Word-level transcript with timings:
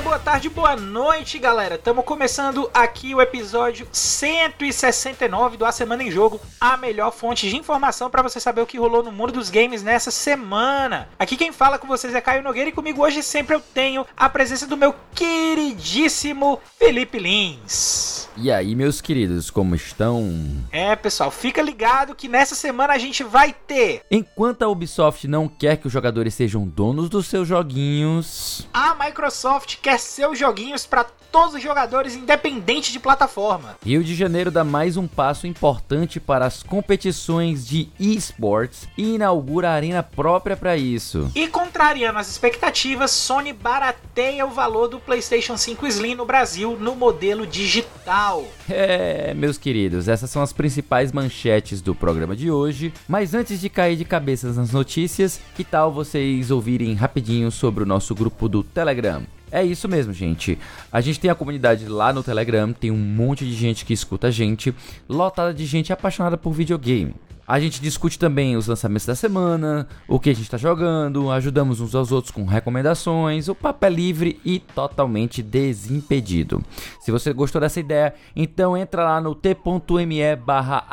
dia, 0.00 0.02
boa 0.02 0.18
tarde, 0.18 0.48
boa 0.48 0.76
noite, 0.76 1.38
galera. 1.38 1.74
Estamos 1.74 2.04
começando 2.04 2.70
aqui 2.72 3.14
o 3.14 3.20
episódio 3.20 3.86
169 3.92 5.56
do 5.56 5.64
A 5.64 5.72
Semana 5.72 6.02
em 6.02 6.10
Jogo, 6.10 6.40
a 6.60 6.76
melhor 6.76 7.12
fonte 7.12 7.48
de 7.48 7.56
informação 7.56 8.08
para 8.08 8.22
você 8.22 8.40
saber 8.40 8.62
o 8.62 8.66
que 8.66 8.78
rolou 8.78 9.02
no 9.02 9.12
mundo 9.12 9.32
dos 9.32 9.50
games 9.50 9.82
nessa 9.82 10.10
semana. 10.10 11.08
Aqui 11.18 11.36
quem 11.36 11.52
fala 11.52 11.78
com 11.78 11.86
vocês 11.86 12.14
é 12.14 12.20
Caio 12.20 12.42
Nogueira 12.42 12.70
e 12.70 12.72
comigo 12.72 13.02
hoje 13.02 13.22
sempre 13.22 13.54
eu 13.54 13.60
tenho 13.60 14.06
a 14.16 14.28
presença 14.28 14.66
do 14.66 14.76
meu 14.76 14.94
queridíssimo 15.14 16.60
Felipe 16.78 17.18
Lins. 17.18 18.28
E 18.36 18.50
aí, 18.50 18.74
meus 18.74 19.00
queridos, 19.02 19.50
como 19.50 19.74
estão? 19.74 20.32
É, 20.70 20.96
pessoal, 20.96 21.30
fica 21.30 21.60
ligado 21.60 22.14
que 22.14 22.28
nessa 22.28 22.54
semana 22.54 22.94
a 22.94 22.98
gente 22.98 23.22
vai 23.22 23.52
ter. 23.52 24.02
Enquanto 24.10 24.62
a 24.62 24.68
Ubisoft 24.68 25.28
não 25.28 25.46
quer 25.46 25.76
que 25.76 25.86
os 25.86 25.92
jogadores 25.92 26.32
sejam 26.32 26.66
donos 26.66 27.10
dos 27.10 27.26
seus 27.26 27.46
joguinhos, 27.46 28.66
a 28.72 28.94
Microsoft 28.94 29.76
quer 29.82 29.89
seus 29.98 30.38
joguinhos 30.38 30.86
para 30.86 31.04
todos 31.30 31.54
os 31.54 31.62
jogadores, 31.62 32.14
independente 32.14 32.92
de 32.92 32.98
plataforma. 32.98 33.76
Rio 33.84 34.02
de 34.02 34.14
Janeiro 34.14 34.50
dá 34.50 34.64
mais 34.64 34.96
um 34.96 35.06
passo 35.06 35.46
importante 35.46 36.18
para 36.18 36.44
as 36.44 36.62
competições 36.62 37.66
de 37.66 37.88
esports 37.98 38.88
e 38.96 39.14
inaugura 39.14 39.70
a 39.70 39.74
arena 39.74 40.02
própria 40.02 40.56
para 40.56 40.76
isso. 40.76 41.30
E 41.34 41.46
contrariando 41.46 42.18
as 42.18 42.28
expectativas, 42.28 43.10
Sony 43.10 43.52
barateia 43.52 44.44
o 44.44 44.50
valor 44.50 44.88
do 44.88 44.98
PlayStation 44.98 45.56
5 45.56 45.86
Slim 45.86 46.14
no 46.14 46.24
Brasil 46.24 46.76
no 46.78 46.96
modelo 46.96 47.46
digital. 47.46 48.44
É, 48.68 49.32
meus 49.34 49.56
queridos, 49.56 50.08
essas 50.08 50.30
são 50.30 50.42
as 50.42 50.52
principais 50.52 51.12
manchetes 51.12 51.80
do 51.80 51.94
programa 51.94 52.34
de 52.34 52.50
hoje. 52.50 52.92
Mas 53.08 53.34
antes 53.34 53.60
de 53.60 53.68
cair 53.68 53.96
de 53.96 54.04
cabeça 54.04 54.52
nas 54.52 54.72
notícias, 54.72 55.40
que 55.54 55.64
tal 55.64 55.92
vocês 55.92 56.50
ouvirem 56.50 56.94
rapidinho 56.94 57.50
sobre 57.50 57.82
o 57.82 57.86
nosso 57.86 58.14
grupo 58.14 58.48
do 58.48 58.62
Telegram? 58.62 59.22
É 59.52 59.64
isso 59.64 59.88
mesmo, 59.88 60.12
gente. 60.12 60.58
A 60.92 61.00
gente 61.00 61.18
tem 61.18 61.30
a 61.30 61.34
comunidade 61.34 61.86
lá 61.86 62.12
no 62.12 62.22
Telegram, 62.22 62.72
tem 62.72 62.90
um 62.90 62.96
monte 62.96 63.44
de 63.44 63.54
gente 63.54 63.84
que 63.84 63.92
escuta 63.92 64.28
a 64.28 64.30
gente, 64.30 64.74
lotada 65.08 65.52
de 65.52 65.66
gente 65.66 65.92
apaixonada 65.92 66.36
por 66.36 66.52
videogame. 66.52 67.14
A 67.50 67.58
gente 67.58 67.82
discute 67.82 68.16
também 68.16 68.56
os 68.56 68.68
lançamentos 68.68 69.06
da 69.06 69.16
semana, 69.16 69.88
o 70.06 70.20
que 70.20 70.30
a 70.30 70.32
gente 70.32 70.44
está 70.44 70.56
jogando, 70.56 71.32
ajudamos 71.32 71.80
uns 71.80 71.96
aos 71.96 72.12
outros 72.12 72.30
com 72.30 72.44
recomendações, 72.44 73.48
o 73.48 73.56
papo 73.56 73.84
é 73.84 73.90
livre 73.90 74.40
e 74.44 74.60
totalmente 74.60 75.42
desimpedido. 75.42 76.62
Se 77.00 77.10
você 77.10 77.32
gostou 77.32 77.60
dessa 77.60 77.80
ideia, 77.80 78.14
então 78.36 78.76
entra 78.76 79.02
lá 79.02 79.20
no 79.20 79.34
t.me 79.34 80.36
barra 80.36 80.86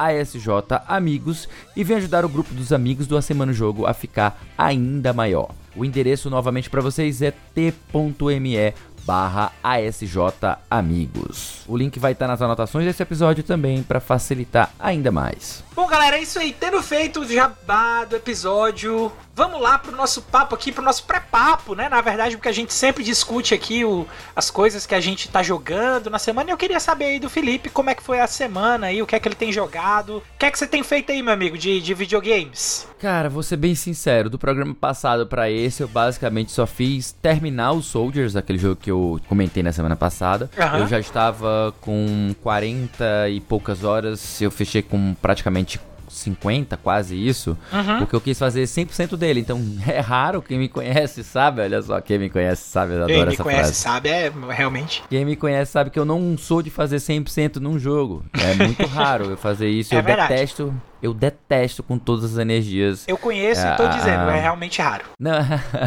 amigos 0.87 1.47
e 1.75 1.83
vem 1.83 1.97
ajudar 1.97 2.25
o 2.25 2.29
grupo 2.29 2.51
dos 2.55 2.73
amigos 2.73 3.05
do 3.05 3.15
A 3.15 3.21
Semana 3.21 3.53
Jogo 3.53 3.85
a 3.85 3.93
ficar 3.93 4.41
ainda 4.57 5.13
maior. 5.13 5.51
O 5.77 5.85
endereço 5.85 6.27
novamente 6.27 6.71
para 6.71 6.81
vocês 6.81 7.21
é 7.21 7.31
t.me 7.53 8.73
barra 9.05 9.53
ASJ 9.63 10.17
Amigos. 10.69 11.61
O 11.67 11.77
link 11.77 11.99
vai 11.99 12.11
estar 12.11 12.27
nas 12.27 12.41
anotações 12.41 12.83
desse 12.83 13.01
episódio 13.03 13.43
também 13.43 13.83
para 13.83 13.99
facilitar 13.99 14.71
ainda 14.79 15.11
mais. 15.11 15.63
Bom, 15.75 15.87
galera, 15.87 16.17
é 16.17 16.23
isso 16.23 16.39
aí. 16.39 16.51
Tendo 16.51 16.81
feito 16.81 17.21
o 17.21 17.25
jabá 17.25 18.03
do 18.05 18.15
episódio, 18.15 19.11
vamos 19.37 19.61
lá 19.61 19.77
pro 19.77 19.95
nosso 19.95 20.23
papo 20.23 20.55
aqui, 20.55 20.71
pro 20.71 20.83
nosso 20.83 21.03
pré-papo, 21.03 21.75
né? 21.75 21.87
Na 21.87 22.01
verdade, 22.01 22.35
porque 22.35 22.49
a 22.49 22.51
gente 22.53 22.73
sempre 22.73 23.03
discute 23.03 23.53
aqui 23.53 23.85
o, 23.85 24.07
as 24.35 24.49
coisas 24.49 24.87
que 24.87 24.95
a 24.95 24.99
gente 24.99 25.29
tá 25.29 25.43
jogando 25.43 26.09
na 26.09 26.17
semana. 26.17 26.49
E 26.49 26.53
eu 26.53 26.57
queria 26.57 26.79
saber 26.79 27.05
aí 27.05 27.19
do 27.19 27.29
Felipe 27.29 27.69
como 27.69 27.91
é 27.91 27.93
que 27.93 28.01
foi 28.01 28.19
a 28.19 28.25
semana 28.25 28.87
aí, 28.87 28.99
o 28.99 29.05
que 29.05 29.15
é 29.15 29.19
que 29.19 29.27
ele 29.27 29.35
tem 29.35 29.51
jogado. 29.51 30.17
O 30.17 30.23
que 30.39 30.45
é 30.47 30.49
que 30.49 30.57
você 30.57 30.65
tem 30.65 30.81
feito 30.81 31.11
aí, 31.11 31.21
meu 31.21 31.31
amigo, 31.31 31.55
de, 31.55 31.79
de 31.79 31.93
videogames? 31.93 32.87
Cara, 32.99 33.29
vou 33.29 33.43
ser 33.43 33.57
bem 33.57 33.75
sincero, 33.75 34.27
do 34.27 34.39
programa 34.39 34.73
passado 34.73 35.27
para 35.27 35.51
esse, 35.51 35.83
eu 35.83 35.87
basicamente 35.87 36.51
só 36.51 36.65
fiz 36.65 37.11
terminar 37.11 37.73
o 37.73 37.83
Soldiers, 37.83 38.35
aquele 38.35 38.57
jogo 38.57 38.77
que 38.77 38.89
eu 38.89 39.21
comentei 39.29 39.61
na 39.61 39.71
semana 39.71 39.95
passada. 39.95 40.49
Uhum. 40.57 40.79
Eu 40.79 40.87
já 40.87 40.99
estava 40.99 41.75
com 41.79 42.33
40 42.41 43.29
e 43.29 43.39
poucas 43.39 43.83
horas, 43.83 44.41
eu 44.41 44.49
fechei 44.49 44.81
com 44.81 45.13
praticamente 45.21 45.79
50, 46.07 46.77
quase 46.77 47.15
isso, 47.15 47.57
uhum. 47.71 47.99
porque 47.99 48.15
eu 48.15 48.21
quis 48.21 48.37
fazer 48.37 48.63
100% 48.63 49.15
dele. 49.15 49.41
Então 49.41 49.61
é 49.87 49.99
raro 49.99 50.41
quem 50.41 50.57
me 50.57 50.69
conhece 50.69 51.23
sabe, 51.23 51.61
olha 51.61 51.81
só, 51.81 51.99
quem 52.01 52.19
me 52.19 52.29
conhece 52.29 52.63
sabe, 52.63 52.93
eu 52.93 53.03
adoro 53.03 53.11
essa 53.13 53.21
frase. 53.21 53.35
Quem 53.35 53.47
me 53.47 53.55
conhece 53.55 53.73
sabe, 53.75 54.09
é 54.09 54.31
realmente. 54.49 55.03
Quem 55.09 55.25
me 55.25 55.35
conhece 55.35 55.71
sabe 55.71 55.89
que 55.89 55.99
eu 55.99 56.05
não 56.05 56.37
sou 56.37 56.61
de 56.61 56.69
fazer 56.69 56.97
100% 56.97 57.57
num 57.57 57.77
jogo. 57.77 58.25
É 58.33 58.53
muito 58.55 58.85
raro 58.87 59.31
eu 59.31 59.37
fazer 59.37 59.69
isso. 59.69 59.93
É 59.93 59.99
eu 59.99 60.03
verdade. 60.03 60.33
detesto 60.33 60.73
eu 61.01 61.13
detesto 61.13 61.83
com 61.83 61.97
todas 61.97 62.33
as 62.33 62.37
energias. 62.37 63.05
Eu 63.07 63.17
conheço 63.17 63.61
e 63.61 63.75
tô 63.75 63.83
ah, 63.83 63.87
dizendo, 63.87 64.29
é 64.29 64.39
realmente 64.39 64.81
raro. 64.81 65.05
Não, 65.19 65.37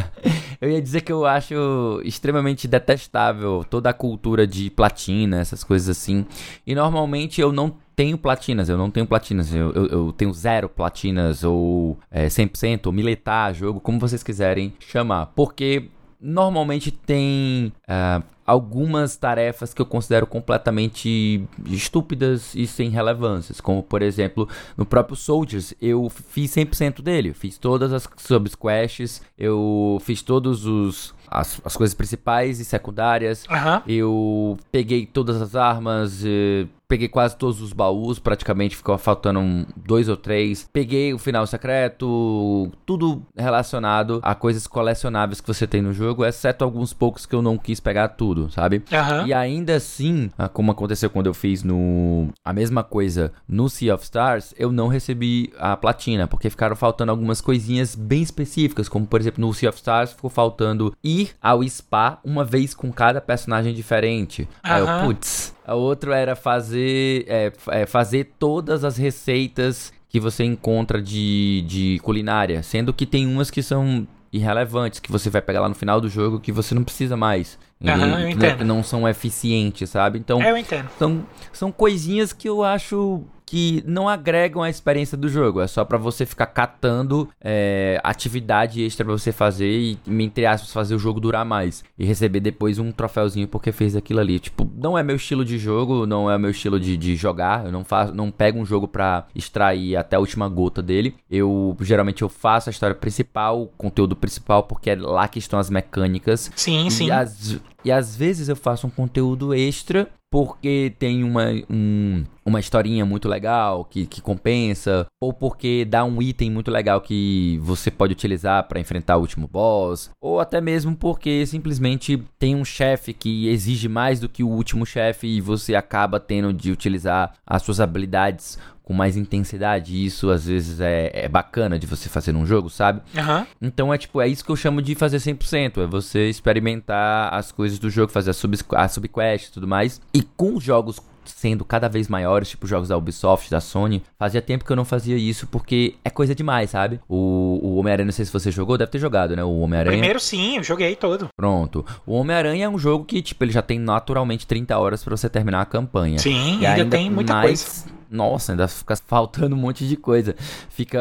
eu 0.61 0.71
ia 0.71 0.81
dizer 0.81 1.01
que 1.01 1.13
eu 1.13 1.27
acho 1.27 2.01
extremamente 2.05 2.69
detestável 2.69 3.65
toda 3.69 3.91
a 3.91 3.95
cultura 3.95 4.47
de 4.47 4.71
platina, 4.71 5.41
essas 5.41 5.65
coisas 5.65 5.89
assim. 5.89 6.27
E 6.67 6.75
normalmente 6.75 7.41
eu 7.41 7.53
não 7.53 7.75
tenho 8.01 8.17
platinas, 8.17 8.71
eu 8.71 8.79
não 8.79 8.91
tenho 8.91 9.07
platinas, 9.07 9.55
eu, 9.55 9.73
eu, 9.73 9.87
eu 9.89 10.13
tenho 10.17 10.33
zero 10.33 10.71
platinas, 10.71 11.45
ou 11.45 11.99
é, 12.11 12.29
100%, 12.29 12.87
ou 12.87 12.93
militar, 12.93 13.55
jogo, 13.55 13.79
como 13.79 14.01
vocês 14.01 14.23
quiserem 14.23 14.73
chamar. 14.81 15.27
Porque 15.37 15.85
normalmente 16.19 16.91
tem 16.91 17.71
uh, 17.83 18.25
algumas 18.47 19.17
tarefas 19.17 19.75
que 19.75 19.83
eu 19.83 19.85
considero 19.85 20.27
completamente 20.27 21.47
estúpidas 21.67 22.55
e 22.55 22.67
sem 22.67 22.89
relevâncias, 22.89 23.61
como 23.61 23.83
por 23.83 24.01
exemplo, 24.01 24.49
no 24.79 24.87
próprio 24.87 25.15
Soldiers, 25.15 25.75
eu 25.79 26.09
fiz 26.09 26.51
100% 26.57 27.03
dele, 27.03 27.35
fiz 27.35 27.59
todas 27.59 27.93
as 27.93 28.09
subquests, 28.17 29.21
eu 29.37 29.99
fiz 30.01 30.23
todos 30.23 30.65
os 30.65 31.15
as, 31.31 31.61
as 31.65 31.77
coisas 31.77 31.95
principais 31.95 32.59
e 32.61 32.65
secundárias. 32.65 33.45
Uhum. 33.49 33.83
Eu 33.87 34.59
peguei 34.73 35.07
todas 35.07 35.41
as 35.41 35.55
armas, 35.55 36.25
eh, 36.25 36.67
peguei 36.91 37.07
quase 37.07 37.37
todos 37.37 37.63
os 37.63 37.73
baús, 37.73 38.19
praticamente 38.19 38.77
ficou 38.77 38.99
faltando 38.99 39.39
um, 39.39 39.65
dois 39.77 40.09
ou 40.09 40.17
três. 40.17 40.69
Peguei 40.73 41.15
o 41.15 41.19
final 41.19 41.47
secreto, 41.47 42.69
tudo 42.85 43.23
relacionado 43.37 44.19
a 44.25 44.35
coisas 44.35 44.67
colecionáveis 44.67 45.41
que 45.41 45.47
você 45.47 45.69
tem 45.69 45.81
no 45.81 45.95
jogo, 45.95 46.25
exceto 46.25 46.65
alguns 46.65 46.93
poucos 46.93 47.25
que 47.25 47.35
eu 47.35 47.41
não 47.41 47.57
quis 47.57 47.79
pegar 47.79 48.09
tudo, 48.09 48.51
sabe? 48.51 48.83
Uhum. 48.91 49.27
E 49.29 49.33
ainda 49.33 49.77
assim, 49.77 50.31
ah, 50.37 50.49
como 50.49 50.73
aconteceu 50.73 51.09
quando 51.09 51.29
eu 51.29 51.35
fiz 51.35 51.63
no 51.63 52.29
a 52.45 52.53
mesma 52.53 52.83
coisa 52.83 53.33
no 53.47 53.69
Sea 53.69 53.95
of 53.95 54.03
Stars, 54.03 54.53
eu 54.59 54.73
não 54.73 54.89
recebi 54.89 55.53
a 55.59 55.77
platina, 55.77 56.27
porque 56.27 56.51
ficaram 56.51 56.75
faltando 56.75 57.13
algumas 57.13 57.41
coisinhas 57.41 57.95
bem 57.95 58.21
específicas, 58.21 58.89
como 58.89 59.07
por 59.07 59.21
exemplo 59.21 59.41
no 59.41 59.55
Sea 59.55 59.69
of 59.69 59.79
Stars 59.79 60.13
ficou 60.13 60.29
faltando 60.29 60.93
ir 61.23 61.31
ao 61.41 61.63
spa 61.69 62.19
uma 62.25 62.45
vez 62.45 62.75
com 62.75 62.93
cada 62.93 63.21
personagem 63.21 63.75
diferente. 63.75 64.43
Uhum. 64.43 64.49
Aí 64.63 64.81
eu, 64.81 64.87
putz, 65.05 65.55
a 65.67 65.75
outro 65.75 66.13
era 66.13 66.35
fazer, 66.35 67.25
é, 67.29 67.53
é, 67.69 67.87
fazer 67.87 68.35
todas 68.39 68.85
as 68.85 68.97
receitas 68.97 69.93
que 70.09 70.19
você 70.19 70.45
encontra 70.45 71.01
de, 71.01 71.65
de 71.67 72.01
culinária, 72.03 72.63
sendo 72.63 72.93
que 72.93 73.07
tem 73.07 73.27
umas 73.27 73.51
que 73.51 73.63
são 73.63 74.07
irrelevantes, 74.33 75.01
que 75.01 75.11
você 75.11 75.29
vai 75.29 75.43
pegar 75.43 75.61
lá 75.61 75.69
no 75.69 75.75
final 75.75 76.01
do 76.01 76.09
jogo 76.09 76.41
que 76.41 76.53
você 76.53 76.75
não 76.75 76.85
precisa 76.85 77.17
mais. 77.17 77.59
Uhum, 77.81 78.29
e, 78.29 78.37
que 78.37 78.65
não 78.65 78.83
são 78.83 79.09
eficientes, 79.09 79.89
sabe? 79.89 80.19
Então, 80.19 80.43
eu 80.43 80.57
entendo. 80.57 80.89
São, 80.99 81.27
são 81.53 81.73
coisinhas 81.73 82.33
que 82.33 82.49
eu 82.49 82.63
acho 82.63 83.25
que 83.51 83.83
não 83.85 84.09
agregam 84.09 84.63
a 84.63 84.71
experiência 84.71 85.19
do 85.19 85.29
jogo. 85.29 85.61
É 85.61 85.67
só 85.67 85.85
para 85.85 85.99
você 85.99 86.25
ficar 86.25 86.47
catando 86.47 87.29
é, 87.41 88.01
atividade 88.05 88.81
extra 88.81 89.05
pra 89.05 89.13
você 89.13 89.33
fazer 89.33 89.69
e, 89.69 89.99
entre 90.07 90.47
aspas, 90.47 90.73
fazer 90.73 90.95
o 90.95 91.01
jogo 91.01 91.19
durar 91.19 91.45
mais. 91.45 91.83
E 91.99 92.05
receber 92.05 92.39
depois 92.39 92.79
um 92.79 92.93
troféuzinho 92.93 93.49
porque 93.49 93.73
fez 93.73 93.97
aquilo 93.97 94.21
ali. 94.21 94.39
Tipo, 94.39 94.71
não 94.77 94.97
é 94.97 95.03
meu 95.03 95.17
estilo 95.17 95.45
de 95.45 95.59
jogo, 95.59 96.07
não 96.07 96.31
é 96.31 96.39
meu 96.39 96.51
estilo 96.51 96.79
de, 96.79 96.97
de 96.97 97.17
jogar. 97.17 97.67
Eu 97.67 97.73
não 97.73 97.83
faço, 97.83 98.15
não 98.15 98.31
pego 98.31 98.57
um 98.57 98.65
jogo 98.65 98.87
pra 98.87 99.27
extrair 99.35 99.97
até 99.97 100.15
a 100.15 100.21
última 100.21 100.49
gota 100.49 100.81
dele. 100.81 101.17
Eu 101.29 101.77
geralmente 101.81 102.23
eu 102.23 102.29
faço 102.29 102.69
a 102.69 102.73
história 102.73 102.95
principal, 102.95 103.63
o 103.63 103.67
conteúdo 103.67 104.15
principal, 104.15 104.63
porque 104.63 104.91
é 104.91 104.95
lá 104.95 105.27
que 105.27 105.41
estão 105.41 105.59
as 105.59 105.69
mecânicas. 105.69 106.53
Sim, 106.55 106.87
e 106.87 106.91
sim. 106.93 107.11
As, 107.11 107.59
e 107.85 107.91
às 107.91 108.15
vezes 108.15 108.49
eu 108.49 108.55
faço 108.55 108.87
um 108.87 108.91
conteúdo 108.91 109.53
extra 109.53 110.09
porque 110.31 110.95
tem 110.99 111.25
uma, 111.25 111.47
um, 111.69 112.25
uma 112.47 112.61
historinha 112.61 113.05
muito 113.05 113.29
legal 113.29 113.85
que, 113.85 114.07
que 114.07 114.21
compensa, 114.21 115.07
ou 115.21 115.33
porque 115.33 115.85
dá 115.85 116.05
um 116.05 116.23
item 116.23 116.51
muito 116.51 116.71
legal 116.71 117.01
que 117.01 117.59
você 117.63 117.91
pode 117.91 118.13
utilizar 118.13 118.69
para 118.69 118.79
enfrentar 118.79 119.17
o 119.17 119.21
último 119.21 119.49
boss, 119.49 120.11
ou 120.21 120.39
até 120.39 120.61
mesmo 120.61 120.95
porque 120.95 121.45
simplesmente 121.47 122.23
tem 122.39 122.55
um 122.55 122.65
chefe 122.65 123.13
que 123.13 123.49
exige 123.49 123.89
mais 123.89 124.21
do 124.21 124.29
que 124.29 124.45
o 124.45 124.49
último 124.49 124.87
chefe 124.87 125.27
e 125.27 125.41
você 125.41 125.75
acaba 125.75 126.21
tendo 126.21 126.53
de 126.53 126.71
utilizar 126.71 127.35
as 127.45 127.63
suas 127.63 127.81
habilidades 127.81 128.57
com 128.91 128.95
mais 128.95 129.17
intensidade. 129.17 129.95
E 129.95 130.05
isso 130.05 130.31
às 130.31 130.47
vezes 130.47 130.81
é, 130.81 131.13
é 131.15 131.29
bacana 131.29 131.79
de 131.79 131.87
você 131.87 132.09
fazer 132.09 132.33
num 132.33 132.45
jogo, 132.45 132.69
sabe? 132.69 133.01
Uhum. 133.15 133.47
Então 133.63 133.95
é 133.95 133.97
tipo, 133.97 134.21
é 134.21 134.27
isso 134.27 134.45
que 134.45 134.51
eu 134.51 134.57
chamo 134.57 134.83
de 134.83 134.97
fazer 134.97 135.19
100%. 135.19 135.85
É 135.85 135.87
você 135.87 136.29
experimentar 136.29 137.33
as 137.33 137.53
coisas 137.53 137.79
do 137.79 137.89
jogo, 137.89 138.11
fazer 138.11 138.31
a, 138.31 138.33
sub, 138.33 138.59
a 138.73 138.89
subquest 138.89 139.47
e 139.47 139.53
tudo 139.53 139.69
mais. 139.69 140.01
E 140.13 140.23
com 140.23 140.59
jogos 140.59 140.99
sendo 141.37 141.65
cada 141.65 141.89
vez 141.89 142.09
maiores, 142.09 142.49
tipo 142.49 142.67
jogos 142.67 142.89
da 142.89 142.97
Ubisoft, 142.97 143.51
da 143.51 143.61
Sony. 143.61 144.03
Fazia 144.19 144.43
tempo 144.43 144.65
que 144.65 144.71
eu 144.71 144.77
não 144.77 144.85
fazia 144.85 145.17
isso 145.17 145.47
porque 145.47 145.95
é 146.05 146.11
coisa 146.11 146.35
demais, 146.35 146.71
sabe? 146.71 147.01
O, 147.09 147.61
o 147.63 147.77
Homem-Aranha, 147.77 148.07
não 148.07 148.13
sei 148.13 148.25
se 148.25 148.33
você 148.33 148.51
jogou, 148.51 148.77
deve 148.77 148.91
ter 148.91 148.99
jogado, 148.99 149.35
né? 149.35 149.45
O 149.45 149.61
Homem-Aranha. 149.61 149.93
Primeiro 149.97 150.21
sim, 150.21 150.57
eu 150.57 150.63
joguei 150.63 150.97
todo. 150.97 151.29
Pronto. 151.37 151.85
O 152.07 152.15
Homem-Aranha 152.15 152.67
é 152.67 152.69
um 152.69 152.79
jogo 152.79 153.05
que, 153.05 153.23
tipo, 153.23 153.43
ele 153.45 153.53
já 153.53 153.63
tem 153.63 153.79
naturalmente 153.79 154.47
30 154.47 154.79
horas 154.79 155.03
para 155.03 155.17
você 155.17 155.29
terminar 155.29 155.61
a 155.63 155.67
campanha. 155.67 156.19
Sim, 156.19 156.61
e 156.61 156.67
ainda, 156.67 156.83
ainda 156.83 156.97
tem 156.97 157.11
muita 157.11 157.35
mais... 157.35 157.63
coisa 157.63 158.01
nossa, 158.11 158.53
ainda 158.53 158.67
fica 158.67 158.97
faltando 158.97 159.55
um 159.55 159.59
monte 159.59 159.87
de 159.87 159.97
coisa. 159.97 160.35
Fica 160.69 160.99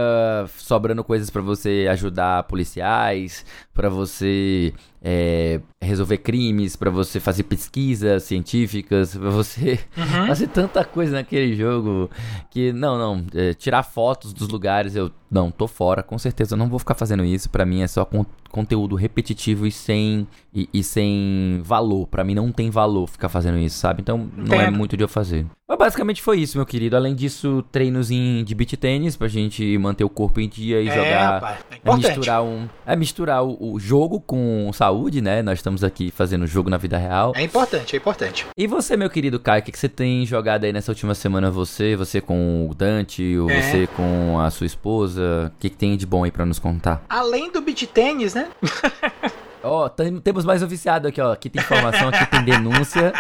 sobrando 0.58 1.04
coisas 1.04 1.30
para 1.32 1.42
você 1.42 1.88
ajudar 1.90 2.44
policiais, 2.44 3.44
para 3.74 3.90
você 3.90 4.72
é, 5.02 5.60
resolver 5.90 6.18
crimes, 6.18 6.76
para 6.76 6.90
você 6.90 7.20
fazer 7.20 7.44
pesquisas 7.44 8.24
científicas, 8.24 9.16
para 9.16 9.30
você 9.30 9.80
uhum. 9.98 10.28
fazer 10.28 10.48
tanta 10.48 10.86
coisa 10.86 11.14
naquele 11.14 11.56
jogo 11.56 12.10
que 12.50 12.72
não, 12.72 12.98
não, 12.98 13.26
é, 13.36 13.54
tirar 13.54 13.84
fotos 13.84 14.34
dos 14.34 14.48
lugares 14.48 14.96
eu 14.96 15.12
não 15.30 15.52
tô 15.52 15.68
fora, 15.68 16.02
com 16.02 16.18
certeza 16.18 16.56
eu 16.56 16.58
não 16.58 16.70
vou 16.70 16.80
ficar 16.80 16.96
fazendo 16.96 17.24
isso. 17.24 17.50
Para 17.50 17.66
mim 17.66 17.82
é 17.82 17.88
só 17.88 18.08
conteúdo 18.50 18.96
repetitivo 18.96 19.66
e 19.66 19.72
sem 19.72 20.28
e, 20.54 20.68
e 20.74 20.84
sem 20.84 21.62
valor. 21.64 22.08
Para 22.08 22.24
mim 22.24 22.36
não 22.36 22.52
tem 22.52 22.70
valor 22.70 23.08
ficar 23.08 23.30
fazendo 23.30 23.58
isso, 23.58 23.78
sabe? 23.78 24.02
Então 24.02 24.30
não 24.36 24.60
é 24.60 24.70
muito 24.70 24.98
de 24.98 25.04
eu 25.04 25.08
fazer. 25.08 25.46
Mas 25.68 25.78
basicamente 25.78 26.20
foi 26.20 26.40
isso, 26.40 26.58
meu 26.58 26.66
querido. 26.66 26.96
Além 26.96 27.14
disso, 27.14 27.64
treinos 27.72 28.10
em, 28.10 28.44
de 28.44 28.56
beat 28.56 28.74
tênis 28.74 29.16
pra 29.16 29.28
gente 29.28 29.78
manter 29.78 30.04
o 30.04 30.10
corpo 30.10 30.40
em 30.40 30.50
dia 30.50 30.82
e 30.82 30.90
é, 30.90 30.96
jogar. 30.96 31.34
Rapaz, 31.34 31.60
é, 31.70 31.90
é 31.90 31.96
misturar 31.96 32.44
um. 32.44 32.68
É 32.88 32.96
misturar 32.96 33.44
o, 33.44 33.74
o, 33.74 33.80
jogo 33.80 34.20
com 34.20 34.72
saúde, 34.74 35.22
né? 35.22 35.44
Nós 35.44 35.60
estamos 35.60 35.84
aqui 35.84 36.10
fazendo 36.10 36.48
jogo 36.48 36.72
na 36.72 36.78
vida 36.78 36.98
real. 36.98 37.34
É 37.36 37.44
importante, 37.44 37.96
é 37.96 38.00
importante. 38.00 38.48
E 38.58 38.66
você, 38.66 38.98
meu 38.98 39.12
querido 39.12 39.40
Caio, 39.40 39.62
o 39.62 39.64
que, 39.64 39.72
que 39.72 39.78
você 39.78 39.88
tem 39.88 40.26
jogado 40.26 40.64
aí 40.64 40.74
nessa 40.74 40.92
última 40.92 41.14
semana? 41.14 41.52
Você, 41.52 41.96
você 41.96 42.20
com 42.20 42.68
o 42.68 42.74
Dante, 42.74 43.38
ou 43.38 43.48
é. 43.52 43.62
você 43.62 43.86
com 43.88 44.40
a 44.40 44.50
sua 44.50 44.66
esposa? 44.66 45.54
O 45.56 45.60
que, 45.60 45.70
que 45.70 45.78
tem 45.78 45.96
de 45.96 46.06
bom 46.08 46.24
aí 46.24 46.32
pra 46.32 46.48
nos 46.48 46.58
contar? 46.58 47.04
Além 47.08 47.52
do 47.52 47.62
beat 47.62 47.86
tênis, 47.86 48.34
né? 48.34 48.39
Ó, 49.62 49.86
oh, 49.86 49.90
temos 49.90 50.46
mais 50.46 50.64
um 50.64 50.68
viciado 50.68 51.08
aqui, 51.08 51.20
ó. 51.20 51.34
Aqui 51.34 51.50
tem 51.50 51.62
informação, 51.62 52.10
aqui 52.10 52.26
tem 52.26 52.44
denúncia. 52.44 53.14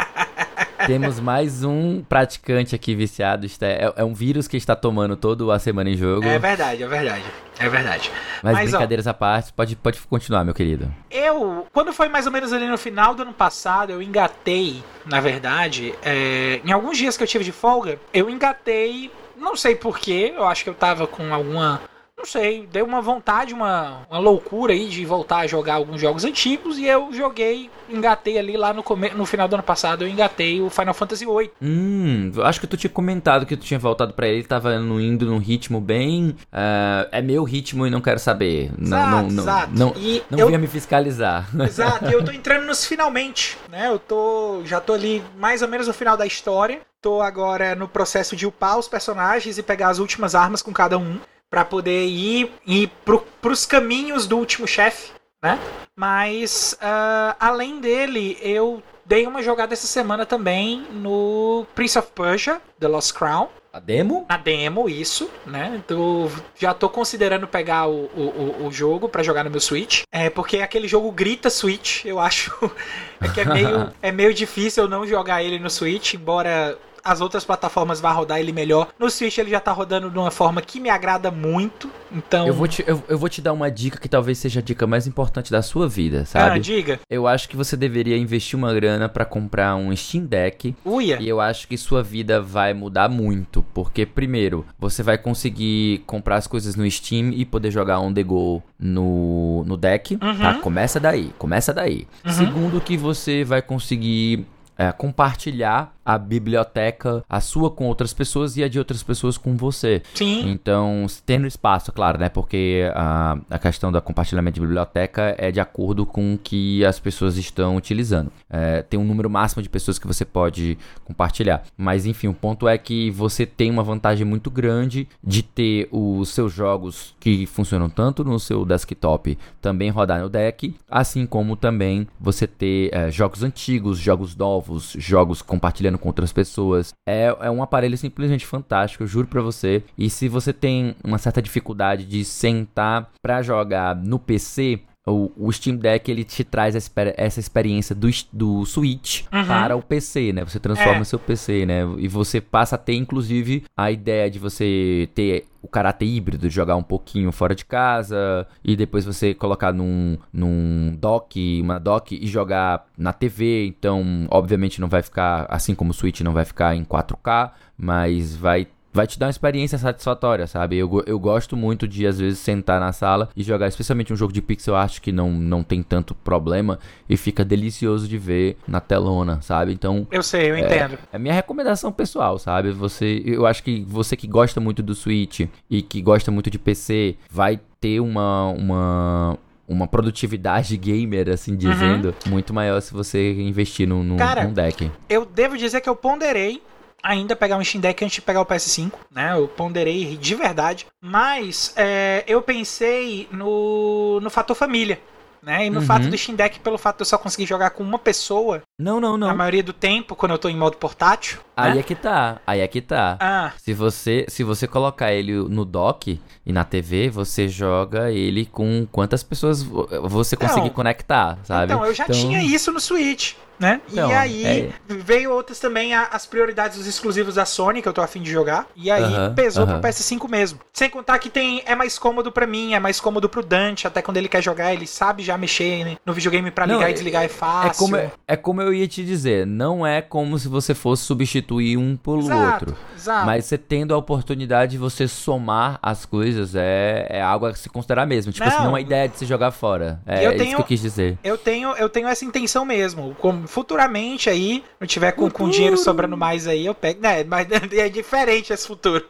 Temos 0.85 1.19
mais 1.19 1.63
um 1.63 2.01
praticante 2.01 2.73
aqui 2.73 2.95
viciado. 2.95 3.45
É, 3.61 3.93
é, 3.97 4.03
um 4.03 4.13
vírus 4.13 4.47
que 4.47 4.55
está 4.55 4.75
tomando 4.75 5.15
toda 5.15 5.53
a 5.53 5.59
semana 5.59 5.89
em 5.89 5.97
jogo. 5.97 6.25
É 6.25 6.39
verdade, 6.39 6.81
é 6.83 6.87
verdade. 6.87 7.23
É 7.59 7.67
verdade. 7.67 8.11
Mas, 8.41 8.53
Mas 8.53 8.69
brincadeiras 8.69 9.05
ó, 9.05 9.09
à 9.09 9.13
parte, 9.13 9.51
pode, 9.51 9.75
pode 9.75 9.99
continuar, 10.01 10.45
meu 10.45 10.53
querido. 10.53 10.91
Eu, 11.11 11.67
quando 11.73 11.91
foi 11.91 12.07
mais 12.07 12.25
ou 12.25 12.31
menos 12.31 12.53
ali 12.53 12.67
no 12.67 12.77
final 12.77 13.13
do 13.13 13.23
ano 13.23 13.33
passado, 13.33 13.91
eu 13.91 14.01
engatei, 14.01 14.81
na 15.05 15.19
verdade, 15.19 15.93
é, 16.01 16.61
em 16.63 16.71
alguns 16.71 16.97
dias 16.97 17.17
que 17.17 17.23
eu 17.23 17.27
tive 17.27 17.43
de 17.43 17.51
folga, 17.51 17.99
eu 18.13 18.29
engatei, 18.29 19.11
não 19.37 19.57
sei 19.57 19.75
porquê, 19.75 20.33
eu 20.35 20.45
acho 20.47 20.63
que 20.63 20.69
eu 20.69 20.73
tava 20.73 21.05
com 21.05 21.33
alguma 21.33 21.81
não 22.19 22.25
sei, 22.25 22.67
deu 22.69 22.85
uma 22.85 23.01
vontade, 23.01 23.53
uma, 23.53 24.05
uma 24.09 24.19
loucura 24.19 24.73
aí 24.73 24.89
de 24.89 25.05
voltar 25.05 25.37
a 25.37 25.47
jogar 25.47 25.75
alguns 25.75 26.01
jogos 26.01 26.25
antigos 26.25 26.77
e 26.77 26.85
eu 26.85 27.13
joguei, 27.13 27.69
engatei 27.89 28.37
ali 28.37 28.57
lá 28.57 28.73
no, 28.73 28.83
come, 28.83 29.09
no 29.11 29.25
final 29.25 29.47
do 29.47 29.53
ano 29.53 29.63
passado, 29.63 30.03
eu 30.03 30.07
engatei 30.09 30.61
o 30.61 30.69
Final 30.69 30.93
Fantasy 30.93 31.25
VIII. 31.25 31.51
Hum, 31.61 32.31
acho 32.43 32.59
que 32.59 32.67
tu 32.67 32.75
tinha 32.75 32.89
comentado 32.89 33.45
que 33.45 33.55
tu 33.55 33.65
tinha 33.65 33.79
voltado 33.79 34.13
para 34.13 34.27
ele, 34.27 34.43
tava 34.43 34.75
indo 34.75 35.25
num 35.25 35.37
ritmo 35.37 35.79
bem. 35.79 36.35
Uh, 36.51 37.07
é 37.09 37.21
meu 37.21 37.45
ritmo 37.45 37.87
e 37.87 37.89
não 37.89 38.01
quero 38.01 38.19
saber. 38.19 38.69
Exato, 38.79 39.11
não, 39.11 39.21
não, 39.21 39.43
exato. 39.43 39.71
Não, 39.73 39.93
e 39.95 40.21
não, 40.29 40.37
não 40.37 40.39
eu, 40.39 40.47
venha 40.47 40.59
me 40.59 40.67
fiscalizar. 40.67 41.47
Exato, 41.65 42.05
e 42.05 42.11
eu 42.11 42.23
tô 42.23 42.31
entrando 42.33 42.65
nos 42.65 42.85
finalmente, 42.85 43.57
né? 43.69 43.87
Eu 43.87 43.97
tô. 43.97 44.61
Já 44.65 44.81
tô 44.81 44.93
ali 44.93 45.23
mais 45.37 45.61
ou 45.61 45.69
menos 45.69 45.87
no 45.87 45.93
final 45.93 46.17
da 46.17 46.25
história. 46.25 46.81
Tô 47.01 47.21
agora 47.21 47.75
no 47.75 47.87
processo 47.87 48.35
de 48.35 48.45
upar 48.45 48.77
os 48.77 48.89
personagens 48.89 49.57
e 49.57 49.63
pegar 49.63 49.87
as 49.87 49.99
últimas 49.99 50.35
armas 50.35 50.61
com 50.61 50.73
cada 50.73 50.97
um 50.97 51.17
para 51.49 51.65
poder 51.65 52.05
ir, 52.05 52.51
ir 52.65 52.89
pro, 53.03 53.19
pros 53.41 53.65
caminhos 53.65 54.27
do 54.27 54.37
último 54.37 54.67
chefe, 54.67 55.11
né? 55.41 55.57
Mas 55.95 56.77
uh, 56.81 57.35
além 57.39 57.79
dele, 57.79 58.37
eu 58.41 58.81
dei 59.05 59.25
uma 59.25 59.41
jogada 59.41 59.73
essa 59.73 59.87
semana 59.87 60.25
também 60.25 60.85
no 60.91 61.65
Prince 61.73 61.97
of 61.97 62.09
Persia, 62.13 62.61
The 62.79 62.87
Lost 62.87 63.13
Crown. 63.13 63.49
A 63.71 63.79
demo? 63.79 64.25
A 64.27 64.35
demo, 64.35 64.89
isso, 64.89 65.29
né? 65.45 65.81
Tô, 65.87 66.27
já 66.55 66.73
tô 66.73 66.89
considerando 66.89 67.47
pegar 67.47 67.87
o, 67.87 68.05
o, 68.05 68.65
o 68.65 68.71
jogo 68.71 69.07
para 69.07 69.21
jogar 69.21 69.43
no 69.43 69.51
meu 69.51 69.59
Switch. 69.59 70.01
É, 70.11 70.27
porque 70.27 70.57
aquele 70.57 70.87
jogo 70.87 71.11
grita 71.11 71.51
Switch, 71.51 72.03
eu 72.03 72.19
acho. 72.19 72.51
é 73.21 73.27
que 73.29 73.41
é 73.41 73.45
meio, 73.45 73.93
é 74.01 74.11
meio 74.11 74.33
difícil 74.33 74.83
eu 74.83 74.89
não 74.89 75.05
jogar 75.05 75.43
ele 75.43 75.59
no 75.59 75.69
Switch, 75.69 76.15
embora 76.15 76.77
as 77.03 77.21
outras 77.21 77.45
plataformas 77.45 77.99
vão 78.01 78.13
rodar 78.13 78.39
ele 78.39 78.51
melhor. 78.51 78.89
No 78.97 79.09
Switch 79.09 79.37
ele 79.37 79.51
já 79.51 79.59
tá 79.59 79.71
rodando 79.71 80.09
de 80.09 80.17
uma 80.17 80.31
forma 80.31 80.61
que 80.61 80.79
me 80.79 80.89
agrada 80.89 81.31
muito. 81.31 81.89
Então. 82.11 82.47
Eu 82.47 82.53
vou 82.53 82.67
te, 82.67 82.83
eu, 82.87 83.01
eu 83.07 83.17
vou 83.17 83.29
te 83.29 83.41
dar 83.41 83.53
uma 83.53 83.69
dica 83.69 83.99
que 83.99 84.09
talvez 84.09 84.37
seja 84.37 84.59
a 84.59 84.63
dica 84.63 84.87
mais 84.87 85.07
importante 85.07 85.51
da 85.51 85.61
sua 85.61 85.87
vida, 85.87 86.25
sabe? 86.25 86.55
Ah, 86.55 86.57
diga. 86.57 86.99
Eu 87.09 87.27
acho 87.27 87.47
que 87.47 87.55
você 87.55 87.77
deveria 87.77 88.17
investir 88.17 88.57
uma 88.57 88.73
grana 88.73 89.07
para 89.07 89.25
comprar 89.25 89.75
um 89.75 89.95
Steam 89.95 90.25
Deck. 90.25 90.75
Uia. 90.83 91.17
E 91.21 91.27
eu 91.27 91.39
acho 91.39 91.67
que 91.67 91.77
sua 91.77 92.01
vida 92.01 92.41
vai 92.41 92.73
mudar 92.73 93.09
muito. 93.09 93.63
Porque, 93.73 94.05
primeiro, 94.05 94.65
você 94.77 95.03
vai 95.03 95.17
conseguir 95.17 96.03
comprar 96.05 96.37
as 96.37 96.47
coisas 96.47 96.75
no 96.75 96.89
Steam 96.89 97.31
e 97.31 97.45
poder 97.45 97.71
jogar 97.71 97.99
on 97.99 98.13
the 98.13 98.23
go 98.23 98.61
no, 98.79 99.63
no 99.65 99.77
deck. 99.77 100.17
Uhum. 100.21 100.37
Tá? 100.37 100.53
Começa 100.55 100.99
daí. 100.99 101.31
Começa 101.37 101.73
daí. 101.73 102.07
Uhum. 102.25 102.31
Segundo, 102.31 102.81
que 102.81 102.97
você 102.97 103.43
vai 103.43 103.61
conseguir 103.61 104.45
é, 104.77 104.93
compartilhar 104.93 105.93
a 106.09 106.17
biblioteca, 106.17 107.23
a 107.29 107.39
sua 107.39 107.69
com 107.69 107.85
outras 107.85 108.13
pessoas 108.13 108.57
e 108.57 108.63
a 108.63 108.67
de 108.67 108.79
outras 108.79 109.03
pessoas 109.03 109.37
com 109.37 109.55
você. 109.55 110.01
Sim. 110.15 110.49
Então, 110.49 111.05
tendo 111.23 111.45
espaço, 111.45 111.91
claro, 111.91 112.17
né? 112.17 112.29
Porque 112.29 112.89
a, 112.95 113.37
a 113.47 113.59
questão 113.59 113.91
do 113.91 114.01
compartilhamento 114.01 114.55
de 114.55 114.61
biblioteca 114.61 115.35
é 115.37 115.51
de 115.51 115.59
acordo 115.59 116.07
com 116.07 116.33
o 116.33 116.37
que 116.39 116.83
as 116.83 116.99
pessoas 116.99 117.37
estão 117.37 117.75
utilizando. 117.75 118.31
É, 118.49 118.81
tem 118.81 118.99
um 118.99 119.03
número 119.03 119.29
máximo 119.29 119.61
de 119.61 119.69
pessoas 119.69 119.99
que 119.99 120.07
você 120.07 120.25
pode 120.25 120.79
compartilhar. 121.05 121.61
Mas, 121.77 122.07
enfim, 122.07 122.27
o 122.27 122.33
ponto 122.33 122.67
é 122.67 122.75
que 122.75 123.11
você 123.11 123.45
tem 123.45 123.69
uma 123.69 123.83
vantagem 123.83 124.25
muito 124.25 124.49
grande 124.49 125.07
de 125.23 125.43
ter 125.43 125.87
os 125.91 126.29
seus 126.29 126.51
jogos 126.51 127.13
que 127.19 127.45
funcionam 127.45 127.87
tanto 127.87 128.23
no 128.23 128.39
seu 128.39 128.65
desktop 128.65 129.37
também 129.61 129.91
rodar 129.91 130.21
no 130.21 130.29
deck, 130.29 130.73
assim 130.89 131.27
como 131.27 131.55
também 131.55 132.07
você 132.19 132.47
ter 132.47 132.89
é, 132.91 133.11
jogos 133.11 133.43
antigos, 133.43 133.99
jogos 133.99 134.35
novos, 134.35 134.95
jogos 134.97 135.43
compartilhando 135.43 135.98
com 135.99 136.09
outras 136.09 136.33
pessoas. 136.33 136.93
É, 137.07 137.35
é 137.41 137.51
um 137.51 137.61
aparelho 137.61 137.97
simplesmente 137.97 138.45
fantástico, 138.45 139.05
juro 139.05 139.27
pra 139.27 139.41
você. 139.41 139.83
E 139.97 140.09
se 140.09 140.27
você 140.27 140.51
tem 140.53 140.95
uma 141.03 141.17
certa 141.17 141.41
dificuldade 141.41 142.05
de 142.05 142.23
sentar 142.25 143.11
pra 143.21 143.41
jogar 143.41 143.95
no 143.95 144.17
PC, 144.17 144.79
o, 145.09 145.31
o, 145.35 145.51
Steam 145.51 145.77
Deck 145.77 146.09
ele 146.09 146.23
te 146.23 146.43
traz 146.43 146.75
essa 146.75 147.39
experiência 147.39 147.95
do, 147.95 148.09
do 148.31 148.65
Switch 148.65 149.23
uhum. 149.31 149.45
para 149.45 149.75
o 149.75 149.81
PC, 149.81 150.33
né? 150.33 150.43
Você 150.43 150.59
transforma 150.59 151.01
é. 151.01 151.03
seu 151.03 151.19
PC, 151.19 151.65
né? 151.65 151.81
E 151.97 152.07
você 152.07 152.39
passa 152.39 152.75
a 152.75 152.77
ter, 152.77 152.95
inclusive, 152.95 153.63
a 153.75 153.91
ideia 153.91 154.29
de 154.29 154.39
você 154.39 155.09
ter 155.13 155.45
o 155.61 155.67
caráter 155.67 156.05
híbrido, 156.05 156.47
de 156.47 156.55
jogar 156.55 156.75
um 156.75 156.83
pouquinho 156.83 157.31
fora 157.31 157.53
de 157.53 157.65
casa 157.65 158.47
e 158.63 158.75
depois 158.75 159.03
você 159.03 159.33
colocar 159.33 159.73
num, 159.73 160.17
num 160.31 160.95
dock, 160.97 161.61
uma 161.61 161.79
dock 161.79 162.15
e 162.15 162.25
jogar 162.27 162.87
na 162.97 163.11
TV. 163.11 163.65
Então, 163.65 164.27
obviamente, 164.29 164.79
não 164.79 164.87
vai 164.87 165.01
ficar, 165.01 165.45
assim 165.49 165.75
como 165.75 165.91
o 165.91 165.93
Switch 165.93 166.21
não 166.21 166.33
vai 166.33 166.45
ficar 166.45 166.75
em 166.75 166.83
4K, 166.83 167.51
mas 167.77 168.35
vai 168.35 168.67
vai 168.93 169.07
te 169.07 169.19
dar 169.19 169.27
uma 169.27 169.31
experiência 169.31 169.77
satisfatória, 169.77 170.47
sabe? 170.47 170.77
Eu, 170.77 171.03
eu 171.05 171.19
gosto 171.19 171.55
muito 171.55 171.87
de, 171.87 172.05
às 172.05 172.19
vezes, 172.19 172.39
sentar 172.39 172.79
na 172.79 172.91
sala 172.91 173.29
e 173.35 173.43
jogar, 173.43 173.67
especialmente 173.67 174.11
um 174.11 174.15
jogo 174.15 174.33
de 174.33 174.41
pixel 174.41 174.75
art 174.75 174.99
que 174.99 175.11
não, 175.11 175.31
não 175.31 175.63
tem 175.63 175.83
tanto 175.83 176.15
problema 176.15 176.79
e 177.07 177.15
fica 177.15 177.45
delicioso 177.45 178.07
de 178.07 178.17
ver 178.17 178.57
na 178.67 178.79
telona, 178.79 179.41
sabe? 179.41 179.73
Então. 179.73 180.07
Eu 180.11 180.23
sei, 180.23 180.49
eu 180.49 180.55
é, 180.55 180.59
entendo. 180.61 180.97
É 181.11 181.19
minha 181.19 181.33
recomendação 181.33 181.91
pessoal, 181.91 182.39
sabe? 182.39 182.71
Você, 182.71 183.21
eu 183.25 183.45
acho 183.45 183.63
que 183.63 183.85
você 183.87 184.15
que 184.15 184.27
gosta 184.27 184.59
muito 184.59 184.81
do 184.81 184.95
Switch 184.95 185.41
e 185.69 185.81
que 185.81 186.01
gosta 186.01 186.31
muito 186.31 186.49
de 186.49 186.57
PC 186.57 187.15
vai 187.29 187.59
ter 187.79 187.99
uma, 187.99 188.49
uma, 188.49 189.37
uma 189.67 189.87
produtividade 189.87 190.75
gamer, 190.77 191.29
assim 191.29 191.55
dizendo, 191.55 192.13
uhum. 192.25 192.31
muito 192.31 192.53
maior 192.53 192.81
se 192.81 192.93
você 192.93 193.33
investir 193.33 193.87
num, 193.87 194.03
num, 194.03 194.17
Cara, 194.17 194.43
num 194.43 194.53
deck. 194.53 194.91
Eu 195.07 195.25
devo 195.25 195.57
dizer 195.57 195.81
que 195.81 195.89
eu 195.89 195.95
ponderei 195.95 196.61
ainda 197.03 197.35
pegar 197.35 197.57
um 197.57 197.63
Steam 197.63 197.81
Deck 197.81 198.03
antes 198.03 198.15
de 198.15 198.21
pegar 198.21 198.41
o 198.41 198.45
PS5, 198.45 198.91
né? 199.11 199.33
Eu 199.33 199.47
ponderei 199.47 200.17
de 200.17 200.35
verdade. 200.35 200.85
Mas 201.01 201.73
é, 201.75 202.23
eu 202.27 202.41
pensei 202.41 203.27
no, 203.31 204.19
no 204.21 204.29
fator 204.29 204.55
família. 204.55 204.99
Né? 205.41 205.67
E 205.67 205.69
no 205.69 205.79
uhum. 205.79 205.85
fato 205.85 206.09
do 206.09 206.17
Steam 206.17 206.35
Deck, 206.35 206.59
pelo 206.59 206.77
fato 206.77 206.97
de 206.97 207.01
eu 207.03 207.05
só 207.05 207.17
conseguir 207.17 207.45
jogar 207.45 207.69
com 207.69 207.81
uma 207.81 207.97
pessoa. 207.97 208.61
Não, 208.77 208.99
não, 208.99 209.17
não. 209.17 209.29
A 209.29 209.33
maioria 209.33 209.63
do 209.63 209.71
tempo, 209.71 210.15
quando 210.15 210.33
eu 210.33 210.37
tô 210.37 210.49
em 210.49 210.57
modo 210.57 210.75
portátil. 210.75 211.39
Aí 211.55 211.75
né? 211.75 211.79
é 211.79 211.83
que 211.83 211.95
tá. 211.95 212.41
Aí 212.45 212.59
é 212.59 212.67
que 212.67 212.81
tá. 212.81 213.17
Ah. 213.21 213.53
Se 213.57 213.73
você, 213.73 214.25
se 214.27 214.43
você 214.43 214.67
colocar 214.67 215.13
ele 215.13 215.33
no 215.33 215.63
dock 215.63 216.19
e 216.45 216.51
na 216.51 216.65
TV, 216.65 217.09
você 217.09 217.47
joga 217.47 218.11
ele 218.11 218.45
com 218.45 218.85
quantas 218.91 219.23
pessoas 219.23 219.63
você 219.63 220.35
conseguir 220.35 220.71
conectar, 220.71 221.39
sabe? 221.43 221.71
Então, 221.71 221.85
eu 221.85 221.93
já 221.93 222.03
então... 222.03 222.15
tinha 222.15 222.43
isso 222.43 222.71
no 222.71 222.79
Switch. 222.81 223.35
Né? 223.59 223.81
Então, 223.91 224.09
e 224.09 224.13
aí 224.13 224.45
é... 224.45 224.71
veio 224.87 225.31
outras 225.31 225.59
também 225.59 225.93
as 225.93 226.25
prioridades 226.25 226.77
dos 226.77 226.87
exclusivos 226.87 227.35
da 227.35 227.45
Sony, 227.45 227.81
que 227.81 227.87
eu 227.87 227.93
tô 227.93 228.01
afim 228.01 228.21
de 228.21 228.31
jogar. 228.31 228.67
E 228.75 228.89
aí 228.89 229.03
uh 229.03 229.07
-huh, 229.07 229.33
pesou 229.35 229.65
uh 229.65 229.67
-huh. 229.67 229.79
pro 229.79 229.89
PS5 229.89 230.29
mesmo. 230.29 230.59
Sem 230.73 230.89
contar 230.89 231.19
que 231.19 231.29
tem 231.29 231.61
é 231.65 231.75
mais 231.75 231.99
cômodo 231.99 232.31
para 232.31 232.47
mim, 232.47 232.73
é 232.73 232.79
mais 232.79 232.99
cômodo 232.99 233.27
pro 233.27 233.43
Dante, 233.43 233.87
até 233.87 234.01
quando 234.01 234.17
ele 234.17 234.27
quer 234.27 234.41
jogar, 234.41 234.73
ele 234.73 234.87
sabe 234.87 235.23
já 235.23 235.37
mexer 235.37 235.83
né? 235.83 235.97
no 236.05 236.13
videogame 236.13 236.51
para 236.51 236.65
ligar 236.65 236.79
não, 236.79 236.89
e 236.89 236.93
desligar 236.93 237.23
é, 237.23 237.25
é 237.25 237.29
fácil. 237.29 237.69
É 237.69 237.73
como, 237.73 238.11
é 238.27 238.35
como 238.35 238.61
eu 238.61 238.73
ia 238.73 238.87
te 238.87 239.03
dizer, 239.03 239.45
não 239.45 239.85
é 239.85 240.01
como 240.01 240.37
se 240.39 240.47
você 240.47 240.73
fosse 240.73 241.03
substituir 241.03 241.77
um 241.77 241.97
pelo 241.97 242.19
exato, 242.19 242.65
outro. 242.65 242.77
Exato. 242.95 243.25
Mas 243.25 243.45
você 243.45 243.57
tendo 243.57 243.93
a 243.93 243.97
oportunidade 243.97 244.71
de 244.71 244.77
você 244.77 245.07
somar 245.07 245.79
as 245.81 246.05
coisas 246.05 246.55
é, 246.55 247.07
é 247.09 247.21
algo 247.21 247.45
a 247.45 247.53
se 247.53 247.69
considerar 247.69 248.05
mesmo. 248.05 248.31
Tipo 248.31 248.45
não, 248.45 248.55
assim, 248.55 248.63
não 248.63 248.77
é 248.77 248.81
ideia 248.81 249.07
de 249.07 249.17
se 249.17 249.25
jogar 249.25 249.51
fora. 249.51 250.01
É, 250.05 250.25
eu 250.25 250.31
tenho, 250.31 250.43
isso 250.43 250.55
que 250.55 250.61
eu 250.61 250.65
quis 250.65 250.81
dizer. 250.81 251.17
Eu 251.23 251.37
tenho, 251.37 251.71
eu 251.75 251.89
tenho 251.89 252.07
essa 252.07 252.23
intenção 252.25 252.65
mesmo. 252.65 253.15
Como 253.19 253.47
futuramente 253.49 254.29
aí, 254.29 254.63
não 254.79 254.87
tiver 254.87 255.11
com, 255.13 255.29
com 255.29 255.49
dinheiro 255.49 255.75
sobrando 255.75 256.15
mais 256.15 256.47
aí, 256.47 256.65
eu 256.65 256.75
pego. 256.75 257.01
Né, 257.01 257.23
mas 257.23 257.47
é 257.73 257.89
diferente 257.89 258.53
esse 258.53 258.67
futuro. 258.67 259.05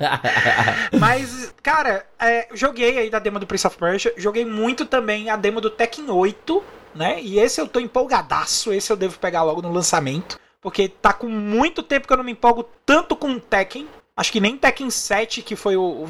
mas, 0.98 1.52
cara, 1.62 2.04
é, 2.18 2.48
joguei 2.52 2.98
aí 2.98 3.10
da 3.10 3.18
demo 3.18 3.38
do 3.38 3.46
Prince 3.46 3.66
of 3.66 3.76
Persia, 3.78 4.12
joguei 4.16 4.44
muito 4.44 4.84
também 4.84 5.30
a 5.30 5.36
demo 5.36 5.60
do 5.60 5.70
Tekken 5.70 6.10
8, 6.10 6.62
né? 6.94 7.20
E 7.22 7.38
esse 7.38 7.60
eu 7.60 7.66
tô 7.66 7.80
empolgadaço, 7.80 8.72
esse 8.72 8.92
eu 8.92 8.96
devo 8.96 9.18
pegar 9.18 9.42
logo 9.42 9.62
no 9.62 9.72
lançamento. 9.72 10.38
Porque 10.60 10.88
tá 10.88 11.12
com 11.12 11.28
muito 11.28 11.82
tempo 11.82 12.06
que 12.06 12.12
eu 12.12 12.16
não 12.16 12.22
me 12.22 12.32
empolgo 12.32 12.68
tanto 12.86 13.16
com 13.16 13.38
Tekken. 13.38 13.88
Acho 14.16 14.30
que 14.30 14.40
nem 14.40 14.56
Tekken 14.56 14.90
7, 14.90 15.42
que 15.42 15.56
foi 15.56 15.76
o, 15.76 16.06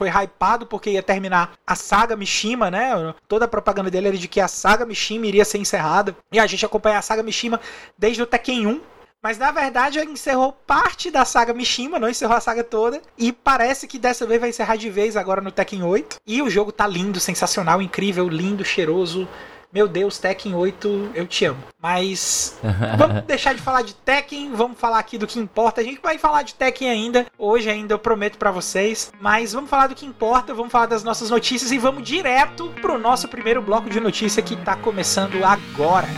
foi 0.00 0.08
hypado 0.08 0.64
porque 0.64 0.88
ia 0.88 1.02
terminar 1.02 1.52
a 1.66 1.76
saga 1.76 2.16
Mishima, 2.16 2.70
né? 2.70 3.14
Toda 3.28 3.44
a 3.44 3.48
propaganda 3.48 3.90
dele 3.90 4.08
era 4.08 4.16
de 4.16 4.28
que 4.28 4.40
a 4.40 4.48
saga 4.48 4.86
Mishima 4.86 5.26
iria 5.26 5.44
ser 5.44 5.58
encerrada. 5.58 6.16
E 6.32 6.40
a 6.40 6.46
gente 6.46 6.64
acompanha 6.64 6.98
a 6.98 7.02
saga 7.02 7.22
Mishima 7.22 7.60
desde 7.98 8.22
o 8.22 8.26
Tekken 8.26 8.66
1. 8.66 8.80
Mas 9.22 9.36
na 9.36 9.50
verdade 9.50 9.98
encerrou 10.00 10.54
parte 10.66 11.10
da 11.10 11.26
saga 11.26 11.52
Mishima, 11.52 11.98
não 11.98 12.08
encerrou 12.08 12.34
a 12.34 12.40
saga 12.40 12.64
toda. 12.64 13.02
E 13.18 13.30
parece 13.30 13.86
que 13.86 13.98
dessa 13.98 14.24
vez 14.24 14.40
vai 14.40 14.48
encerrar 14.48 14.76
de 14.76 14.88
vez 14.88 15.18
agora 15.18 15.42
no 15.42 15.52
Tekken 15.52 15.82
8. 15.82 16.16
E 16.26 16.40
o 16.40 16.48
jogo 16.48 16.72
tá 16.72 16.86
lindo, 16.86 17.20
sensacional, 17.20 17.82
incrível, 17.82 18.26
lindo, 18.26 18.64
cheiroso. 18.64 19.28
Meu 19.72 19.86
Deus, 19.86 20.18
Tekken 20.18 20.54
8, 20.54 21.12
eu 21.14 21.26
te 21.28 21.44
amo. 21.44 21.62
Mas 21.80 22.58
vamos 22.98 23.22
deixar 23.22 23.54
de 23.54 23.62
falar 23.62 23.82
de 23.82 23.94
Tekken, 23.94 24.52
vamos 24.52 24.78
falar 24.78 24.98
aqui 24.98 25.16
do 25.16 25.28
que 25.28 25.38
importa. 25.38 25.80
A 25.80 25.84
gente 25.84 26.00
vai 26.02 26.18
falar 26.18 26.42
de 26.42 26.54
Tekken 26.54 26.90
ainda, 26.90 27.26
hoje 27.38 27.70
ainda 27.70 27.94
eu 27.94 27.98
prometo 27.98 28.36
para 28.36 28.50
vocês. 28.50 29.12
Mas 29.20 29.52
vamos 29.52 29.70
falar 29.70 29.86
do 29.86 29.94
que 29.94 30.04
importa, 30.04 30.52
vamos 30.52 30.72
falar 30.72 30.86
das 30.86 31.04
nossas 31.04 31.30
notícias 31.30 31.70
e 31.70 31.78
vamos 31.78 32.02
direto 32.02 32.68
pro 32.80 32.98
nosso 32.98 33.28
primeiro 33.28 33.62
bloco 33.62 33.88
de 33.88 34.00
notícia 34.00 34.42
que 34.42 34.56
tá 34.56 34.74
começando 34.74 35.44
agora. 35.44 36.08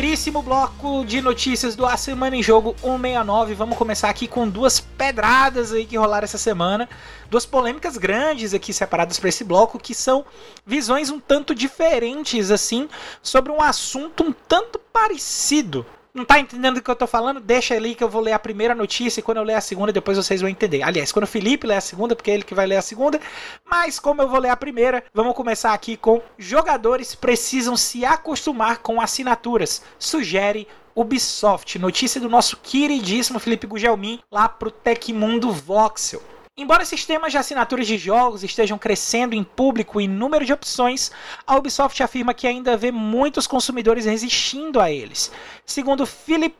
Primeiríssimo 0.00 0.40
bloco 0.40 1.04
de 1.04 1.20
notícias 1.20 1.76
do 1.76 1.84
A 1.84 1.94
Semana 1.94 2.34
em 2.34 2.42
Jogo 2.42 2.74
169. 2.80 3.52
Vamos 3.52 3.76
começar 3.76 4.08
aqui 4.08 4.26
com 4.26 4.48
duas 4.48 4.80
pedradas 4.80 5.74
aí 5.74 5.84
que 5.84 5.98
rolaram 5.98 6.24
essa 6.24 6.38
semana. 6.38 6.88
Duas 7.28 7.44
polêmicas 7.44 7.98
grandes 7.98 8.54
aqui 8.54 8.72
separadas 8.72 9.20
para 9.20 9.28
esse 9.28 9.44
bloco, 9.44 9.78
que 9.78 9.94
são 9.94 10.24
visões 10.64 11.10
um 11.10 11.20
tanto 11.20 11.54
diferentes, 11.54 12.50
assim, 12.50 12.88
sobre 13.22 13.52
um 13.52 13.60
assunto 13.60 14.24
um 14.24 14.32
tanto 14.32 14.78
parecido 14.78 15.84
não 16.12 16.24
tá 16.24 16.38
entendendo 16.38 16.78
o 16.78 16.82
que 16.82 16.90
eu 16.90 16.96
tô 16.96 17.06
falando? 17.06 17.40
Deixa 17.40 17.74
ali 17.74 17.94
que 17.94 18.02
eu 18.02 18.08
vou 18.08 18.20
ler 18.20 18.32
a 18.32 18.38
primeira 18.38 18.74
notícia 18.74 19.20
e 19.20 19.22
quando 19.22 19.38
eu 19.38 19.44
ler 19.44 19.54
a 19.54 19.60
segunda, 19.60 19.92
depois 19.92 20.16
vocês 20.16 20.40
vão 20.40 20.50
entender. 20.50 20.82
Aliás, 20.82 21.12
quando 21.12 21.24
o 21.24 21.28
Felipe 21.28 21.66
ler 21.66 21.76
a 21.76 21.80
segunda, 21.80 22.16
porque 22.16 22.30
é 22.30 22.34
ele 22.34 22.42
que 22.42 22.54
vai 22.54 22.66
ler 22.66 22.76
a 22.76 22.82
segunda. 22.82 23.20
Mas 23.64 23.98
como 24.00 24.20
eu 24.20 24.28
vou 24.28 24.40
ler 24.40 24.50
a 24.50 24.56
primeira, 24.56 25.04
vamos 25.14 25.34
começar 25.34 25.72
aqui 25.72 25.96
com 25.96 26.20
jogadores 26.38 27.14
precisam 27.14 27.76
se 27.76 28.04
acostumar 28.04 28.78
com 28.78 29.00
assinaturas. 29.00 29.82
Sugere 29.98 30.66
Ubisoft. 30.94 31.78
Notícia 31.78 32.20
do 32.20 32.28
nosso 32.28 32.56
queridíssimo 32.56 33.38
Felipe 33.38 33.66
Gugelmin 33.66 34.20
lá 34.30 34.48
pro 34.48 34.70
Tecmundo 34.70 35.52
Voxel. 35.52 36.22
Embora 36.56 36.84
sistemas 36.84 37.32
de 37.32 37.38
assinaturas 37.38 37.86
de 37.86 37.96
jogos 37.96 38.44
estejam 38.44 38.76
crescendo 38.76 39.34
em 39.34 39.42
público 39.42 40.00
e 40.00 40.06
número 40.06 40.44
de 40.44 40.52
opções, 40.52 41.10
a 41.46 41.56
Ubisoft 41.56 42.02
afirma 42.02 42.34
que 42.34 42.46
ainda 42.46 42.76
vê 42.76 42.90
muitos 42.90 43.46
consumidores 43.46 44.04
resistindo 44.04 44.78
a 44.80 44.90
eles. 44.90 45.32
Segundo 45.64 46.04
Philip 46.04 46.54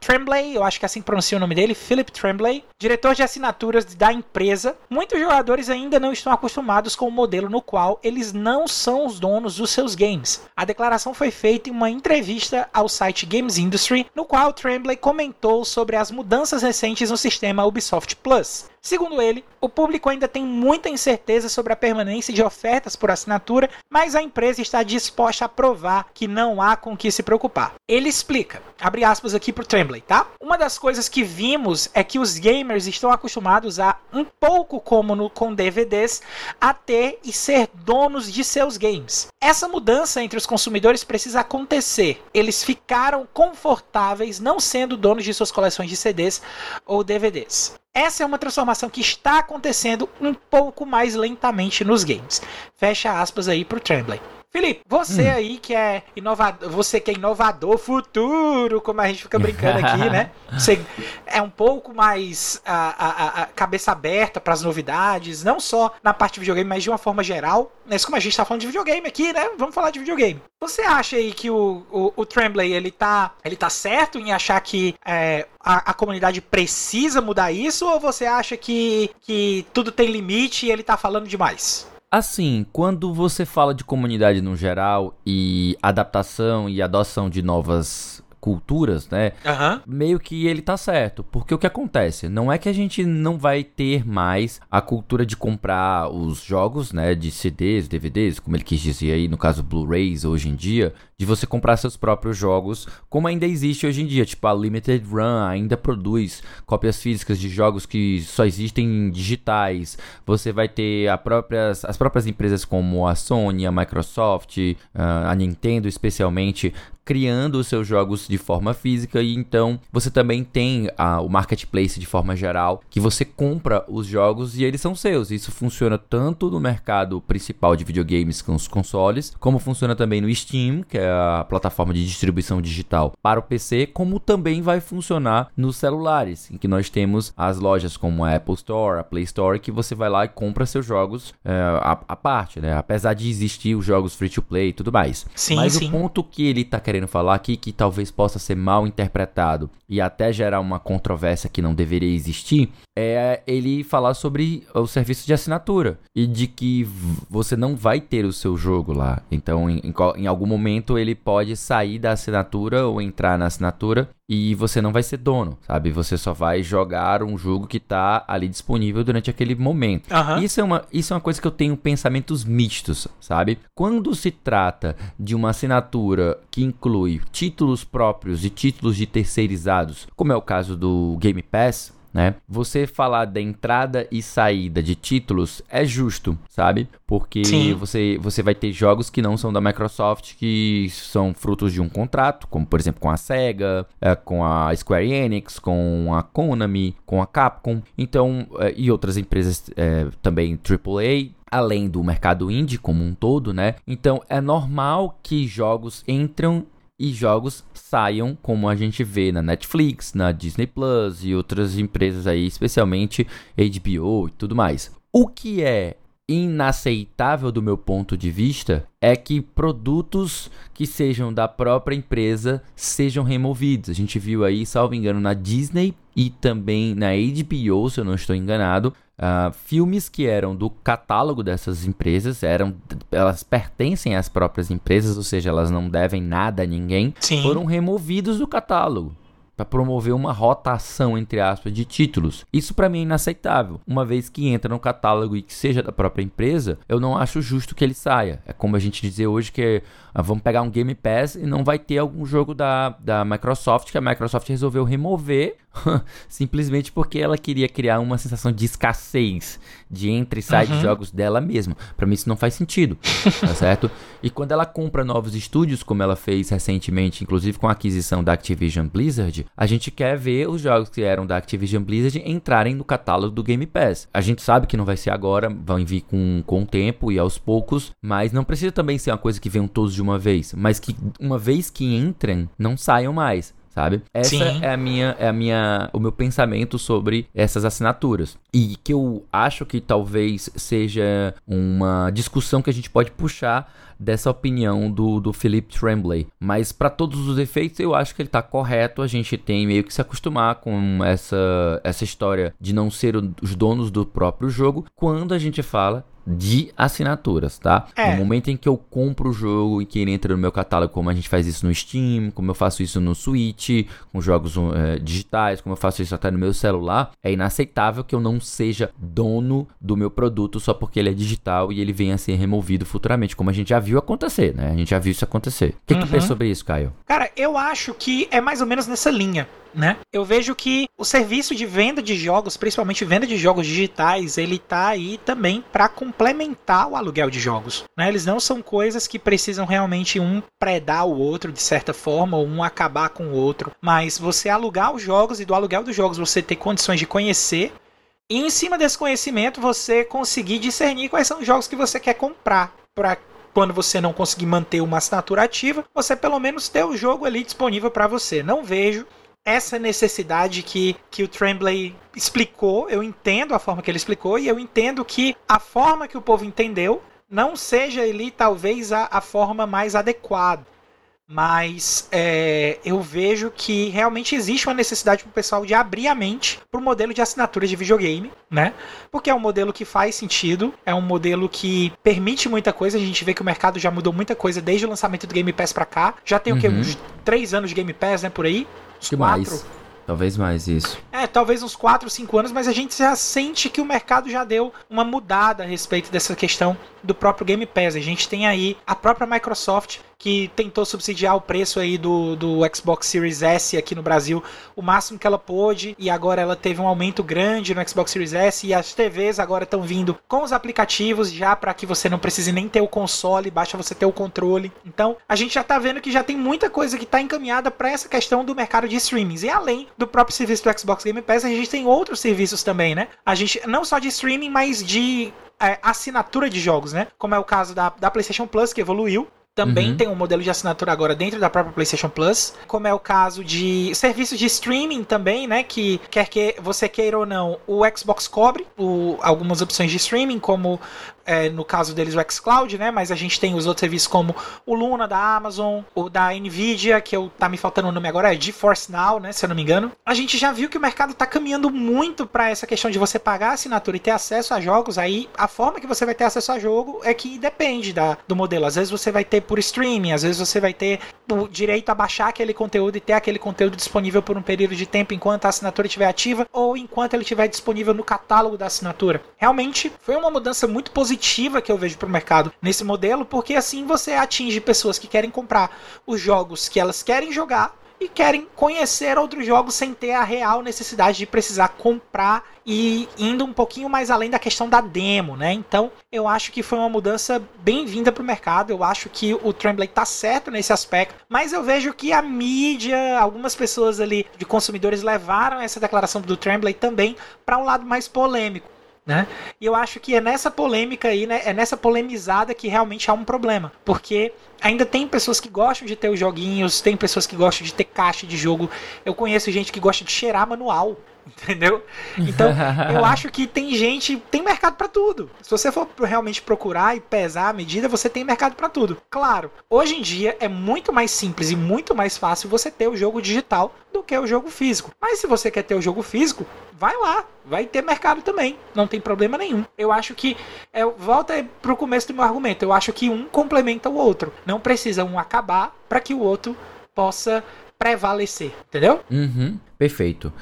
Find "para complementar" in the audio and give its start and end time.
335.72-336.88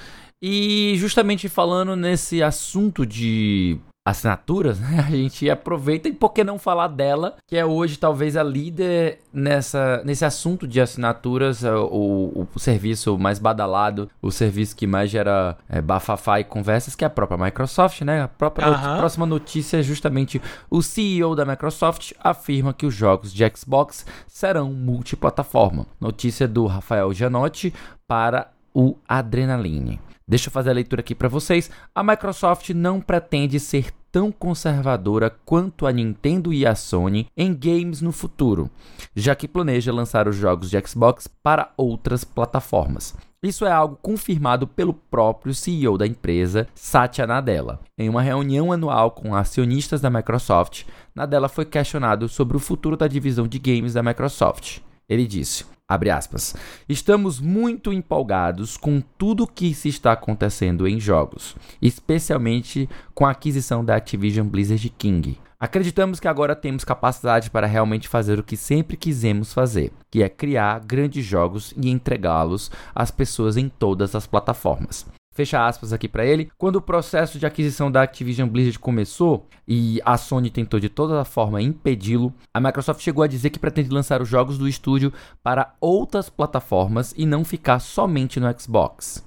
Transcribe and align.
E 0.42 0.94
justamente 0.96 1.48
falando 1.48 1.96
nesse 1.96 2.42
assunto 2.42 3.06
de 3.06 3.78
assinaturas, 4.06 4.78
né? 4.78 5.04
A 5.04 5.10
gente 5.10 5.50
aproveita 5.50 6.08
e 6.08 6.12
por 6.12 6.32
que 6.32 6.44
não 6.44 6.58
falar 6.58 6.86
dela, 6.86 7.36
que 7.48 7.56
é 7.56 7.66
hoje 7.66 7.98
talvez 7.98 8.36
a 8.36 8.42
líder 8.42 9.18
nessa, 9.32 10.00
nesse 10.04 10.24
assunto 10.24 10.66
de 10.68 10.80
assinaturas, 10.80 11.64
é, 11.64 11.74
o, 11.74 12.46
o 12.54 12.58
serviço 12.58 13.18
mais 13.18 13.40
badalado, 13.40 14.08
o 14.22 14.30
serviço 14.30 14.76
que 14.76 14.86
mais 14.86 15.10
gera 15.10 15.58
é, 15.68 15.82
bafafá 15.82 16.38
e 16.38 16.44
conversas, 16.44 16.94
que 16.94 17.02
é 17.02 17.08
a 17.08 17.10
própria 17.10 17.36
Microsoft, 17.36 18.02
né? 18.02 18.22
A 18.22 18.28
própria 18.28 18.96
próxima 18.98 19.26
notícia 19.26 19.78
é 19.78 19.82
justamente 19.82 20.40
o 20.70 20.80
CEO 20.82 21.34
da 21.34 21.44
Microsoft 21.44 22.12
afirma 22.20 22.72
que 22.72 22.86
os 22.86 22.94
jogos 22.94 23.32
de 23.32 23.44
Xbox 23.56 24.06
serão 24.28 24.72
multiplataforma. 24.72 25.86
Notícia 26.00 26.46
do 26.46 26.66
Rafael 26.66 27.12
Janotti 27.12 27.74
para 28.06 28.52
o 28.72 28.96
Adrenaline. 29.08 29.98
Deixa 30.28 30.48
eu 30.48 30.52
fazer 30.52 30.70
a 30.70 30.74
leitura 30.74 31.00
aqui 31.00 31.14
para 31.14 31.28
vocês. 31.28 31.70
A 31.94 32.02
Microsoft 32.02 32.70
não 32.70 33.00
pretende 33.00 33.60
ser 33.60 33.92
tão 34.10 34.32
conservadora 34.32 35.30
quanto 35.44 35.86
a 35.86 35.92
Nintendo 35.92 36.52
e 36.52 36.66
a 36.66 36.74
Sony 36.74 37.28
em 37.36 37.54
games 37.54 38.00
no 38.00 38.10
futuro, 38.10 38.68
já 39.14 39.36
que 39.36 39.46
planeja 39.46 39.92
lançar 39.92 40.26
os 40.26 40.34
jogos 40.34 40.68
de 40.68 40.80
Xbox 40.84 41.28
para 41.28 41.72
outras 41.76 42.24
plataformas. 42.24 43.14
Isso 43.40 43.64
é 43.64 43.70
algo 43.70 43.96
confirmado 44.02 44.66
pelo 44.66 44.94
próprio 44.94 45.54
CEO 45.54 45.96
da 45.96 46.06
empresa, 46.06 46.66
Satya 46.74 47.24
Nadella. 47.24 47.78
Em 47.96 48.08
uma 48.08 48.22
reunião 48.22 48.72
anual 48.72 49.12
com 49.12 49.32
acionistas 49.32 50.00
da 50.00 50.10
Microsoft, 50.10 50.84
Nadella 51.14 51.48
foi 51.48 51.64
questionado 51.64 52.28
sobre 52.28 52.56
o 52.56 52.60
futuro 52.60 52.96
da 52.96 53.06
divisão 53.06 53.46
de 53.46 53.60
games 53.60 53.92
da 53.92 54.02
Microsoft. 54.02 54.78
Ele 55.08 55.24
disse: 55.24 55.64
Abre 55.88 56.10
aspas. 56.10 56.52
Estamos 56.88 57.38
muito 57.38 57.92
empolgados 57.92 58.76
com 58.76 59.00
tudo 59.00 59.46
que 59.46 59.72
se 59.72 59.88
está 59.88 60.12
acontecendo 60.12 60.88
em 60.88 60.98
jogos, 60.98 61.54
especialmente 61.80 62.88
com 63.14 63.24
a 63.24 63.30
aquisição 63.30 63.84
da 63.84 63.94
Activision 63.94 64.48
Blizzard 64.48 64.88
King. 64.90 65.38
Acreditamos 65.60 66.18
que 66.18 66.26
agora 66.26 66.56
temos 66.56 66.84
capacidade 66.84 67.50
para 67.50 67.68
realmente 67.68 68.08
fazer 68.08 68.38
o 68.38 68.42
que 68.42 68.56
sempre 68.56 68.96
quisemos 68.96 69.54
fazer, 69.54 69.92
que 70.10 70.24
é 70.24 70.28
criar 70.28 70.80
grandes 70.80 71.24
jogos 71.24 71.72
e 71.76 71.88
entregá-los 71.88 72.70
às 72.92 73.12
pessoas 73.12 73.56
em 73.56 73.68
todas 73.68 74.14
as 74.16 74.26
plataformas 74.26 75.06
fecha 75.36 75.64
aspas 75.64 75.92
aqui 75.92 76.08
para 76.08 76.24
ele. 76.24 76.50
Quando 76.56 76.76
o 76.76 76.82
processo 76.82 77.38
de 77.38 77.44
aquisição 77.44 77.92
da 77.92 78.02
Activision 78.02 78.48
Blizzard 78.48 78.78
começou 78.78 79.46
e 79.68 80.00
a 80.04 80.16
Sony 80.16 80.50
tentou 80.50 80.80
de 80.80 80.88
toda 80.88 81.24
forma 81.24 81.60
impedi-lo, 81.60 82.32
a 82.52 82.60
Microsoft 82.60 83.02
chegou 83.02 83.22
a 83.22 83.28
dizer 83.28 83.50
que 83.50 83.58
pretende 83.58 83.90
lançar 83.90 84.22
os 84.22 84.28
jogos 84.28 84.56
do 84.56 84.66
estúdio 84.66 85.12
para 85.42 85.74
outras 85.80 86.30
plataformas 86.30 87.14
e 87.16 87.26
não 87.26 87.44
ficar 87.44 87.78
somente 87.78 88.40
no 88.40 88.58
Xbox. 88.58 89.24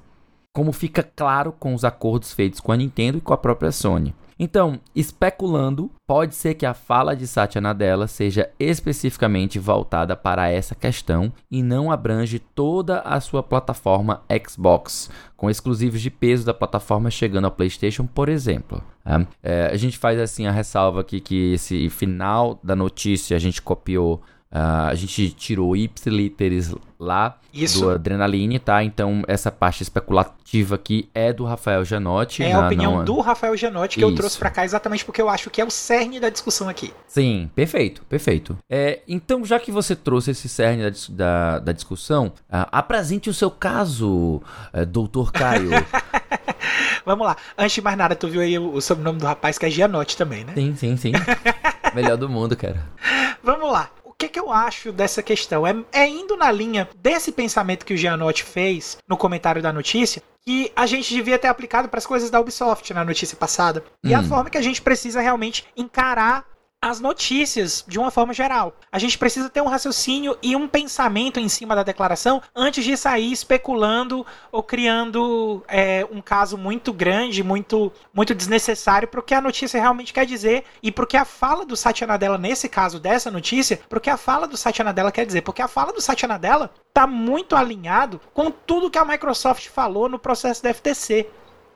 Como 0.51 0.71
fica 0.71 1.03
claro 1.03 1.53
com 1.53 1.75
os 1.75 1.85
acordos 1.85 2.33
feitos 2.33 2.59
com 2.59 2.71
a 2.71 2.77
Nintendo 2.77 3.19
e 3.19 3.21
com 3.21 3.33
a 3.33 3.37
própria 3.37 3.71
Sony. 3.71 4.13
Então, 4.39 4.79
especulando, 4.95 5.91
pode 6.07 6.33
ser 6.33 6.53
que 6.53 6.65
a 6.65 6.73
fala 6.73 7.13
de 7.13 7.27
Satya 7.27 7.59
Nadella 7.59 8.07
seja 8.07 8.49
especificamente 8.57 9.59
voltada 9.59 10.15
para 10.15 10.49
essa 10.49 10.73
questão 10.73 11.33
e 11.51 11.61
não 11.61 11.91
abrange 11.91 12.39
toda 12.39 13.01
a 13.01 13.19
sua 13.19 13.43
plataforma 13.43 14.23
Xbox, 14.47 15.11
com 15.35 15.49
exclusivos 15.49 15.99
de 15.99 16.09
peso 16.09 16.45
da 16.45 16.53
plataforma 16.53 17.11
chegando 17.11 17.45
ao 17.45 17.51
PlayStation, 17.51 18.05
por 18.05 18.29
exemplo. 18.29 18.81
É, 19.43 19.65
a 19.65 19.75
gente 19.75 19.97
faz 19.97 20.17
assim 20.17 20.47
a 20.47 20.51
ressalva 20.51 21.01
aqui 21.01 21.19
que 21.19 21.53
esse 21.53 21.89
final 21.89 22.57
da 22.63 22.75
notícia 22.75 23.35
a 23.35 23.39
gente 23.39 23.61
copiou 23.61 24.21
Uh, 24.51 24.89
a 24.89 24.95
gente 24.95 25.29
tirou 25.29 25.75
ipsiliteres 25.75 26.73
lá 26.99 27.37
Isso. 27.53 27.81
do 27.81 27.91
Adrenaline, 27.91 28.57
tá? 28.57 28.83
Então 28.83 29.21
essa 29.27 29.51
parte 29.51 29.83
especulativa 29.83 30.73
aqui 30.73 31.07
é 31.13 31.31
do 31.31 31.45
Rafael 31.45 31.85
Janotti. 31.85 32.41
É 32.41 32.51
a 32.51 32.65
opinião 32.65 33.05
do 33.05 33.19
Rafael 33.19 33.55
Janotti 33.55 33.99
que 33.99 34.01
Isso. 34.01 34.09
eu 34.11 34.15
trouxe 34.15 34.39
para 34.39 34.49
cá 34.49 34.65
exatamente 34.65 35.05
porque 35.05 35.21
eu 35.21 35.29
acho 35.29 35.51
que 35.51 35.61
é 35.61 35.65
o 35.65 35.69
cerne 35.69 36.19
da 36.19 36.29
discussão 36.29 36.67
aqui. 36.67 36.91
Sim, 37.07 37.49
perfeito, 37.53 38.01
perfeito. 38.09 38.57
É, 38.67 39.01
então, 39.07 39.45
já 39.45 39.59
que 39.59 39.71
você 39.71 39.95
trouxe 39.95 40.31
esse 40.31 40.49
cerne 40.49 40.89
da, 40.89 40.97
da, 41.09 41.59
da 41.59 41.71
discussão, 41.71 42.33
uh, 42.49 42.65
apresente 42.71 43.29
o 43.29 43.33
seu 43.33 43.51
caso, 43.51 44.41
uh, 44.73 44.85
doutor 44.87 45.31
Caio. 45.31 45.69
Vamos 47.05 47.25
lá. 47.25 47.37
Antes 47.55 47.75
de 47.75 47.81
mais 47.81 47.97
nada, 47.97 48.15
tu 48.15 48.27
viu 48.27 48.41
aí 48.41 48.57
o, 48.57 48.73
o 48.73 48.81
sobrenome 48.81 49.19
do 49.19 49.27
rapaz 49.27 49.59
que 49.59 49.65
é 49.65 49.69
Gianotti 49.69 50.17
também, 50.17 50.43
né? 50.43 50.53
Sim, 50.55 50.75
sim, 50.75 50.97
sim. 50.97 51.11
Melhor 51.93 52.17
do 52.17 52.27
mundo, 52.27 52.57
cara. 52.57 52.83
Vamos 53.43 53.71
lá 53.71 53.89
que, 54.19 54.27
que 54.27 54.39
eu 54.39 54.51
acho 54.51 54.91
dessa 54.91 55.23
questão? 55.23 55.65
É, 55.65 55.73
é 55.93 56.07
indo 56.07 56.35
na 56.35 56.51
linha 56.51 56.89
desse 56.97 57.31
pensamento 57.31 57.85
que 57.85 57.93
o 57.93 57.97
Gianotti 57.97 58.43
fez 58.43 58.97
no 59.07 59.15
comentário 59.15 59.61
da 59.61 59.71
notícia, 59.71 60.21
que 60.45 60.71
a 60.75 60.85
gente 60.85 61.13
devia 61.13 61.39
ter 61.39 61.47
aplicado 61.47 61.87
para 61.87 61.99
as 61.99 62.05
coisas 62.05 62.29
da 62.29 62.39
Ubisoft 62.39 62.93
na 62.93 63.05
notícia 63.05 63.37
passada. 63.37 63.83
E 64.03 64.13
a 64.13 64.19
hum. 64.19 64.27
forma 64.27 64.49
que 64.49 64.57
a 64.57 64.61
gente 64.61 64.81
precisa 64.81 65.21
realmente 65.21 65.65
encarar 65.75 66.45
as 66.81 67.01
notícias 67.01 67.83
de 67.85 67.99
uma 67.99 68.09
forma 68.09 68.33
geral. 68.33 68.73
A 68.91 68.97
gente 68.97 69.17
precisa 69.17 69.49
ter 69.49 69.61
um 69.61 69.67
raciocínio 69.67 70.37
e 70.41 70.55
um 70.55 70.67
pensamento 70.67 71.39
em 71.39 71.49
cima 71.49 71.75
da 71.75 71.83
declaração 71.83 72.41
antes 72.55 72.85
de 72.85 72.95
sair 72.95 73.31
especulando 73.31 74.25
ou 74.49 74.63
criando 74.63 75.63
é, 75.67 76.07
um 76.09 76.21
caso 76.21 76.57
muito 76.57 76.93
grande, 76.93 77.43
muito, 77.43 77.91
muito 78.13 78.33
desnecessário 78.33 79.09
para 79.09 79.19
o 79.19 79.23
que 79.23 79.33
a 79.33 79.41
notícia 79.41 79.79
realmente 79.79 80.13
quer 80.13 80.25
dizer 80.25 80.63
e 80.81 80.89
para 80.91 81.03
o 81.03 81.07
que 81.07 81.17
a 81.17 81.25
fala 81.25 81.65
do 81.65 81.75
Satya 81.75 82.07
Nadella, 82.07 82.37
nesse 82.37 82.69
caso 82.69 82.97
dessa 82.97 83.29
notícia, 83.29 83.77
para 83.89 83.97
o 83.97 84.01
que 84.01 84.09
a 84.09 84.17
fala 84.17 84.47
do 84.47 84.55
Satya 84.55 84.85
Nadella 84.85 85.11
quer 85.11 85.25
dizer. 85.25 85.41
Porque 85.41 85.61
a 85.61 85.67
fala 85.67 85.91
do 85.91 86.01
Satya 86.01 86.27
Nadella 86.27 86.71
está 86.87 87.05
muito 87.05 87.57
alinhado 87.57 88.21
com 88.33 88.49
tudo 88.49 88.89
que 88.89 88.97
a 88.97 89.03
Microsoft 89.03 89.67
falou 89.67 90.07
no 90.07 90.17
processo 90.17 90.63
da 90.63 90.73
FTC. 90.73 91.29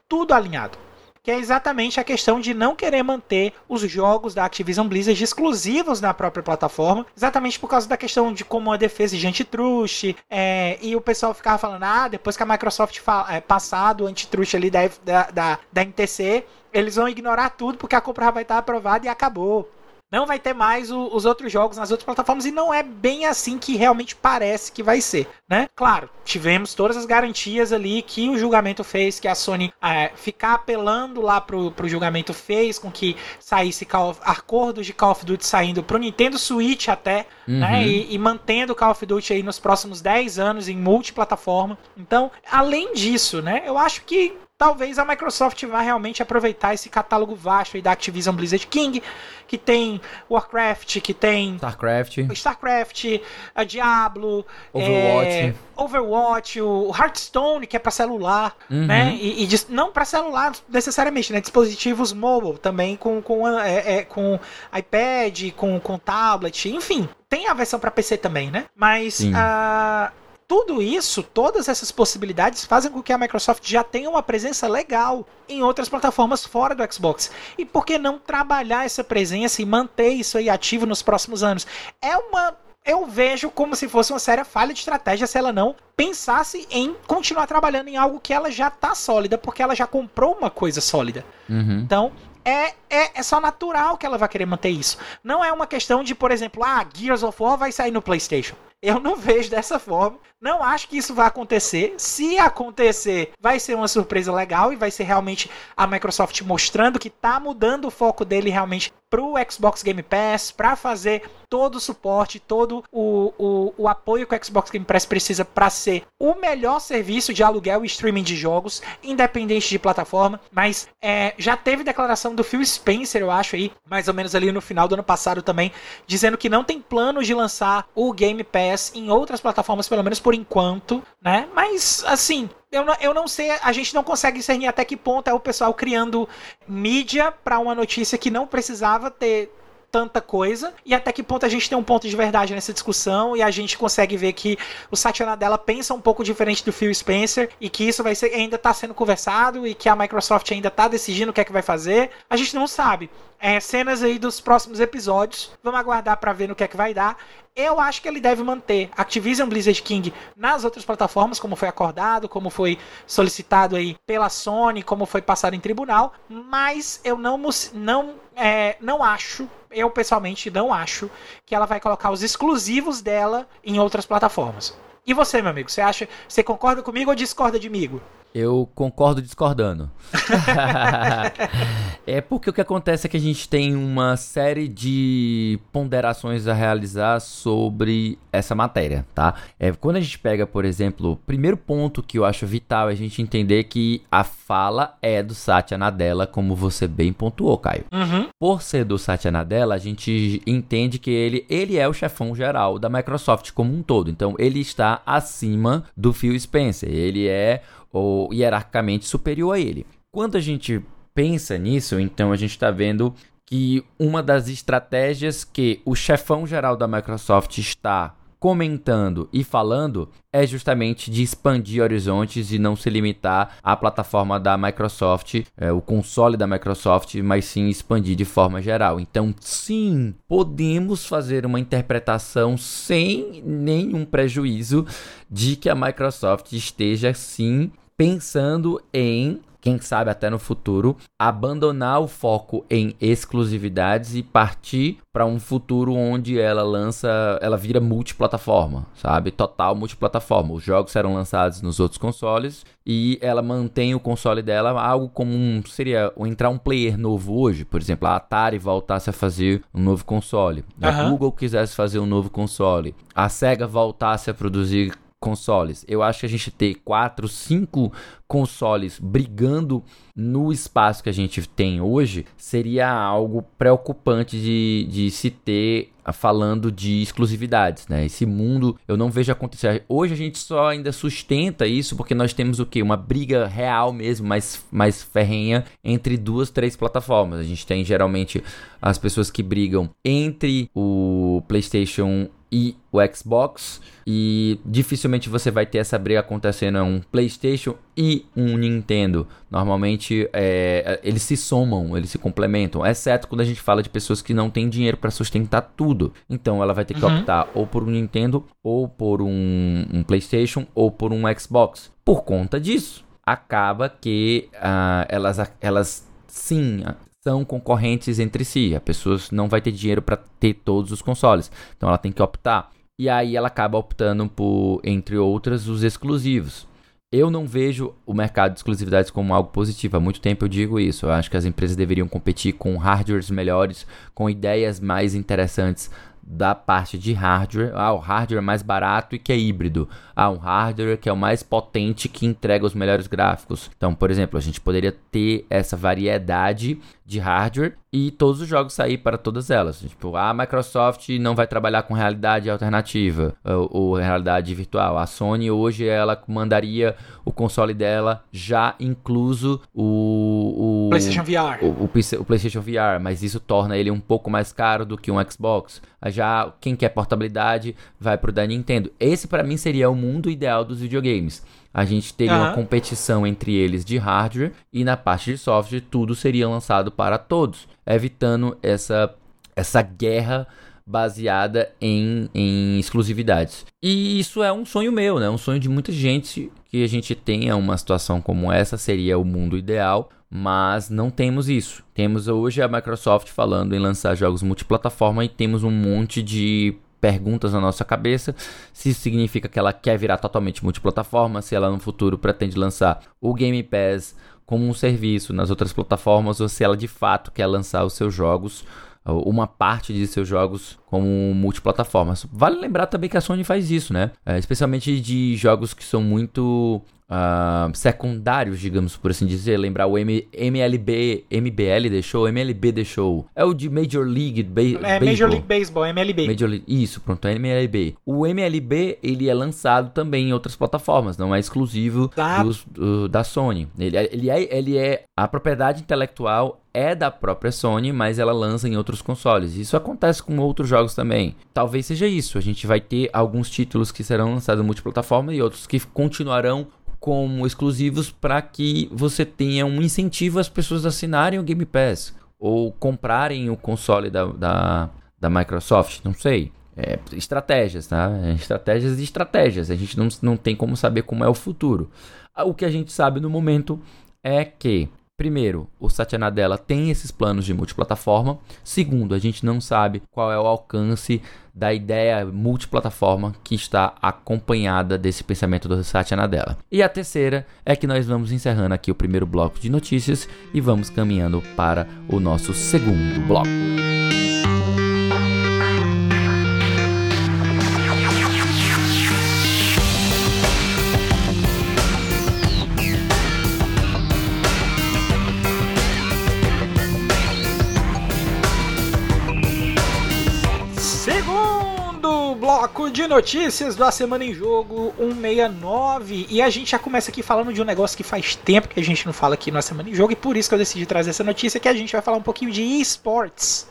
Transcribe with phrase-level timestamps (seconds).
[0.08, 0.78] Tudo alinhado
[1.24, 6.02] que é exatamente a questão de não querer manter os jogos da Activision Blizzard exclusivos
[6.02, 10.78] na própria plataforma, exatamente por causa da questão de como a defesa de antitrust, é,
[10.82, 14.70] e o pessoal ficava falando, ah, depois que a Microsoft é, passar do antitrust ali
[14.70, 19.06] da, da, da, da NTC, eles vão ignorar tudo porque a compra vai estar aprovada
[19.06, 19.70] e acabou.
[20.14, 23.26] Não vai ter mais o, os outros jogos nas outras plataformas e não é bem
[23.26, 25.68] assim que realmente parece que vai ser, né?
[25.76, 30.54] Claro, tivemos todas as garantias ali que o julgamento fez, que a Sony é, ficar
[30.54, 35.44] apelando lá pro, pro julgamento fez com que saísse Call acordos de Call of Duty
[35.44, 37.54] saindo pro Nintendo Switch até, né?
[37.56, 37.60] uhum.
[37.60, 37.88] né?
[37.88, 41.76] E, e mantendo Call of Duty aí nos próximos 10 anos em multiplataforma.
[41.98, 43.64] Então, além disso, né?
[43.66, 48.66] Eu acho que talvez a Microsoft vá realmente aproveitar esse catálogo vasto da Activision Blizzard
[48.68, 49.02] King,
[49.48, 53.06] que tem Warcraft, que tem Starcraft, Starcraft,
[53.54, 58.86] a Diablo, Overwatch, é, Overwatch, o Hearthstone, que é para celular, uhum.
[58.86, 59.16] né?
[59.20, 61.42] E, e não para celular necessariamente, né?
[61.42, 64.40] Dispositivos mobile também com com, é, é, com
[64.76, 67.08] iPad, com, com tablet, enfim.
[67.28, 68.66] Tem a versão para PC também, né?
[68.76, 69.22] Mas
[70.48, 75.26] tudo isso, todas essas possibilidades fazem com que a Microsoft já tenha uma presença legal
[75.48, 77.32] em outras plataformas fora do Xbox.
[77.58, 81.66] E por que não trabalhar essa presença e manter isso aí ativo nos próximos anos?
[82.02, 85.74] É uma eu vejo como se fosse uma séria falha de estratégia se ela não
[85.96, 90.34] pensasse em continuar trabalhando em algo que ela já está sólida, porque ela já comprou
[90.34, 91.24] uma coisa sólida.
[91.50, 91.80] Uhum.
[91.80, 92.12] Então,
[92.44, 94.98] é, é, é só natural que ela vai querer manter isso.
[95.24, 98.56] Não é uma questão de, por exemplo, ah, Gears of War vai sair no PlayStation.
[98.84, 100.20] Eu não vejo dessa forma.
[100.42, 101.94] Não acho que isso vai acontecer.
[101.98, 107.08] Se acontecer, vai ser uma surpresa legal e vai ser realmente a Microsoft mostrando que
[107.08, 112.40] está mudando o foco dele realmente pro Xbox Game Pass, para fazer todo o suporte,
[112.40, 116.80] todo o, o, o apoio que o Xbox Game Pass precisa para ser o melhor
[116.80, 120.42] serviço de aluguel e streaming de jogos, independente de plataforma.
[120.52, 124.52] Mas é, já teve declaração do Phil Spencer, eu acho aí, mais ou menos ali
[124.52, 125.72] no final do ano passado também,
[126.08, 130.20] dizendo que não tem planos de lançar o Game Pass em outras plataformas, pelo menos
[130.20, 131.48] por enquanto, né?
[131.54, 135.28] Mas assim, eu não, eu não sei, a gente não consegue discernir até que ponto
[135.28, 136.28] é o pessoal criando
[136.68, 139.52] mídia para uma notícia que não precisava ter
[139.94, 143.38] tanta coisa e até que ponto a gente tem um ponto de verdade nessa discussão
[143.38, 144.58] e a gente consegue ver que
[144.90, 148.34] o Satya Nadella pensa um pouco diferente do Phil Spencer e que isso vai ser
[148.34, 151.52] ainda está sendo conversado e que a Microsoft ainda está decidindo o que é que
[151.52, 152.10] vai fazer.
[152.28, 153.08] A gente não sabe.
[153.40, 155.52] É, cenas aí dos próximos episódios.
[155.62, 157.18] Vamos aguardar para ver no que é que vai dar.
[157.56, 162.28] Eu acho que ele deve manter Activision Blizzard King nas outras plataformas, como foi acordado,
[162.28, 167.40] como foi solicitado aí pela Sony, como foi passado em tribunal, mas eu não,
[167.74, 171.10] não, é, não acho, eu pessoalmente não acho,
[171.46, 174.78] que ela vai colocar os exclusivos dela em outras plataformas.
[175.06, 178.00] E você, meu amigo, você acha, você concorda comigo ou discorda de mim?
[178.34, 179.92] Eu concordo discordando.
[182.08, 186.54] é porque o que acontece é que a gente tem uma série de ponderações a
[186.54, 189.36] realizar sobre essa matéria, tá?
[189.60, 192.94] É, quando a gente pega, por exemplo, o primeiro ponto que eu acho vital é
[192.94, 197.86] a gente entender que a fala é do Satya Nadella, como você bem pontuou, Caio.
[197.92, 198.30] Uhum.
[198.40, 202.78] Por ser do Satya Nadella, a gente entende que ele, ele é o chefão geral
[202.78, 204.10] da Microsoft como um todo.
[204.10, 206.90] Então, ele está acima do Phil Spencer.
[206.90, 209.86] Ele é ou hierarquicamente superior a ele.
[210.12, 213.14] Quando a gente pensa nisso, então a gente está vendo
[213.46, 220.46] que uma das estratégias que o chefão geral da Microsoft está comentando e falando é
[220.46, 226.36] justamente de expandir horizontes e não se limitar à plataforma da Microsoft, é, o console
[226.36, 229.00] da Microsoft, mas sim expandir de forma geral.
[229.00, 234.86] Então, sim, podemos fazer uma interpretação sem nenhum prejuízo
[235.32, 242.08] de que a Microsoft esteja sim pensando em quem sabe até no futuro, abandonar o
[242.08, 249.32] foco em exclusividades e partir para um futuro onde ela lança, ela vira multiplataforma, sabe?
[249.32, 250.54] Total multiplataforma.
[250.54, 255.66] Os jogos serão lançados nos outros consoles e ela mantém o console dela algo como
[255.68, 260.04] seria entrar um player novo hoje, por exemplo, a Atari voltasse a fazer um novo
[260.04, 260.90] console, uhum.
[260.90, 264.92] a Google quisesse fazer um novo console, a Sega voltasse a produzir
[265.24, 265.86] consoles.
[265.88, 267.94] Eu acho que a gente ter quatro, cinco
[268.28, 269.82] consoles brigando
[270.14, 276.12] no espaço que a gente tem hoje seria algo preocupante de, de se ter ah,
[276.12, 278.06] falando de exclusividades, né?
[278.06, 279.86] Esse mundo eu não vejo acontecer.
[279.88, 282.82] Hoje a gente só ainda sustenta isso porque nós temos o que?
[282.82, 287.40] Uma briga real mesmo, mais, mais ferrenha entre duas, três plataformas.
[287.40, 288.44] A gente tem geralmente
[288.82, 293.82] as pessoas que brigam entre o PlayStation e o Xbox.
[294.06, 299.28] E dificilmente você vai ter essa briga acontecendo um PlayStation e um Nintendo.
[299.50, 304.22] Normalmente é, eles se somam, eles se complementam, exceto quando a gente fala de pessoas
[304.22, 306.14] que não têm dinheiro para sustentar tudo.
[306.30, 307.18] Então ela vai ter que uhum.
[307.18, 311.92] optar ou por um Nintendo, ou por um, um PlayStation, ou por um Xbox.
[312.06, 316.84] Por conta disso, acaba que uh, elas, elas sim
[317.24, 318.76] são concorrentes entre si.
[318.76, 321.50] A pessoa não vai ter dinheiro para ter todos os consoles.
[321.76, 322.70] Então ela tem que optar.
[323.00, 326.68] E aí ela acaba optando por, entre outras, os exclusivos.
[327.12, 329.98] Eu não vejo o mercado de exclusividades como algo positivo.
[329.98, 331.06] Há muito tempo eu digo isso.
[331.06, 335.90] Eu acho que as empresas deveriam competir com hardwares melhores, com ideias mais interessantes
[336.26, 337.72] da parte de hardware.
[337.76, 339.90] Ah, o hardware é mais barato e que é híbrido.
[340.16, 343.70] Ah, um hardware que é o mais potente que entrega os melhores gráficos.
[343.76, 348.74] Então, por exemplo, a gente poderia ter essa variedade de hardware e todos os jogos
[348.74, 349.80] sair para todas elas.
[349.80, 354.98] Tipo, a Microsoft não vai trabalhar com realidade alternativa ou, ou, realidade virtual.
[354.98, 361.64] A Sony hoje ela mandaria o console dela já incluso o, o PlayStation VR.
[361.64, 365.12] O, o, o, PlayStation VR, mas isso torna ele um pouco mais caro do que
[365.12, 365.82] um Xbox.
[366.08, 368.92] Já quem quer portabilidade vai para o da Nintendo.
[369.00, 372.40] Esse para mim seria o mundo ideal dos videogames a gente teria uhum.
[372.42, 377.18] uma competição entre eles de hardware e na parte de software tudo seria lançado para
[377.18, 379.14] todos, evitando essa,
[379.56, 380.48] essa guerra
[380.86, 383.66] baseada em, em exclusividades.
[383.82, 385.30] E isso é um sonho meu, né?
[385.30, 389.24] Um sonho de muita gente que a gente tenha uma situação como essa, seria o
[389.24, 391.84] mundo ideal, mas não temos isso.
[391.94, 397.52] Temos hoje a Microsoft falando em lançar jogos multiplataforma e temos um monte de perguntas
[397.52, 398.34] na nossa cabeça.
[398.72, 403.02] Se isso significa que ela quer virar totalmente multiplataforma, se ela no futuro pretende lançar
[403.20, 407.46] o Game Pass como um serviço nas outras plataformas, ou se ela de fato quer
[407.46, 408.64] lançar os seus jogos,
[409.06, 412.26] uma parte de seus jogos como multiplataformas.
[412.32, 414.12] Vale lembrar também que a Sony faz isso, né?
[414.26, 416.82] É, especialmente de jogos que são muito
[417.14, 419.58] uh, secundários, digamos por assim dizer.
[419.58, 423.26] Lembrar o M MLB, MBL deixou, MLB deixou.
[423.36, 425.06] É o de Major League ba É Baseball.
[425.06, 426.28] Major League Baseball, MLB.
[426.28, 427.96] Major League, isso, pronto, é MLB.
[428.06, 432.10] O MLB, ele é lançado também em outras plataformas, não é exclusivo
[432.44, 433.68] dos, do, da Sony.
[433.78, 438.34] Ele, é, ele, é, ele é a propriedade intelectual é da própria Sony, mas ela
[438.34, 439.56] lança em outros consoles.
[439.56, 441.36] Isso acontece com outros jogos também.
[441.54, 442.38] Talvez seja isso.
[442.38, 446.68] A gente vai ter alguns títulos que serão lançados multiplataforma e outros que continuarão
[447.04, 452.72] como exclusivos para que você tenha um incentivo às pessoas assinarem o Game Pass ou
[452.72, 454.90] comprarem o console da, da,
[455.20, 456.50] da Microsoft, não sei.
[456.78, 458.10] É, estratégias, tá?
[458.24, 459.70] É, estratégias e estratégias.
[459.70, 461.92] A gente não, não tem como saber como é o futuro.
[462.46, 463.78] O que a gente sabe no momento
[464.24, 468.40] é que Primeiro, o Satya Nadella tem esses planos de multiplataforma.
[468.64, 471.22] Segundo, a gente não sabe qual é o alcance
[471.54, 476.58] da ideia multiplataforma que está acompanhada desse pensamento do Satya Nadella.
[476.72, 480.60] E a terceira é que nós vamos encerrando aqui o primeiro bloco de notícias e
[480.60, 483.50] vamos caminhando para o nosso segundo bloco.
[502.64, 506.28] Bloco de notícias da Semana em Jogo 169.
[506.30, 508.84] E a gente já começa aqui falando de um negócio que faz tempo que a
[508.84, 510.14] gente não fala aqui na Semana em Jogo.
[510.14, 512.22] E por isso que eu decidi trazer essa notícia, que a gente vai falar um
[512.22, 513.68] pouquinho de esportes.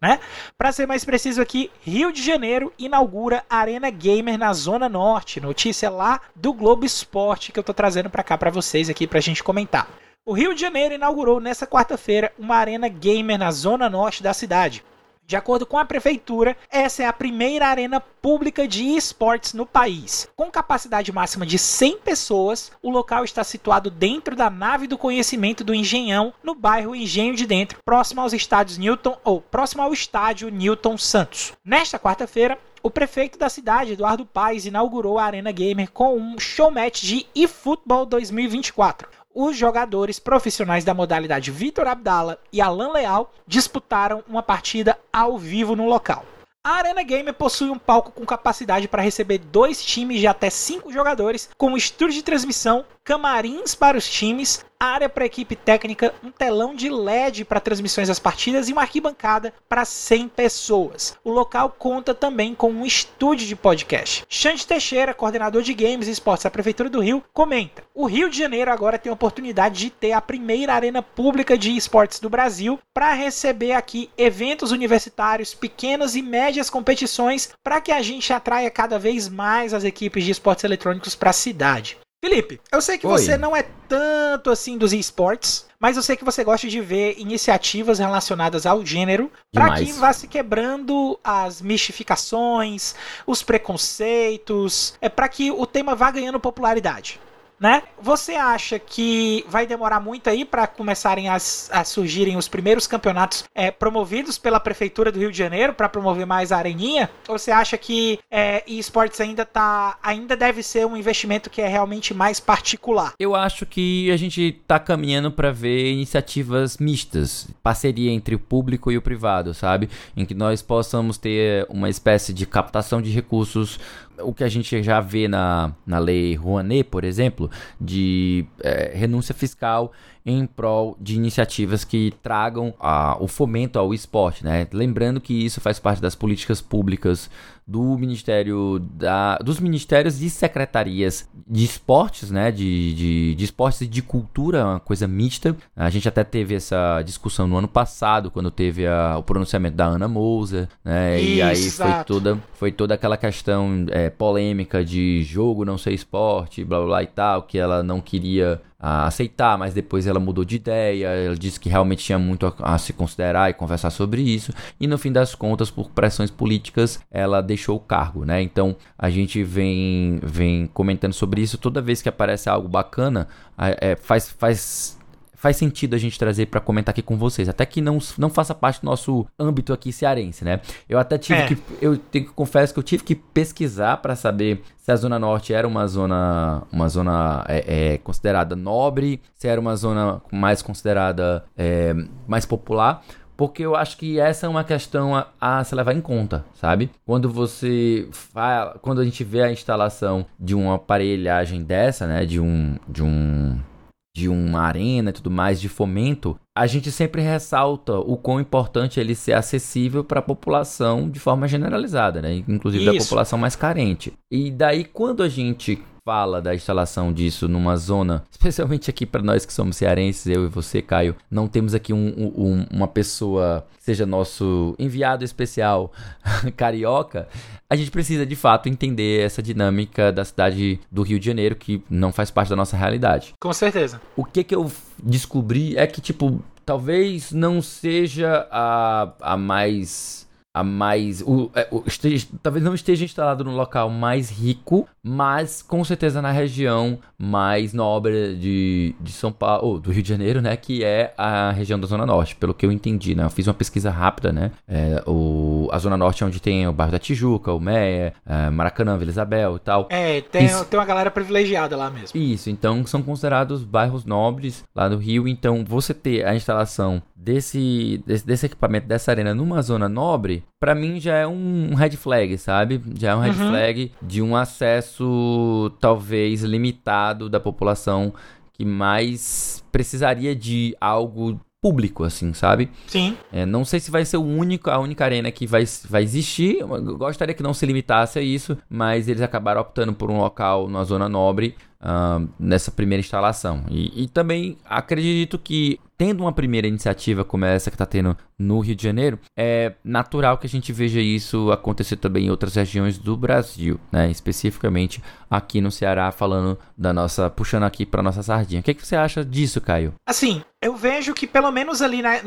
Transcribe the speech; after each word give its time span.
Né? 0.00 0.20
Para 0.56 0.70
ser 0.70 0.86
mais 0.86 1.04
preciso 1.04 1.42
aqui, 1.42 1.72
Rio 1.82 2.12
de 2.12 2.22
Janeiro 2.22 2.72
inaugura 2.78 3.44
Arena 3.50 3.90
Gamer 3.90 4.38
na 4.38 4.52
Zona 4.52 4.88
Norte. 4.88 5.40
Notícia 5.40 5.90
lá 5.90 6.20
do 6.36 6.52
Globo 6.52 6.86
Esporte 6.86 7.50
que 7.50 7.58
eu 7.58 7.64
tô 7.64 7.74
trazendo 7.74 8.08
para 8.08 8.22
cá 8.22 8.38
para 8.38 8.50
vocês 8.52 8.88
aqui 8.88 9.08
pra 9.08 9.18
gente 9.18 9.42
comentar. 9.42 9.88
O 10.24 10.32
Rio 10.32 10.54
de 10.54 10.60
Janeiro 10.60 10.94
inaugurou 10.94 11.40
nessa 11.40 11.66
quarta-feira 11.66 12.32
uma 12.38 12.54
Arena 12.54 12.86
Gamer 12.86 13.36
na 13.36 13.50
Zona 13.50 13.90
Norte 13.90 14.22
da 14.22 14.32
cidade. 14.32 14.84
De 15.30 15.36
acordo 15.36 15.64
com 15.64 15.78
a 15.78 15.84
prefeitura, 15.84 16.56
essa 16.68 17.04
é 17.04 17.06
a 17.06 17.12
primeira 17.12 17.68
arena 17.68 18.00
pública 18.00 18.66
de 18.66 18.96
esportes 18.96 19.52
no 19.52 19.64
país. 19.64 20.28
Com 20.34 20.50
capacidade 20.50 21.12
máxima 21.12 21.46
de 21.46 21.56
100 21.56 21.98
pessoas, 21.98 22.72
o 22.82 22.90
local 22.90 23.22
está 23.22 23.44
situado 23.44 23.92
dentro 23.92 24.34
da 24.34 24.50
nave 24.50 24.88
do 24.88 24.98
conhecimento 24.98 25.62
do 25.62 25.72
Engenhão, 25.72 26.34
no 26.42 26.52
bairro 26.52 26.96
Engenho 26.96 27.36
de 27.36 27.46
Dentro, 27.46 27.78
próximo 27.84 28.20
aos 28.20 28.32
estádios 28.32 28.76
Newton 28.76 29.16
ou 29.22 29.40
próximo 29.40 29.82
ao 29.82 29.92
estádio 29.92 30.48
Newton 30.48 30.98
Santos. 30.98 31.52
Nesta 31.64 31.96
quarta-feira, 31.96 32.58
o 32.82 32.90
prefeito 32.90 33.38
da 33.38 33.48
cidade, 33.48 33.92
Eduardo 33.92 34.26
Paes, 34.26 34.66
inaugurou 34.66 35.16
a 35.16 35.26
Arena 35.26 35.52
Gamer 35.52 35.92
com 35.92 36.18
um 36.18 36.40
showmatch 36.40 37.02
de 37.02 37.24
eFootball 37.36 38.04
2024 38.04 39.19
os 39.34 39.56
jogadores 39.56 40.18
profissionais 40.18 40.84
da 40.84 40.94
modalidade 40.94 41.50
Vitor 41.50 41.86
Abdala 41.86 42.38
e 42.52 42.60
Alan 42.60 42.92
Leal 42.92 43.32
disputaram 43.46 44.24
uma 44.28 44.42
partida 44.42 44.98
ao 45.12 45.38
vivo 45.38 45.76
no 45.76 45.86
local. 45.86 46.24
A 46.62 46.72
Arena 46.72 47.02
Gamer 47.02 47.32
possui 47.32 47.70
um 47.70 47.78
palco 47.78 48.12
com 48.12 48.26
capacidade 48.26 48.86
para 48.86 49.00
receber 49.00 49.38
dois 49.38 49.82
times 49.82 50.20
de 50.20 50.26
até 50.26 50.50
cinco 50.50 50.92
jogadores, 50.92 51.48
com 51.56 51.74
estúdio 51.74 52.16
de 52.16 52.22
transmissão, 52.22 52.84
camarins 53.02 53.74
para 53.74 53.96
os 53.96 54.06
times, 54.06 54.62
área 54.80 55.10
para 55.10 55.24
a 55.24 55.26
equipe 55.26 55.54
técnica, 55.54 56.14
um 56.24 56.30
telão 56.30 56.74
de 56.74 56.88
LED 56.88 57.44
para 57.44 57.60
transmissões 57.60 58.08
das 58.08 58.18
partidas 58.18 58.66
e 58.66 58.72
uma 58.72 58.80
arquibancada 58.80 59.52
para 59.68 59.84
100 59.84 60.28
pessoas. 60.28 61.18
O 61.22 61.30
local 61.30 61.76
conta 61.78 62.14
também 62.14 62.54
com 62.54 62.70
um 62.70 62.86
estúdio 62.86 63.46
de 63.46 63.54
podcast. 63.54 64.24
Xande 64.26 64.66
Teixeira, 64.66 65.12
coordenador 65.12 65.62
de 65.62 65.74
games 65.74 66.08
e 66.08 66.12
esportes 66.12 66.44
da 66.44 66.50
Prefeitura 66.50 66.88
do 66.88 67.00
Rio, 67.00 67.22
comenta: 67.30 67.82
O 67.94 68.06
Rio 68.06 68.30
de 68.30 68.38
Janeiro 68.38 68.70
agora 68.70 68.98
tem 68.98 69.10
a 69.10 69.14
oportunidade 69.14 69.78
de 69.78 69.90
ter 69.90 70.12
a 70.12 70.20
primeira 70.20 70.72
arena 70.72 71.02
pública 71.02 71.58
de 71.58 71.76
esportes 71.76 72.18
do 72.18 72.30
Brasil 72.30 72.78
para 72.94 73.12
receber 73.12 73.72
aqui 73.72 74.08
eventos 74.16 74.70
universitários, 74.70 75.52
pequenas 75.52 76.16
e 76.16 76.22
médias 76.22 76.70
competições, 76.70 77.50
para 77.62 77.82
que 77.82 77.92
a 77.92 78.00
gente 78.00 78.32
atraia 78.32 78.70
cada 78.70 78.98
vez 78.98 79.28
mais 79.28 79.74
as 79.74 79.84
equipes 79.84 80.24
de 80.24 80.30
esportes 80.30 80.64
eletrônicos 80.64 81.14
para 81.14 81.30
a 81.30 81.34
cidade. 81.34 81.98
Felipe, 82.22 82.60
eu 82.70 82.82
sei 82.82 82.98
que 82.98 83.06
Oi. 83.06 83.18
você 83.18 83.38
não 83.38 83.56
é 83.56 83.64
tanto 83.88 84.50
assim 84.50 84.76
dos 84.76 84.92
esportes, 84.92 85.66
mas 85.78 85.96
eu 85.96 86.02
sei 86.02 86.16
que 86.16 86.24
você 86.24 86.44
gosta 86.44 86.68
de 86.68 86.78
ver 86.78 87.18
iniciativas 87.18 87.98
relacionadas 87.98 88.66
ao 88.66 88.84
gênero 88.84 89.32
para 89.50 89.76
que 89.76 89.90
vá 89.92 90.12
se 90.12 90.28
quebrando 90.28 91.18
as 91.24 91.62
mistificações, 91.62 92.94
os 93.26 93.42
preconceitos, 93.42 94.94
é 95.00 95.08
para 95.08 95.30
que 95.30 95.50
o 95.50 95.64
tema 95.64 95.94
vá 95.94 96.10
ganhando 96.10 96.38
popularidade. 96.38 97.18
Né? 97.60 97.82
Você 98.00 98.32
acha 98.32 98.78
que 98.78 99.44
vai 99.46 99.66
demorar 99.66 100.00
muito 100.00 100.30
aí 100.30 100.46
para 100.46 100.66
começarem 100.66 101.28
a, 101.28 101.34
a, 101.34 101.84
surgirem 101.84 102.38
os 102.38 102.48
primeiros 102.48 102.86
campeonatos 102.86 103.44
é, 103.54 103.70
promovidos 103.70 104.38
pela 104.38 104.58
prefeitura 104.58 105.12
do 105.12 105.18
Rio 105.18 105.30
de 105.30 105.36
Janeiro 105.36 105.74
para 105.74 105.88
promover 105.88 106.26
mais 106.26 106.50
a 106.50 106.56
areninha? 106.56 107.10
Ou 107.28 107.38
você 107.38 107.50
acha 107.50 107.76
que 107.76 108.18
é, 108.30 108.64
esportes 108.66 109.20
ainda 109.20 109.44
tá, 109.44 109.98
ainda 110.02 110.34
deve 110.34 110.62
ser 110.62 110.86
um 110.86 110.96
investimento 110.96 111.50
que 111.50 111.60
é 111.60 111.68
realmente 111.68 112.14
mais 112.14 112.40
particular? 112.40 113.12
Eu 113.18 113.34
acho 113.34 113.66
que 113.66 114.10
a 114.10 114.16
gente 114.16 114.58
tá 114.66 114.78
caminhando 114.78 115.30
para 115.30 115.52
ver 115.52 115.92
iniciativas 115.92 116.78
mistas, 116.78 117.48
parceria 117.62 118.10
entre 118.10 118.34
o 118.34 118.38
público 118.38 118.90
e 118.90 118.96
o 118.96 119.02
privado, 119.02 119.52
sabe? 119.52 119.90
Em 120.16 120.24
que 120.24 120.32
nós 120.34 120.62
possamos 120.62 121.18
ter 121.18 121.66
uma 121.68 121.90
espécie 121.90 122.32
de 122.32 122.46
captação 122.46 123.02
de 123.02 123.10
recursos 123.10 123.78
o 124.22 124.32
que 124.32 124.44
a 124.44 124.48
gente 124.48 124.82
já 124.82 125.00
vê 125.00 125.28
na, 125.28 125.74
na 125.86 125.98
lei 125.98 126.34
Rouanet, 126.34 126.84
por 126.84 127.04
exemplo, 127.04 127.50
de 127.80 128.44
é, 128.62 128.92
renúncia 128.94 129.34
fiscal 129.34 129.92
em 130.24 130.46
prol 130.46 130.96
de 131.00 131.14
iniciativas 131.16 131.82
que 131.82 132.12
tragam 132.22 132.74
a, 132.78 133.16
o 133.20 133.26
fomento 133.26 133.78
ao 133.78 133.94
esporte, 133.94 134.44
né? 134.44 134.66
Lembrando 134.72 135.20
que 135.20 135.32
isso 135.32 135.60
faz 135.60 135.78
parte 135.78 136.02
das 136.02 136.14
políticas 136.14 136.60
públicas 136.60 137.30
do 137.70 137.96
Ministério 137.96 138.80
da, 138.80 139.38
dos 139.38 139.60
Ministérios 139.60 140.20
e 140.20 140.28
Secretarias 140.28 141.28
de 141.46 141.64
Esportes, 141.64 142.28
né? 142.28 142.50
De, 142.50 142.94
de, 142.94 143.34
de 143.36 143.44
esportes 143.44 143.82
e 143.82 143.86
de 143.86 144.02
cultura, 144.02 144.66
uma 144.66 144.80
coisa 144.80 145.06
mista. 145.06 145.56
A 145.76 145.88
gente 145.88 146.08
até 146.08 146.24
teve 146.24 146.56
essa 146.56 147.00
discussão 147.02 147.46
no 147.46 147.56
ano 147.56 147.68
passado, 147.68 148.28
quando 148.28 148.50
teve 148.50 148.88
a, 148.88 149.16
o 149.16 149.22
pronunciamento 149.22 149.76
da 149.76 149.84
Ana 149.86 150.08
Mouser, 150.08 150.68
né? 150.84 151.20
Isso, 151.20 151.30
e 151.30 151.42
aí 151.42 151.70
foi 151.70 152.04
toda, 152.04 152.38
foi 152.54 152.72
toda 152.72 152.94
aquela 152.94 153.16
questão 153.16 153.86
é, 153.90 154.10
polêmica 154.10 154.84
de 154.84 155.22
jogo 155.22 155.64
não 155.64 155.78
ser 155.78 155.92
esporte, 155.92 156.64
blá 156.64 156.78
blá, 156.78 156.86
blá 156.86 157.02
e 157.04 157.06
tal, 157.06 157.42
que 157.44 157.56
ela 157.56 157.84
não 157.84 158.00
queria 158.00 158.60
a 158.80 159.06
aceitar, 159.06 159.58
mas 159.58 159.74
depois 159.74 160.06
ela 160.06 160.18
mudou 160.18 160.44
de 160.44 160.56
ideia, 160.56 161.08
ela 161.08 161.36
disse 161.36 161.60
que 161.60 161.68
realmente 161.68 162.04
tinha 162.04 162.18
muito 162.18 162.46
a, 162.46 162.74
a, 162.74 162.78
se 162.78 162.92
considerar 162.92 163.50
e 163.50 163.54
conversar 163.54 163.90
sobre 163.90 164.22
isso, 164.22 164.52
e 164.80 164.86
no 164.86 164.96
fim 164.96 165.12
das 165.12 165.34
contas, 165.34 165.70
por 165.70 165.90
pressões 165.90 166.30
políticas, 166.30 167.00
ela 167.10 167.42
deixou 167.42 167.76
o 167.76 167.80
cargo, 167.80 168.24
né? 168.24 168.40
Então 168.40 168.76
a 168.98 169.10
gente 169.10 169.42
vem, 169.42 170.18
vem 170.22 170.66
comentando 170.66 171.12
sobre 171.12 171.42
isso 171.42 171.58
toda 171.58 171.82
vez 171.82 172.00
que 172.00 172.08
aparece 172.08 172.48
algo 172.48 172.68
bacana, 172.68 173.28
é, 173.58 173.96
faz, 173.96 174.30
faz 174.30 174.99
faz 175.40 175.56
sentido 175.56 175.94
a 175.94 175.98
gente 175.98 176.18
trazer 176.18 176.46
para 176.46 176.60
comentar 176.60 176.92
aqui 176.92 177.00
com 177.00 177.16
vocês. 177.16 177.48
Até 177.48 177.64
que 177.64 177.80
não, 177.80 177.98
não 178.18 178.28
faça 178.28 178.54
parte 178.54 178.82
do 178.82 178.84
nosso 178.84 179.26
âmbito 179.38 179.72
aqui 179.72 179.90
cearense, 179.90 180.44
né? 180.44 180.60
Eu 180.86 180.98
até 180.98 181.16
tive 181.16 181.40
é. 181.40 181.46
que. 181.46 181.56
Eu 181.80 181.96
tenho 181.96 182.26
que 182.26 182.32
confesso 182.32 182.74
que 182.74 182.78
eu 182.78 182.84
tive 182.84 183.02
que 183.02 183.14
pesquisar 183.14 183.96
para 183.96 184.14
saber 184.14 184.62
se 184.76 184.92
a 184.92 184.96
Zona 184.96 185.18
Norte 185.18 185.54
era 185.54 185.66
uma 185.66 185.86
zona. 185.86 186.62
Uma 186.70 186.88
zona 186.90 187.42
é, 187.48 187.94
é, 187.94 187.98
considerada 187.98 188.54
nobre, 188.54 189.22
se 189.34 189.48
era 189.48 189.58
uma 189.58 189.74
zona 189.76 190.20
mais 190.30 190.60
considerada 190.60 191.42
é, 191.56 191.94
mais 192.28 192.44
popular 192.44 193.02
porque 193.36 193.64
eu 193.64 193.74
acho 193.74 193.96
que 193.96 194.20
essa 194.20 194.44
é 194.44 194.48
uma 194.50 194.62
questão 194.62 195.16
a, 195.16 195.28
a, 195.40 195.64
se 195.64 195.74
levar 195.74 195.94
em 195.94 196.00
conta, 196.02 196.44
sabe? 196.52 196.90
Quando 197.06 197.30
você 197.30 198.06
fala, 198.12 198.78
quando 198.82 199.00
a 199.00 199.04
gente 199.04 199.24
vê 199.24 199.42
a 199.42 199.50
instalação 199.50 200.26
de 200.38 200.54
uma 200.54 200.74
aparelhagem 200.74 201.62
dessa, 201.62 202.06
né, 202.06 202.26
de 202.26 202.38
um 202.38 202.76
de 202.86 203.02
um 203.02 203.58
de 204.14 204.28
uma 204.28 204.62
arena 204.62 205.10
e 205.10 205.12
tudo 205.12 205.30
mais 205.30 205.60
de 205.60 205.68
fomento, 205.68 206.38
a 206.56 206.66
gente 206.66 206.90
sempre 206.90 207.22
ressalta 207.22 207.98
o 207.98 208.16
quão 208.16 208.40
importante 208.40 208.98
ele 208.98 209.14
ser 209.14 209.32
acessível 209.32 210.02
para 210.02 210.18
a 210.18 210.22
população 210.22 211.08
de 211.08 211.20
forma 211.20 211.46
generalizada, 211.46 212.20
né? 212.20 212.42
Inclusive 212.48 212.84
Isso. 212.84 212.92
da 212.92 213.04
população 213.04 213.38
mais 213.38 213.54
carente. 213.54 214.12
E 214.30 214.50
daí 214.50 214.84
quando 214.84 215.22
a 215.22 215.28
gente 215.28 215.82
fala 216.04 216.40
da 216.40 216.54
instalação 216.54 217.12
disso 217.12 217.48
numa 217.48 217.76
zona, 217.76 218.24
especialmente 218.30 218.90
aqui 218.90 219.06
para 219.06 219.22
nós 219.22 219.44
que 219.44 219.52
somos 219.52 219.76
cearenses, 219.76 220.26
eu 220.26 220.44
e 220.44 220.48
você, 220.48 220.80
Caio, 220.82 221.14
não 221.30 221.46
temos 221.46 221.74
aqui 221.74 221.92
um, 221.92 222.08
um, 222.16 222.66
uma 222.70 222.88
pessoa 222.88 223.66
que 223.78 223.84
seja 223.84 224.06
nosso 224.06 224.74
enviado 224.78 225.24
especial 225.24 225.92
carioca, 226.56 227.28
a 227.68 227.76
gente 227.76 227.90
precisa 227.90 228.26
de 228.26 228.36
fato 228.36 228.68
entender 228.68 229.24
essa 229.24 229.42
dinâmica 229.42 230.10
da 230.12 230.24
cidade 230.24 230.80
do 230.90 231.02
Rio 231.02 231.20
de 231.20 231.26
Janeiro 231.26 231.54
que 231.54 231.82
não 231.88 232.12
faz 232.12 232.30
parte 232.30 232.48
da 232.48 232.56
nossa 232.56 232.76
realidade. 232.76 233.34
Com 233.40 233.52
certeza. 233.52 234.00
O 234.16 234.24
que 234.24 234.42
que 234.42 234.54
eu 234.54 234.70
descobri 235.02 235.76
é 235.76 235.86
que, 235.86 236.00
tipo, 236.00 236.42
talvez 236.64 237.32
não 237.32 237.62
seja 237.62 238.46
a, 238.50 239.12
a 239.20 239.36
mais 239.36 240.28
a 240.52 240.64
mais. 240.64 241.22
O, 241.22 241.50
é, 241.54 241.68
o, 241.70 241.82
esteja, 241.86 242.26
talvez 242.42 242.64
não 242.64 242.74
esteja 242.74 243.04
instalado 243.04 243.44
no 243.44 243.52
local 243.52 243.88
mais 243.88 244.30
rico, 244.30 244.88
mas 245.02 245.62
com 245.62 245.82
certeza 245.84 246.20
na 246.20 246.30
região 246.30 246.98
mais 247.16 247.72
nobre 247.72 248.34
de, 248.36 248.94
de 249.00 249.12
São 249.12 249.30
Paulo, 249.30 249.66
ou 249.66 249.80
do 249.80 249.92
Rio 249.92 250.02
de 250.02 250.08
Janeiro, 250.08 250.40
né? 250.40 250.56
Que 250.56 250.82
é 250.82 251.14
a 251.16 251.50
região 251.52 251.78
da 251.78 251.86
Zona 251.86 252.04
Norte, 252.04 252.34
pelo 252.34 252.54
que 252.54 252.66
eu 252.66 252.72
entendi, 252.72 253.14
né? 253.14 253.24
Eu 253.24 253.30
fiz 253.30 253.46
uma 253.46 253.54
pesquisa 253.54 253.90
rápida, 253.90 254.32
né? 254.32 254.50
É, 254.66 255.02
o, 255.06 255.68
a 255.70 255.78
Zona 255.78 255.96
Norte 255.96 256.22
é 256.22 256.26
onde 256.26 256.40
tem 256.40 256.66
o 256.66 256.72
bairro 256.72 256.92
da 256.92 256.98
Tijuca, 256.98 257.52
o 257.52 257.60
Meia, 257.60 258.12
é, 258.26 258.50
Maracanã, 258.50 258.96
Vila 258.98 259.10
Isabel 259.10 259.56
e 259.56 259.60
tal. 259.60 259.86
É, 259.90 260.20
tem, 260.22 260.46
Isso, 260.46 260.64
tem 260.64 260.78
uma 260.78 260.86
galera 260.86 261.10
privilegiada 261.10 261.76
lá 261.76 261.90
mesmo. 261.90 262.18
Isso, 262.18 262.50
então 262.50 262.84
são 262.86 263.02
considerados 263.02 263.62
bairros 263.62 264.04
nobres 264.04 264.64
lá 264.74 264.88
do 264.88 264.96
Rio. 264.96 265.28
Então 265.28 265.64
você 265.64 265.94
ter 265.94 266.24
a 266.26 266.34
instalação 266.34 267.02
desse, 267.20 268.02
desse, 268.06 268.26
desse 268.26 268.46
equipamento, 268.46 268.86
dessa 268.86 269.10
arena 269.10 269.34
numa 269.34 269.60
zona 269.60 269.88
nobre, 269.88 270.39
para 270.58 270.74
mim 270.74 271.00
já 271.00 271.14
é 271.16 271.26
um 271.26 271.74
red 271.74 271.90
flag, 271.90 272.36
sabe? 272.38 272.80
Já 272.98 273.12
é 273.12 273.16
um 273.16 273.20
red 273.20 273.30
uhum. 273.30 273.48
flag 273.48 273.92
de 274.02 274.22
um 274.22 274.36
acesso 274.36 275.72
talvez 275.80 276.42
limitado 276.42 277.28
da 277.28 277.40
população 277.40 278.12
que 278.52 278.64
mais 278.64 279.64
precisaria 279.72 280.34
de 280.34 280.76
algo 280.80 281.40
público, 281.62 282.04
assim, 282.04 282.32
sabe? 282.32 282.70
Sim. 282.86 283.16
É, 283.30 283.44
não 283.44 283.64
sei 283.64 283.80
se 283.80 283.90
vai 283.90 284.04
ser 284.04 284.16
o 284.16 284.24
único, 284.24 284.70
a 284.70 284.78
única 284.78 285.04
arena 285.04 285.30
que 285.30 285.46
vai, 285.46 285.64
vai 285.88 286.02
existir. 286.02 286.58
Eu 286.60 286.68
gostaria 286.96 287.34
que 287.34 287.42
não 287.42 287.52
se 287.52 287.66
limitasse 287.66 288.18
a 288.18 288.22
isso, 288.22 288.56
mas 288.68 289.08
eles 289.08 289.20
acabaram 289.20 289.60
optando 289.60 289.92
por 289.92 290.10
um 290.10 290.18
local 290.18 290.68
na 290.68 290.84
zona 290.84 291.08
nobre 291.08 291.54
uh, 291.80 292.28
nessa 292.38 292.70
primeira 292.70 293.00
instalação. 293.00 293.64
E, 293.70 294.04
e, 294.04 294.08
também 294.08 294.56
acredito 294.64 295.38
que, 295.38 295.80
tendo 295.96 296.22
uma 296.22 296.32
primeira 296.32 296.66
iniciativa 296.66 297.24
como 297.24 297.44
essa 297.44 297.70
que 297.70 297.74
está 297.74 297.86
tendo 297.86 298.16
no 298.38 298.60
Rio 298.60 298.74
de 298.74 298.82
Janeiro, 298.82 299.18
é 299.36 299.74
natural 299.84 300.38
que 300.38 300.46
a 300.46 300.50
gente 300.50 300.72
veja 300.72 301.00
isso 301.00 301.50
acontecer 301.50 301.96
também 301.96 302.26
em 302.26 302.30
outras 302.30 302.54
regiões 302.54 302.98
do 302.98 303.16
Brasil, 303.16 303.78
né? 303.92 304.10
especificamente 304.10 305.02
aqui 305.30 305.60
no 305.60 305.70
Ceará, 305.70 306.10
falando 306.10 306.58
da 306.76 306.92
nossa, 306.92 307.28
puxando 307.28 307.64
aqui 307.64 307.84
para 307.84 308.02
nossa 308.02 308.22
sardinha. 308.22 308.60
O 308.60 308.64
que, 308.64 308.74
que 308.74 308.86
você 308.86 308.96
acha 308.96 309.24
disso, 309.24 309.60
Caio? 309.60 309.94
Assim, 310.06 310.42
eu 310.62 310.76
vejo 310.76 311.14
que 311.14 311.26
pelo 311.26 311.50
menos 311.50 311.82
ali 311.82 312.02
na, 312.02 312.20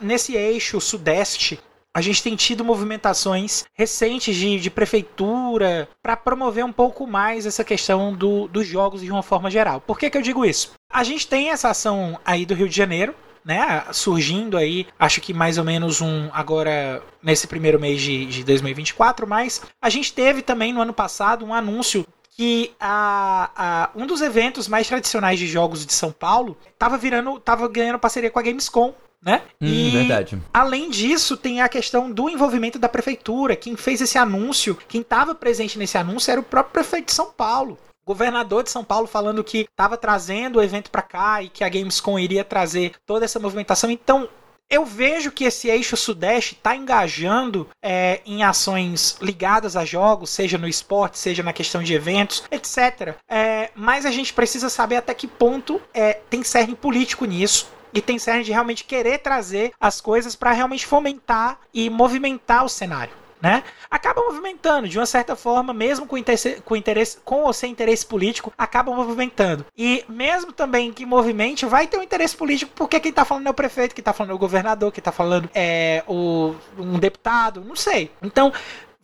nesse 0.00 0.34
eixo 0.34 0.80
sudeste 0.80 1.58
a 1.98 2.00
gente 2.00 2.22
tem 2.22 2.36
tido 2.36 2.64
movimentações 2.64 3.64
recentes 3.74 4.36
de, 4.36 4.60
de 4.60 4.70
prefeitura 4.70 5.88
para 6.00 6.16
promover 6.16 6.64
um 6.64 6.72
pouco 6.72 7.08
mais 7.08 7.44
essa 7.44 7.64
questão 7.64 8.14
do, 8.14 8.46
dos 8.46 8.64
jogos 8.68 9.00
de 9.00 9.10
uma 9.10 9.22
forma 9.22 9.50
geral. 9.50 9.80
Por 9.80 9.98
que, 9.98 10.08
que 10.08 10.16
eu 10.16 10.22
digo 10.22 10.44
isso? 10.44 10.74
A 10.88 11.02
gente 11.02 11.26
tem 11.26 11.50
essa 11.50 11.70
ação 11.70 12.16
aí 12.24 12.46
do 12.46 12.54
Rio 12.54 12.68
de 12.68 12.76
Janeiro, 12.76 13.16
né, 13.44 13.84
surgindo 13.90 14.56
aí, 14.56 14.86
acho 14.96 15.20
que 15.20 15.34
mais 15.34 15.58
ou 15.58 15.64
menos 15.64 16.00
um 16.00 16.28
agora 16.32 17.02
nesse 17.20 17.48
primeiro 17.48 17.80
mês 17.80 18.00
de, 18.00 18.26
de 18.26 18.44
2024, 18.44 19.26
mas 19.26 19.62
a 19.82 19.90
gente 19.90 20.12
teve 20.12 20.40
também 20.40 20.72
no 20.72 20.80
ano 20.80 20.92
passado 20.92 21.44
um 21.44 21.52
anúncio 21.52 22.06
que 22.36 22.70
a, 22.78 23.50
a, 23.56 23.90
um 23.96 24.06
dos 24.06 24.20
eventos 24.20 24.68
mais 24.68 24.86
tradicionais 24.86 25.36
de 25.36 25.48
jogos 25.48 25.84
de 25.84 25.92
São 25.92 26.12
Paulo 26.12 26.56
estava 26.72 26.96
virando, 26.96 27.40
tava 27.40 27.66
ganhando 27.66 27.98
parceria 27.98 28.30
com 28.30 28.38
a 28.38 28.42
Gamescom 28.42 28.94
né? 29.22 29.42
Hum, 29.60 29.66
e 29.66 29.90
verdade. 29.90 30.40
além 30.52 30.90
disso, 30.90 31.36
tem 31.36 31.60
a 31.60 31.68
questão 31.68 32.10
do 32.10 32.28
envolvimento 32.28 32.78
da 32.78 32.88
prefeitura. 32.88 33.56
Quem 33.56 33.76
fez 33.76 34.00
esse 34.00 34.16
anúncio, 34.16 34.76
quem 34.88 35.00
estava 35.00 35.34
presente 35.34 35.78
nesse 35.78 35.98
anúncio 35.98 36.30
era 36.30 36.40
o 36.40 36.44
próprio 36.44 36.72
prefeito 36.72 37.06
de 37.06 37.14
São 37.14 37.30
Paulo. 37.32 37.78
Governador 38.06 38.62
de 38.62 38.70
São 38.70 38.82
Paulo 38.82 39.06
falando 39.06 39.44
que 39.44 39.66
estava 39.70 39.96
trazendo 39.98 40.58
o 40.58 40.62
evento 40.62 40.90
para 40.90 41.02
cá 41.02 41.42
e 41.42 41.48
que 41.50 41.62
a 41.62 41.68
Gamescom 41.68 42.18
iria 42.18 42.42
trazer 42.42 42.92
toda 43.04 43.26
essa 43.26 43.38
movimentação. 43.38 43.90
Então, 43.90 44.26
eu 44.70 44.84
vejo 44.84 45.30
que 45.30 45.44
esse 45.44 45.68
eixo 45.68 45.96
sudeste 45.96 46.54
está 46.54 46.76
engajando 46.76 47.68
é, 47.82 48.20
em 48.24 48.42
ações 48.42 49.16
ligadas 49.20 49.76
a 49.76 49.84
jogos, 49.84 50.30
seja 50.30 50.56
no 50.58 50.68
esporte, 50.68 51.18
seja 51.18 51.42
na 51.42 51.52
questão 51.52 51.82
de 51.82 51.94
eventos, 51.94 52.44
etc. 52.50 53.14
É, 53.28 53.70
mas 53.74 54.06
a 54.06 54.10
gente 54.10 54.32
precisa 54.32 54.68
saber 54.68 54.96
até 54.96 55.12
que 55.12 55.26
ponto 55.26 55.80
é, 55.92 56.14
tem 56.30 56.42
cerne 56.42 56.74
político 56.74 57.24
nisso 57.24 57.77
e 57.92 58.00
tem 58.00 58.18
cerne 58.18 58.44
de 58.44 58.52
realmente 58.52 58.84
querer 58.84 59.18
trazer 59.18 59.72
as 59.80 60.00
coisas 60.00 60.36
para 60.36 60.52
realmente 60.52 60.86
fomentar 60.86 61.58
e 61.72 61.88
movimentar 61.90 62.64
o 62.64 62.68
cenário. 62.68 63.12
Né? 63.40 63.62
Acaba 63.88 64.20
movimentando, 64.20 64.88
de 64.88 64.98
uma 64.98 65.06
certa 65.06 65.36
forma, 65.36 65.72
mesmo 65.72 66.06
com 66.06 66.18
interesse, 66.18 66.60
com 66.64 66.74
interesse, 66.74 67.18
com 67.24 67.42
ou 67.42 67.52
sem 67.52 67.70
interesse 67.70 68.04
político, 68.04 68.52
acaba 68.58 68.92
movimentando. 68.92 69.64
E 69.76 70.04
mesmo 70.08 70.52
também 70.52 70.92
que 70.92 71.06
movimente, 71.06 71.64
vai 71.64 71.86
ter 71.86 71.98
um 71.98 72.02
interesse 72.02 72.36
político, 72.36 72.72
porque 72.74 72.98
quem 72.98 73.10
está 73.10 73.24
falando 73.24 73.46
é 73.46 73.50
o 73.50 73.54
prefeito, 73.54 73.94
quem 73.94 74.02
está 74.02 74.12
falando 74.12 74.32
é 74.32 74.34
o 74.34 74.38
governador, 74.38 74.90
quem 74.90 75.00
está 75.00 75.12
falando 75.12 75.48
é 75.54 76.02
o, 76.08 76.52
um 76.76 76.98
deputado, 76.98 77.64
não 77.64 77.76
sei. 77.76 78.10
Então, 78.20 78.52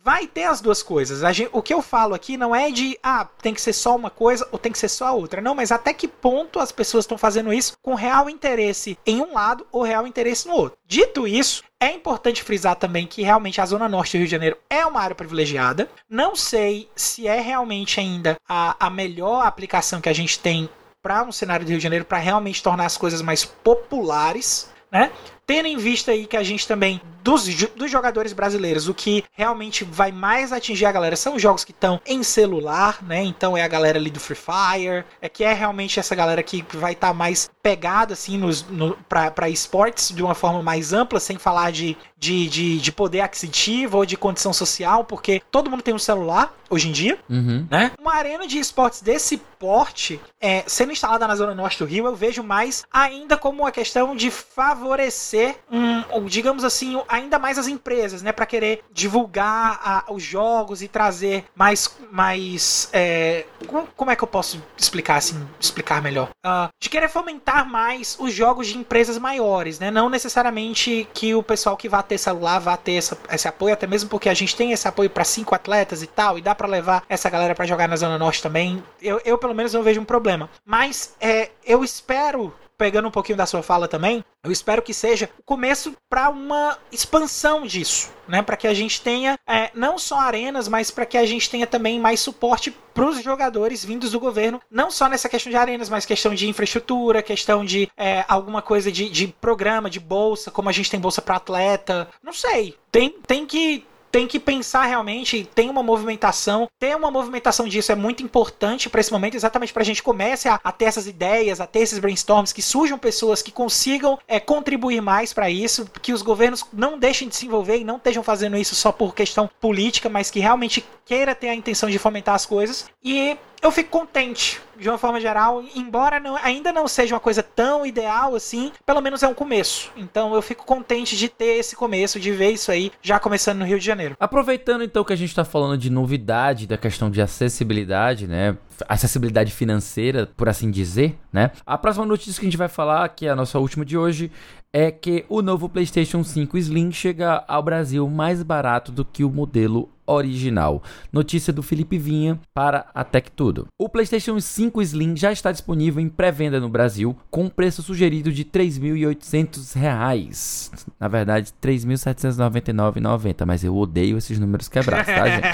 vai 0.05 0.27
ter 0.27 0.43
as 0.43 0.61
duas 0.61 0.83
coisas. 0.83 1.21
Gente, 1.35 1.49
o 1.51 1.63
que 1.63 1.73
eu 1.73 1.81
falo 1.81 2.13
aqui 2.13 2.37
não 2.37 2.55
é 2.55 2.69
de, 2.69 2.95
ah, 3.01 3.27
tem 3.41 3.55
que 3.55 3.61
ser 3.61 3.73
só 3.73 3.95
uma 3.95 4.11
coisa 4.11 4.47
ou 4.51 4.59
tem 4.59 4.71
que 4.71 4.77
ser 4.77 4.87
só 4.87 5.07
a 5.07 5.11
outra. 5.13 5.41
Não, 5.41 5.55
mas 5.55 5.71
até 5.71 5.91
que 5.91 6.07
ponto 6.07 6.59
as 6.59 6.71
pessoas 6.71 7.05
estão 7.05 7.17
fazendo 7.17 7.51
isso 7.51 7.73
com 7.81 7.95
real 7.95 8.29
interesse 8.29 8.99
em 9.03 9.19
um 9.19 9.33
lado 9.33 9.65
ou 9.71 9.81
real 9.81 10.05
interesse 10.05 10.47
no 10.47 10.53
outro. 10.53 10.77
Dito 10.87 11.27
isso, 11.27 11.63
é 11.79 11.91
importante 11.91 12.43
frisar 12.43 12.75
também 12.75 13.07
que 13.07 13.23
realmente 13.23 13.59
a 13.59 13.65
Zona 13.65 13.89
Norte 13.89 14.11
do 14.11 14.19
Rio 14.19 14.27
de 14.27 14.31
Janeiro 14.31 14.57
é 14.69 14.85
uma 14.85 15.01
área 15.01 15.15
privilegiada. 15.15 15.89
Não 16.07 16.35
sei 16.35 16.87
se 16.95 17.27
é 17.27 17.41
realmente 17.41 17.99
ainda 17.99 18.37
a, 18.47 18.75
a 18.79 18.91
melhor 18.91 19.43
aplicação 19.43 19.99
que 19.99 20.09
a 20.09 20.13
gente 20.13 20.37
tem 20.37 20.69
para 21.01 21.23
um 21.23 21.31
cenário 21.31 21.65
do 21.65 21.69
Rio 21.69 21.79
de 21.79 21.83
Janeiro 21.83 22.05
para 22.05 22.19
realmente 22.19 22.61
tornar 22.61 22.85
as 22.85 22.95
coisas 22.95 23.23
mais 23.23 23.43
populares, 23.43 24.69
né? 24.91 25.11
Tendo 25.47 25.67
em 25.67 25.77
vista 25.77 26.11
aí 26.11 26.27
que 26.27 26.37
a 26.37 26.43
gente 26.43 26.67
também, 26.67 27.01
dos, 27.25 27.47
dos 27.75 27.89
jogadores 27.89 28.33
brasileiros, 28.33 28.87
o 28.87 28.93
que 28.93 29.23
realmente 29.31 29.83
vai 29.83 30.11
mais 30.11 30.53
atingir 30.53 30.85
a 30.85 30.91
galera 30.91 31.15
são 31.15 31.35
os 31.35 31.41
jogos 31.41 31.63
que 31.63 31.71
estão 31.71 31.99
em 32.05 32.21
celular, 32.21 32.99
né? 33.01 33.23
Então 33.23 33.57
é 33.57 33.63
a 33.63 33.67
galera 33.67 33.97
ali 33.97 34.11
do 34.11 34.19
Free 34.19 34.37
Fire, 34.37 35.03
é 35.19 35.27
que 35.27 35.43
é 35.43 35.51
realmente 35.51 35.99
essa 35.99 36.13
galera 36.13 36.43
que 36.43 36.63
vai 36.75 36.93
estar 36.93 37.07
tá 37.07 37.13
mais 37.15 37.49
pegada, 37.63 38.13
assim, 38.13 38.37
nos, 38.37 38.63
no, 38.69 38.95
para 39.09 39.49
esportes 39.49 40.13
de 40.13 40.21
uma 40.21 40.35
forma 40.35 40.61
mais 40.61 40.93
ampla, 40.93 41.19
sem 41.19 41.39
falar 41.39 41.71
de, 41.71 41.97
de, 42.15 42.47
de, 42.47 42.79
de, 42.79 42.91
poder 42.91 43.21
aquisitivo 43.21 43.97
ou 43.97 44.05
de 44.05 44.15
condição 44.15 44.53
social, 44.53 45.03
porque 45.03 45.41
todo 45.49 45.67
mundo 45.67 45.81
tem 45.81 45.95
um 45.95 45.99
celular 45.99 46.55
hoje 46.69 46.89
em 46.89 46.91
dia, 46.91 47.17
uhum. 47.27 47.65
né? 47.71 47.91
Uma 47.99 48.13
arena 48.13 48.45
de 48.45 48.59
esportes 48.59 49.01
desse 49.01 49.37
porte, 49.37 50.19
é, 50.39 50.63
sendo 50.67 50.91
instalada 50.91 51.27
na 51.27 51.35
zona 51.35 51.55
norte 51.55 51.79
do 51.79 51.85
Rio, 51.85 52.05
eu 52.05 52.15
vejo 52.15 52.43
mais 52.43 52.85
ainda 52.91 53.35
como 53.35 53.63
uma 53.63 53.71
questão 53.71 54.15
de 54.15 54.29
favorecer 54.29 55.55
um, 55.71 56.25
digamos 56.25 56.63
assim, 56.63 57.01
ainda 57.15 57.39
mais 57.39 57.57
as 57.57 57.67
empresas, 57.67 58.21
né, 58.21 58.31
para 58.31 58.45
querer 58.45 58.83
divulgar 58.91 59.79
a, 59.83 60.11
os 60.11 60.21
jogos 60.21 60.81
e 60.81 60.87
trazer 60.87 61.45
mais, 61.55 61.97
mais, 62.11 62.89
é, 62.91 63.45
como, 63.67 63.87
como, 63.95 64.11
é 64.11 64.15
que 64.15 64.23
eu 64.23 64.27
posso 64.27 64.61
explicar 64.77 65.15
assim, 65.15 65.47
explicar 65.59 66.01
melhor? 66.01 66.29
Uh, 66.45 66.69
de 66.79 66.89
querer 66.89 67.09
fomentar 67.09 67.65
mais 67.67 68.17
os 68.19 68.33
jogos 68.33 68.67
de 68.67 68.77
empresas 68.77 69.17
maiores, 69.17 69.79
né, 69.79 69.89
não 69.89 70.09
necessariamente 70.09 71.07
que 71.13 71.33
o 71.33 71.41
pessoal 71.41 71.77
que 71.77 71.87
vai 71.87 72.03
ter 72.03 72.17
celular 72.17 72.59
vá 72.59 72.75
ter 72.75 72.95
essa, 72.95 73.17
esse 73.31 73.47
apoio, 73.47 73.73
até 73.73 73.87
mesmo 73.87 74.09
porque 74.09 74.29
a 74.29 74.33
gente 74.33 74.55
tem 74.55 74.71
esse 74.71 74.87
apoio 74.87 75.09
para 75.09 75.23
cinco 75.23 75.55
atletas 75.55 76.03
e 76.03 76.07
tal, 76.07 76.37
e 76.37 76.41
dá 76.41 76.53
para 76.53 76.67
levar 76.67 77.03
essa 77.07 77.29
galera 77.29 77.55
para 77.55 77.65
jogar 77.65 77.87
na 77.87 77.95
zona 77.95 78.17
norte 78.17 78.43
também. 78.43 78.83
Eu, 79.01 79.21
eu 79.23 79.37
pelo 79.37 79.55
menos 79.55 79.73
não 79.73 79.83
vejo 79.83 80.01
um 80.01 80.05
problema, 80.05 80.49
mas 80.65 81.15
é, 81.21 81.51
eu 81.65 81.83
espero 81.83 82.53
pegando 82.77 83.07
um 83.07 83.11
pouquinho 83.11 83.37
da 83.37 83.45
sua 83.45 83.63
fala 83.63 83.87
também, 83.87 84.23
eu 84.43 84.51
espero 84.51 84.81
que 84.81 84.93
seja 84.93 85.29
o 85.39 85.43
começo 85.43 85.95
para 86.09 86.29
uma 86.29 86.77
expansão 86.91 87.65
disso, 87.65 88.11
né? 88.27 88.41
Para 88.41 88.57
que 88.57 88.67
a 88.67 88.73
gente 88.73 89.01
tenha 89.01 89.37
é, 89.47 89.71
não 89.73 89.97
só 89.97 90.19
arenas, 90.19 90.67
mas 90.67 90.91
para 90.91 91.05
que 91.05 91.17
a 91.17 91.25
gente 91.25 91.49
tenha 91.49 91.67
também 91.67 91.99
mais 91.99 92.19
suporte 92.19 92.71
para 92.93 93.05
os 93.05 93.21
jogadores 93.21 93.83
vindos 93.83 94.11
do 94.11 94.19
governo, 94.19 94.61
não 94.69 94.89
só 94.89 95.09
nessa 95.09 95.27
questão 95.27 95.49
de 95.49 95.57
arenas, 95.57 95.89
mas 95.89 96.05
questão 96.05 96.33
de 96.33 96.47
infraestrutura, 96.47 97.21
questão 97.21 97.65
de 97.65 97.89
é, 97.97 98.23
alguma 98.27 98.61
coisa 98.61 98.91
de, 98.91 99.09
de 99.09 99.27
programa, 99.27 99.89
de 99.89 99.99
bolsa, 99.99 100.51
como 100.51 100.69
a 100.69 100.71
gente 100.71 100.89
tem 100.89 100.99
bolsa 100.99 101.21
para 101.21 101.35
atleta, 101.35 102.07
não 102.23 102.33
sei. 102.33 102.75
Tem, 102.91 103.09
tem 103.27 103.45
que 103.45 103.85
tem 104.15 104.27
que 104.27 104.39
pensar 104.39 104.85
realmente, 104.85 105.45
tem 105.53 105.69
uma 105.69 105.83
movimentação, 105.83 106.69
ter 106.79 106.95
uma 106.95 107.11
movimentação 107.11 107.67
disso 107.67 107.91
é 107.91 107.95
muito 107.95 108.23
importante 108.23 108.89
para 108.89 109.01
esse 109.01 109.11
momento, 109.11 109.35
exatamente 109.35 109.73
para 109.73 109.81
a 109.81 109.85
gente 109.85 110.01
comece 110.01 110.47
a, 110.47 110.57
a, 110.63 110.71
ter 110.71 110.85
essas 110.85 111.05
ideias, 111.05 111.59
a 111.59 111.67
ter 111.67 111.79
esses 111.79 111.99
brainstorms, 111.99 112.53
que 112.53 112.61
surjam 112.61 112.97
pessoas 112.97 113.41
que 113.41 113.51
consigam 113.51 114.17
é, 114.25 114.39
contribuir 114.39 115.01
mais 115.01 115.33
para 115.33 115.49
isso, 115.49 115.85
que 116.01 116.13
os 116.13 116.21
governos 116.21 116.65
não 116.71 116.97
deixem 116.97 117.27
de 117.27 117.35
se 117.35 117.45
envolver 117.45 117.75
e 117.75 117.83
não 117.83 117.97
estejam 117.97 118.23
fazendo 118.23 118.55
isso 118.55 118.73
só 118.73 118.89
por 118.89 119.13
questão 119.13 119.49
política, 119.59 120.07
mas 120.07 120.31
que 120.31 120.39
realmente 120.39 120.85
queira 121.05 121.35
ter 121.35 121.49
a 121.49 121.55
intenção 121.55 121.89
de 121.89 121.99
fomentar 121.99 122.35
as 122.35 122.45
coisas. 122.45 122.85
E 123.03 123.37
eu 123.65 123.71
fico 123.71 123.89
contente, 123.89 124.61
de 124.79 124.87
uma 124.87 124.97
forma 124.97 125.19
geral, 125.19 125.63
embora 125.73 126.19
não, 126.19 126.35
ainda 126.37 126.71
não 126.71 126.87
seja 126.87 127.15
uma 127.15 127.19
coisa 127.19 127.41
tão 127.41 127.83
ideal 127.83 128.35
assim, 128.35 128.71
pelo 128.85 129.01
menos 129.01 129.23
é 129.23 129.27
um 129.27 129.33
começo. 129.33 129.91
Então 129.97 130.35
eu 130.35 130.41
fico 130.41 130.63
contente 130.65 131.17
de 131.17 131.27
ter 131.27 131.57
esse 131.57 131.75
começo, 131.75 132.19
de 132.19 132.31
ver 132.31 132.51
isso 132.51 132.71
aí 132.71 132.91
já 133.01 133.19
começando 133.19 133.59
no 133.59 133.65
Rio 133.65 133.79
de 133.79 133.85
Janeiro. 133.85 134.15
Aproveitando 134.19 134.83
então 134.83 135.03
que 135.03 135.13
a 135.13 135.15
gente 135.15 135.29
está 135.29 135.43
falando 135.43 135.79
de 135.79 135.89
novidade 135.89 136.67
da 136.67 136.77
questão 136.77 137.09
de 137.09 137.21
acessibilidade, 137.21 138.27
né? 138.27 138.55
Acessibilidade 138.87 139.51
financeira, 139.51 140.27
por 140.37 140.49
assim 140.49 140.69
dizer, 140.69 141.17
né? 141.31 141.51
A 141.65 141.77
próxima 141.77 142.05
notícia 142.05 142.39
que 142.39 142.45
a 142.45 142.49
gente 142.49 142.57
vai 142.57 142.67
falar, 142.67 143.07
que 143.09 143.25
é 143.25 143.29
a 143.29 143.35
nossa 143.35 143.59
última 143.59 143.85
de 143.85 143.97
hoje, 143.97 144.31
é 144.73 144.91
que 144.91 145.25
o 145.29 145.41
novo 145.41 145.69
PlayStation 145.69 146.23
5 146.23 146.57
Slim 146.57 146.91
chega 146.91 147.43
ao 147.47 147.63
Brasil 147.63 148.07
mais 148.09 148.43
barato 148.43 148.91
do 148.91 149.05
que 149.05 149.23
o 149.23 149.29
modelo 149.29 149.89
original. 150.05 150.83
Notícia 151.11 151.51
do 151.51 151.63
Felipe 151.63 151.97
Vinha 151.97 152.39
para 152.53 152.85
a 152.93 153.03
Tech 153.03 153.31
Tudo. 153.31 153.65
O 153.79 153.89
PlayStation 153.89 154.39
5 154.39 154.79
Slim 154.81 155.15
já 155.15 155.31
está 155.31 155.51
disponível 155.51 155.99
em 156.01 156.09
pré-venda 156.09 156.59
no 156.59 156.69
Brasil 156.69 157.15
com 157.31 157.45
um 157.45 157.49
preço 157.49 157.81
sugerido 157.81 158.31
de 158.31 158.43
R$ 158.43 158.49
3.800. 158.51 160.85
Na 160.99 161.07
verdade, 161.07 161.51
R$ 161.63 161.71
3.799,90, 161.71 163.45
mas 163.45 163.63
eu 163.63 163.75
odeio 163.75 164.17
esses 164.17 164.37
números 164.39 164.67
quebrados, 164.67 165.07
tá, 165.07 165.29
gente? 165.29 165.47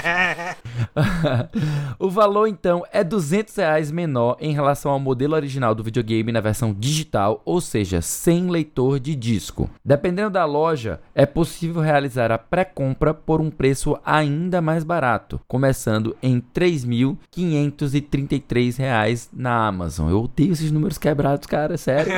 o 1.98 2.10
valor 2.10 2.46
então 2.46 2.84
é 2.92 3.02
200 3.12 3.54
reais 3.56 3.90
menor 3.90 4.38
em 4.40 4.54
relação 4.54 4.90
ao 4.90 4.98
modelo 4.98 5.34
original 5.34 5.74
do 5.74 5.84
videogame 5.84 6.32
na 6.32 6.40
versão 6.40 6.72
digital, 6.72 7.42
ou 7.44 7.60
seja, 7.60 8.00
sem 8.00 8.48
leitor 8.48 8.98
de 8.98 9.14
disco. 9.14 9.68
Dependendo 9.84 10.30
da 10.30 10.46
loja, 10.46 10.98
é 11.14 11.26
possível 11.26 11.82
realizar 11.82 12.32
a 12.32 12.38
pré-compra 12.38 13.12
por 13.12 13.38
um 13.38 13.50
preço 13.50 13.98
ainda 14.02 14.62
mais 14.62 14.82
barato, 14.82 15.38
começando 15.46 16.16
em 16.22 16.36
R$ 16.36 16.44
3.533 16.54 19.28
na 19.30 19.66
Amazon. 19.66 20.08
Eu 20.08 20.22
odeio 20.22 20.52
esses 20.52 20.72
números 20.72 20.96
quebrados, 20.96 21.46
cara, 21.46 21.76
sério. 21.76 22.14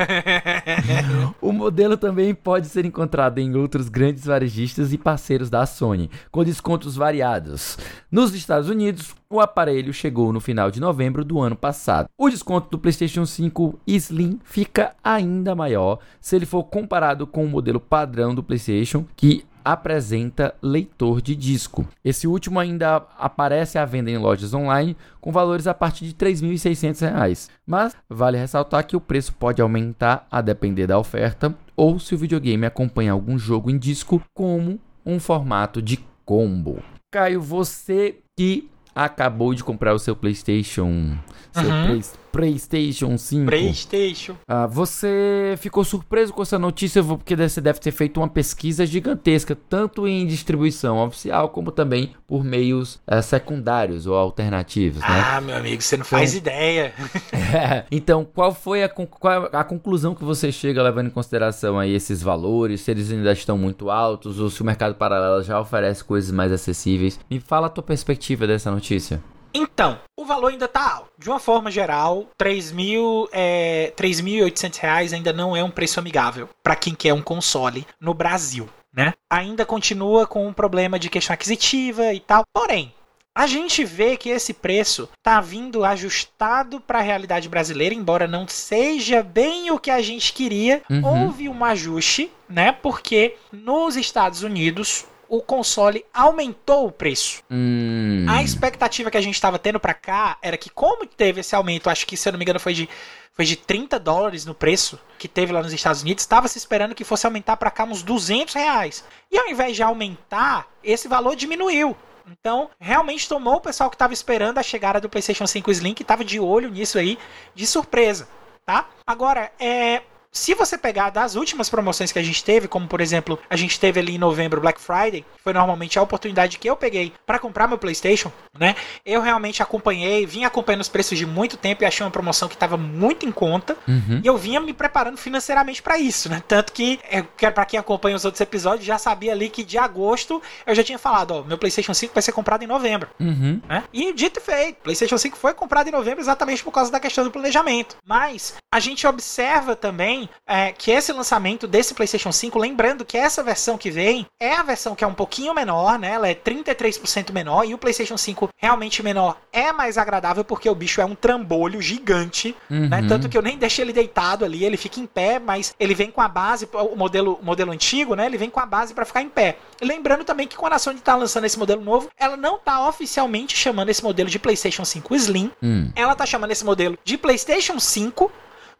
o 1.41 1.51
modelo 1.51 1.97
também 1.97 2.33
pode 2.33 2.67
ser 2.67 2.85
encontrado 2.85 3.39
em 3.39 3.53
outros 3.53 3.89
grandes 3.89 4.23
varejistas 4.23 4.93
e 4.93 4.97
parceiros 4.97 5.49
da 5.49 5.65
Sony, 5.65 6.09
com 6.31 6.45
descontos 6.45 6.95
variados. 6.95 7.77
Nos 8.09 8.33
Estados 8.33 8.69
Unidos, 8.69 9.13
o 9.29 9.39
aparelho 9.39 9.93
chegou 9.93 10.31
no 10.31 10.39
final 10.39 10.69
de 10.71 10.79
novembro 10.79 11.23
do 11.23 11.39
ano 11.39 11.55
passado. 11.55 12.07
O 12.17 12.29
desconto 12.29 12.69
do 12.69 12.79
PlayStation 12.79 13.25
5 13.25 13.79
Slim 13.87 14.39
fica 14.43 14.95
ainda 15.03 15.55
maior 15.55 15.99
se 16.21 16.35
ele 16.35 16.45
for 16.45 16.63
comparado 16.63 17.25
com 17.25 17.43
o 17.43 17.49
modelo 17.49 17.79
padrão 17.79 18.33
do 18.33 18.43
PlayStation, 18.43 19.05
que 19.15 19.45
apresenta 19.65 20.53
leitor 20.61 21.19
de 21.19 21.35
disco. 21.35 21.87
Esse 22.03 22.27
último 22.27 22.59
ainda 22.59 23.03
aparece 23.17 23.79
à 23.79 23.85
venda 23.85 24.11
em 24.11 24.17
lojas 24.17 24.53
online 24.53 24.95
com 25.19 25.31
valores 25.31 25.65
a 25.65 25.73
partir 25.73 26.05
de 26.05 26.11
R$ 26.11 26.31
3.600. 26.31 27.49
Mas 27.65 27.97
vale 28.07 28.37
ressaltar 28.37 28.85
que 28.85 28.95
o 28.95 29.01
preço 29.01 29.33
pode 29.33 29.63
aumentar 29.63 30.27
a 30.29 30.39
depender 30.39 30.85
da 30.85 30.99
oferta 30.99 31.55
ou 31.75 31.97
se 31.99 32.13
o 32.13 32.17
videogame 32.17 32.67
acompanha 32.67 33.11
algum 33.11 33.39
jogo 33.39 33.71
em 33.71 33.77
disco 33.77 34.21
como 34.35 34.79
um 35.03 35.19
formato 35.19 35.81
de 35.81 35.99
combo. 36.23 36.83
Caio, 37.11 37.41
você 37.41 38.19
que 38.37 38.69
acabou 38.95 39.53
de 39.53 39.63
comprar 39.63 39.93
o 39.93 39.99
seu 39.99 40.15
PlayStation, 40.15 41.17
seu 41.51 41.69
uhum. 41.69 42.01
Play, 42.35 42.55
PlayStation 42.55 43.17
5. 43.17 43.45
PlayStation. 43.45 44.35
Ah, 44.47 44.65
você 44.65 45.55
ficou 45.57 45.83
surpreso 45.83 46.33
com 46.33 46.41
essa 46.41 46.57
notícia 46.57 47.03
porque 47.03 47.35
você 47.35 47.59
deve 47.59 47.79
ter 47.79 47.91
feito 47.91 48.19
uma 48.19 48.29
pesquisa 48.29 48.85
gigantesca, 48.85 49.57
tanto 49.69 50.07
em 50.07 50.25
distribuição 50.25 50.99
oficial 50.99 51.49
como 51.49 51.71
também 51.71 52.13
por 52.27 52.43
meios 52.43 52.95
uh, 53.07 53.21
secundários 53.21 54.07
ou 54.07 54.15
alternativos, 54.15 55.01
né? 55.01 55.23
Ah, 55.25 55.41
meu 55.41 55.55
amigo, 55.55 55.81
você 55.81 55.97
não 55.97 56.05
faz 56.05 56.33
então, 56.33 56.53
ideia. 56.53 56.93
é, 57.33 57.85
então, 57.91 58.25
qual 58.25 58.53
foi 58.53 58.83
a, 58.83 58.89
qual 58.89 59.49
a 59.51 59.63
conclusão 59.63 60.15
que 60.15 60.23
você 60.23 60.51
chega 60.51 60.81
levando 60.81 61.07
em 61.07 61.11
consideração 61.11 61.77
aí 61.77 61.93
esses 61.93 62.21
valores, 62.21 62.81
se 62.81 62.91
eles 62.91 63.11
ainda 63.11 63.31
estão 63.31 63.57
muito 63.57 63.89
altos 63.89 64.39
ou 64.39 64.49
se 64.49 64.61
o 64.61 64.65
mercado 64.65 64.95
paralelo 64.95 65.43
já 65.43 65.59
oferece 65.59 66.03
coisas 66.03 66.31
mais 66.31 66.51
acessíveis? 66.51 67.19
Me 67.29 67.39
fala 67.39 67.67
a 67.67 67.69
tua 67.69 67.83
perspectiva 67.83 68.47
dessa 68.47 68.71
notícia. 68.71 69.21
Então, 69.57 69.97
o 70.17 70.25
valor 70.25 70.51
ainda 70.51 70.67
tá 70.67 70.95
alto. 70.95 71.11
De 71.17 71.29
uma 71.29 71.39
forma 71.39 71.71
geral, 71.71 72.27
3.800 72.37 73.29
é, 73.31 73.93
3.800 73.95 74.77
reais 74.79 75.13
ainda 75.13 75.31
não 75.31 75.55
é 75.55 75.63
um 75.63 75.71
preço 75.71 75.97
amigável 75.97 76.49
para 76.61 76.75
quem 76.75 76.93
quer 76.93 77.13
um 77.13 77.21
console 77.21 77.87
no 77.97 78.13
Brasil, 78.13 78.67
né? 78.93 79.13
Ainda 79.29 79.65
continua 79.65 80.27
com 80.27 80.45
um 80.45 80.51
problema 80.51 80.99
de 80.99 81.09
questão 81.09 81.33
aquisitiva 81.33 82.13
e 82.13 82.19
tal. 82.19 82.43
Porém, 82.53 82.93
a 83.33 83.47
gente 83.47 83.83
vê 83.83 84.15
que 84.15 84.29
esse 84.29 84.53
preço 84.53 85.09
está 85.17 85.39
vindo 85.39 85.83
ajustado 85.83 86.81
para 86.81 86.99
a 86.99 87.01
realidade 87.01 87.47
brasileira, 87.49 87.95
embora 87.95 88.27
não 88.27 88.47
seja 88.47 89.21
bem 89.21 89.71
o 89.71 89.79
que 89.79 89.91
a 89.91 90.01
gente 90.01 90.33
queria. 90.33 90.81
Uhum. 90.89 91.25
Houve 91.25 91.49
um 91.49 91.63
ajuste, 91.63 92.31
né? 92.47 92.71
Porque 92.71 93.35
nos 93.51 93.95
Estados 93.95 94.41
Unidos 94.41 95.05
o 95.27 95.41
console 95.41 96.05
aumentou 96.13 96.87
o 96.87 96.91
preço. 96.91 97.43
Hum. 97.49 98.25
A 98.29 98.43
expectativa 98.43 99.11
que 99.11 99.17
a 99.17 99.21
gente 99.21 99.35
estava 99.35 99.59
tendo 99.59 99.79
para 99.79 99.93
cá 99.93 100.37
era 100.41 100.57
que, 100.57 100.69
como 100.69 101.05
teve 101.05 101.41
esse 101.41 101.55
aumento, 101.55 101.89
acho 101.89 102.05
que 102.05 102.17
se 102.17 102.27
eu 102.27 102.33
não 102.33 102.39
me 102.39 102.43
engano 102.43 102.59
foi 102.59 102.73
de, 102.73 102.89
foi 103.33 103.45
de 103.45 103.55
30 103.55 103.99
dólares 103.99 104.45
no 104.45 104.53
preço 104.53 104.99
que 105.17 105.27
teve 105.27 105.51
lá 105.51 105.61
nos 105.61 105.73
Estados 105.73 106.01
Unidos, 106.01 106.23
estava 106.23 106.47
se 106.47 106.57
esperando 106.57 106.95
que 106.95 107.03
fosse 107.03 107.25
aumentar 107.25 107.57
para 107.57 107.71
cá 107.71 107.83
uns 107.83 108.03
200 108.03 108.53
reais. 108.53 109.03
E 109.31 109.37
ao 109.37 109.47
invés 109.47 109.75
de 109.75 109.83
aumentar, 109.83 110.67
esse 110.83 111.07
valor 111.07 111.35
diminuiu. 111.35 111.95
Então, 112.27 112.69
realmente 112.79 113.29
tomou 113.29 113.55
o 113.55 113.61
pessoal 113.61 113.89
que 113.89 113.95
estava 113.95 114.13
esperando 114.13 114.57
a 114.57 114.63
chegada 114.63 114.99
do 114.99 115.09
PlayStation 115.09 115.45
5 115.45 115.71
Slim, 115.71 115.93
que 115.93 116.01
estava 116.01 116.23
de 116.23 116.39
olho 116.39 116.69
nisso 116.69 116.97
aí, 116.97 117.19
de 117.53 117.67
surpresa, 117.67 118.27
tá? 118.65 118.87
Agora, 119.05 119.51
é, 119.59 120.01
se 120.35 120.53
você 120.53 120.77
pegar 120.77 121.11
das 121.11 121.35
últimas 121.35 121.69
promoções 121.69 122.11
que 122.11 122.19
a 122.19 122.23
gente 122.23 122.43
teve, 122.43 122.67
como 122.67 122.87
por 122.87 122.99
exemplo, 122.99 123.39
a 123.49 123.55
gente 123.55 123.79
teve 123.79 124.01
ali 124.01 124.15
em 124.15 124.17
novembro 124.17 124.59
Black 124.59 124.81
Friday, 124.81 125.21
que 125.21 125.41
foi 125.41 125.53
normalmente 125.53 125.97
a 125.97 126.01
oportunidade 126.01 126.59
que 126.59 126.69
eu 126.69 126.75
peguei 126.75 127.13
para 127.25 127.39
comprar 127.39 127.69
meu 127.69 127.77
PlayStation, 127.77 128.29
né? 128.59 128.75
Eu 129.05 129.21
realmente 129.21 129.63
acompanhei, 129.63 130.25
vim 130.25 130.43
acompanhando 130.43 130.81
os 130.81 130.89
preços 130.89 131.17
de 131.17 131.25
muito 131.25 131.55
tempo 131.55 131.83
e 131.83 131.85
achei 131.85 132.05
uma 132.05 132.11
promoção 132.11 132.49
que 132.49 132.53
estava 132.53 132.75
muito 132.75 133.25
em 133.25 133.31
conta. 133.31 133.77
Uhum. 133.87 134.19
E 134.21 134.27
eu 134.27 134.37
vinha 134.37 134.59
me 134.59 134.73
preparando 134.73 135.17
financeiramente 135.17 135.81
para 135.81 135.97
isso, 135.97 136.29
né? 136.29 136.43
Tanto 136.45 136.73
que, 136.73 136.99
para 137.37 137.65
quem 137.65 137.79
acompanha 137.79 138.17
os 138.17 138.25
outros 138.25 138.41
episódios, 138.41 138.85
já 138.85 138.97
sabia 138.97 139.31
ali 139.31 139.49
que 139.49 139.63
de 139.63 139.77
agosto 139.77 140.41
eu 140.67 140.75
já 140.75 140.83
tinha 140.83 140.99
falado, 140.99 141.31
ó, 141.31 141.43
meu 141.43 141.57
PlayStation 141.57 141.93
5 141.93 142.13
vai 142.13 142.21
ser 142.21 142.33
comprado 142.33 142.61
em 142.61 142.67
novembro. 142.67 143.09
Uhum. 143.21 143.61
Né? 143.69 143.83
E 143.93 144.11
dito 144.11 144.41
e 144.41 144.43
feito, 144.43 144.81
PlayStation 144.83 145.17
5 145.17 145.37
foi 145.37 145.53
comprado 145.53 145.87
em 145.87 145.91
novembro 145.91 146.19
exatamente 146.19 146.61
por 146.61 146.71
causa 146.71 146.91
da 146.91 146.99
questão 146.99 147.23
do 147.23 147.31
planejamento. 147.31 147.95
Mas 148.05 148.55
a 148.69 148.81
gente 148.81 149.07
observa 149.07 149.77
também 149.77 150.24
é, 150.47 150.71
que 150.71 150.91
esse 150.91 151.11
lançamento 151.11 151.67
desse 151.67 151.93
PlayStation 151.93 152.31
5, 152.31 152.57
lembrando 152.59 153.05
que 153.05 153.17
essa 153.17 153.43
versão 153.43 153.77
que 153.77 153.91
vem 153.91 154.25
é 154.39 154.53
a 154.53 154.63
versão 154.63 154.95
que 154.95 155.03
é 155.03 155.07
um 155.07 155.13
pouquinho 155.13 155.53
menor, 155.53 155.97
né? 155.99 156.11
Ela 156.11 156.29
é 156.29 156.35
33% 156.35 157.31
menor 157.31 157.65
e 157.65 157.73
o 157.73 157.77
PlayStation 157.77 158.17
5 158.17 158.49
realmente 158.57 159.01
menor 159.03 159.37
é 159.51 159.71
mais 159.71 159.97
agradável 159.97 160.43
porque 160.43 160.69
o 160.69 160.75
bicho 160.75 161.01
é 161.01 161.05
um 161.05 161.15
trambolho 161.15 161.81
gigante, 161.81 162.55
né? 162.69 162.77
uhum. 162.77 162.89
né? 162.89 163.05
Tanto 163.07 163.29
que 163.29 163.37
eu 163.37 163.41
nem 163.41 163.57
deixei 163.57 163.83
ele 163.83 163.93
deitado 163.93 164.45
ali, 164.45 164.63
ele 164.63 164.77
fica 164.77 164.99
em 164.99 165.05
pé, 165.05 165.39
mas 165.39 165.73
ele 165.79 165.93
vem 165.93 166.11
com 166.11 166.21
a 166.21 166.27
base, 166.27 166.67
o 166.73 166.95
modelo, 166.95 167.39
o 167.41 167.45
modelo 167.45 167.71
antigo, 167.71 168.15
né? 168.15 168.25
Ele 168.25 168.37
vem 168.37 168.49
com 168.49 168.59
a 168.59 168.65
base 168.65 168.93
para 168.93 169.05
ficar 169.05 169.21
em 169.21 169.29
pé. 169.29 169.57
lembrando 169.81 170.23
também 170.23 170.47
que 170.47 170.55
quando 170.55 170.73
a 170.73 170.79
Sony 170.79 170.99
tá 170.99 171.15
lançando 171.15 171.45
esse 171.45 171.57
modelo 171.57 171.81
novo, 171.81 172.09
ela 172.17 172.37
não 172.37 172.59
tá 172.59 172.87
oficialmente 172.87 173.55
chamando 173.55 173.89
esse 173.89 174.03
modelo 174.03 174.29
de 174.29 174.39
PlayStation 174.39 174.85
5 174.85 175.15
Slim. 175.15 175.51
Hum. 175.61 175.89
Ela 175.95 176.15
tá 176.15 176.25
chamando 176.25 176.51
esse 176.51 176.65
modelo 176.65 176.97
de 177.03 177.17
PlayStation 177.17 177.79
5 177.79 178.31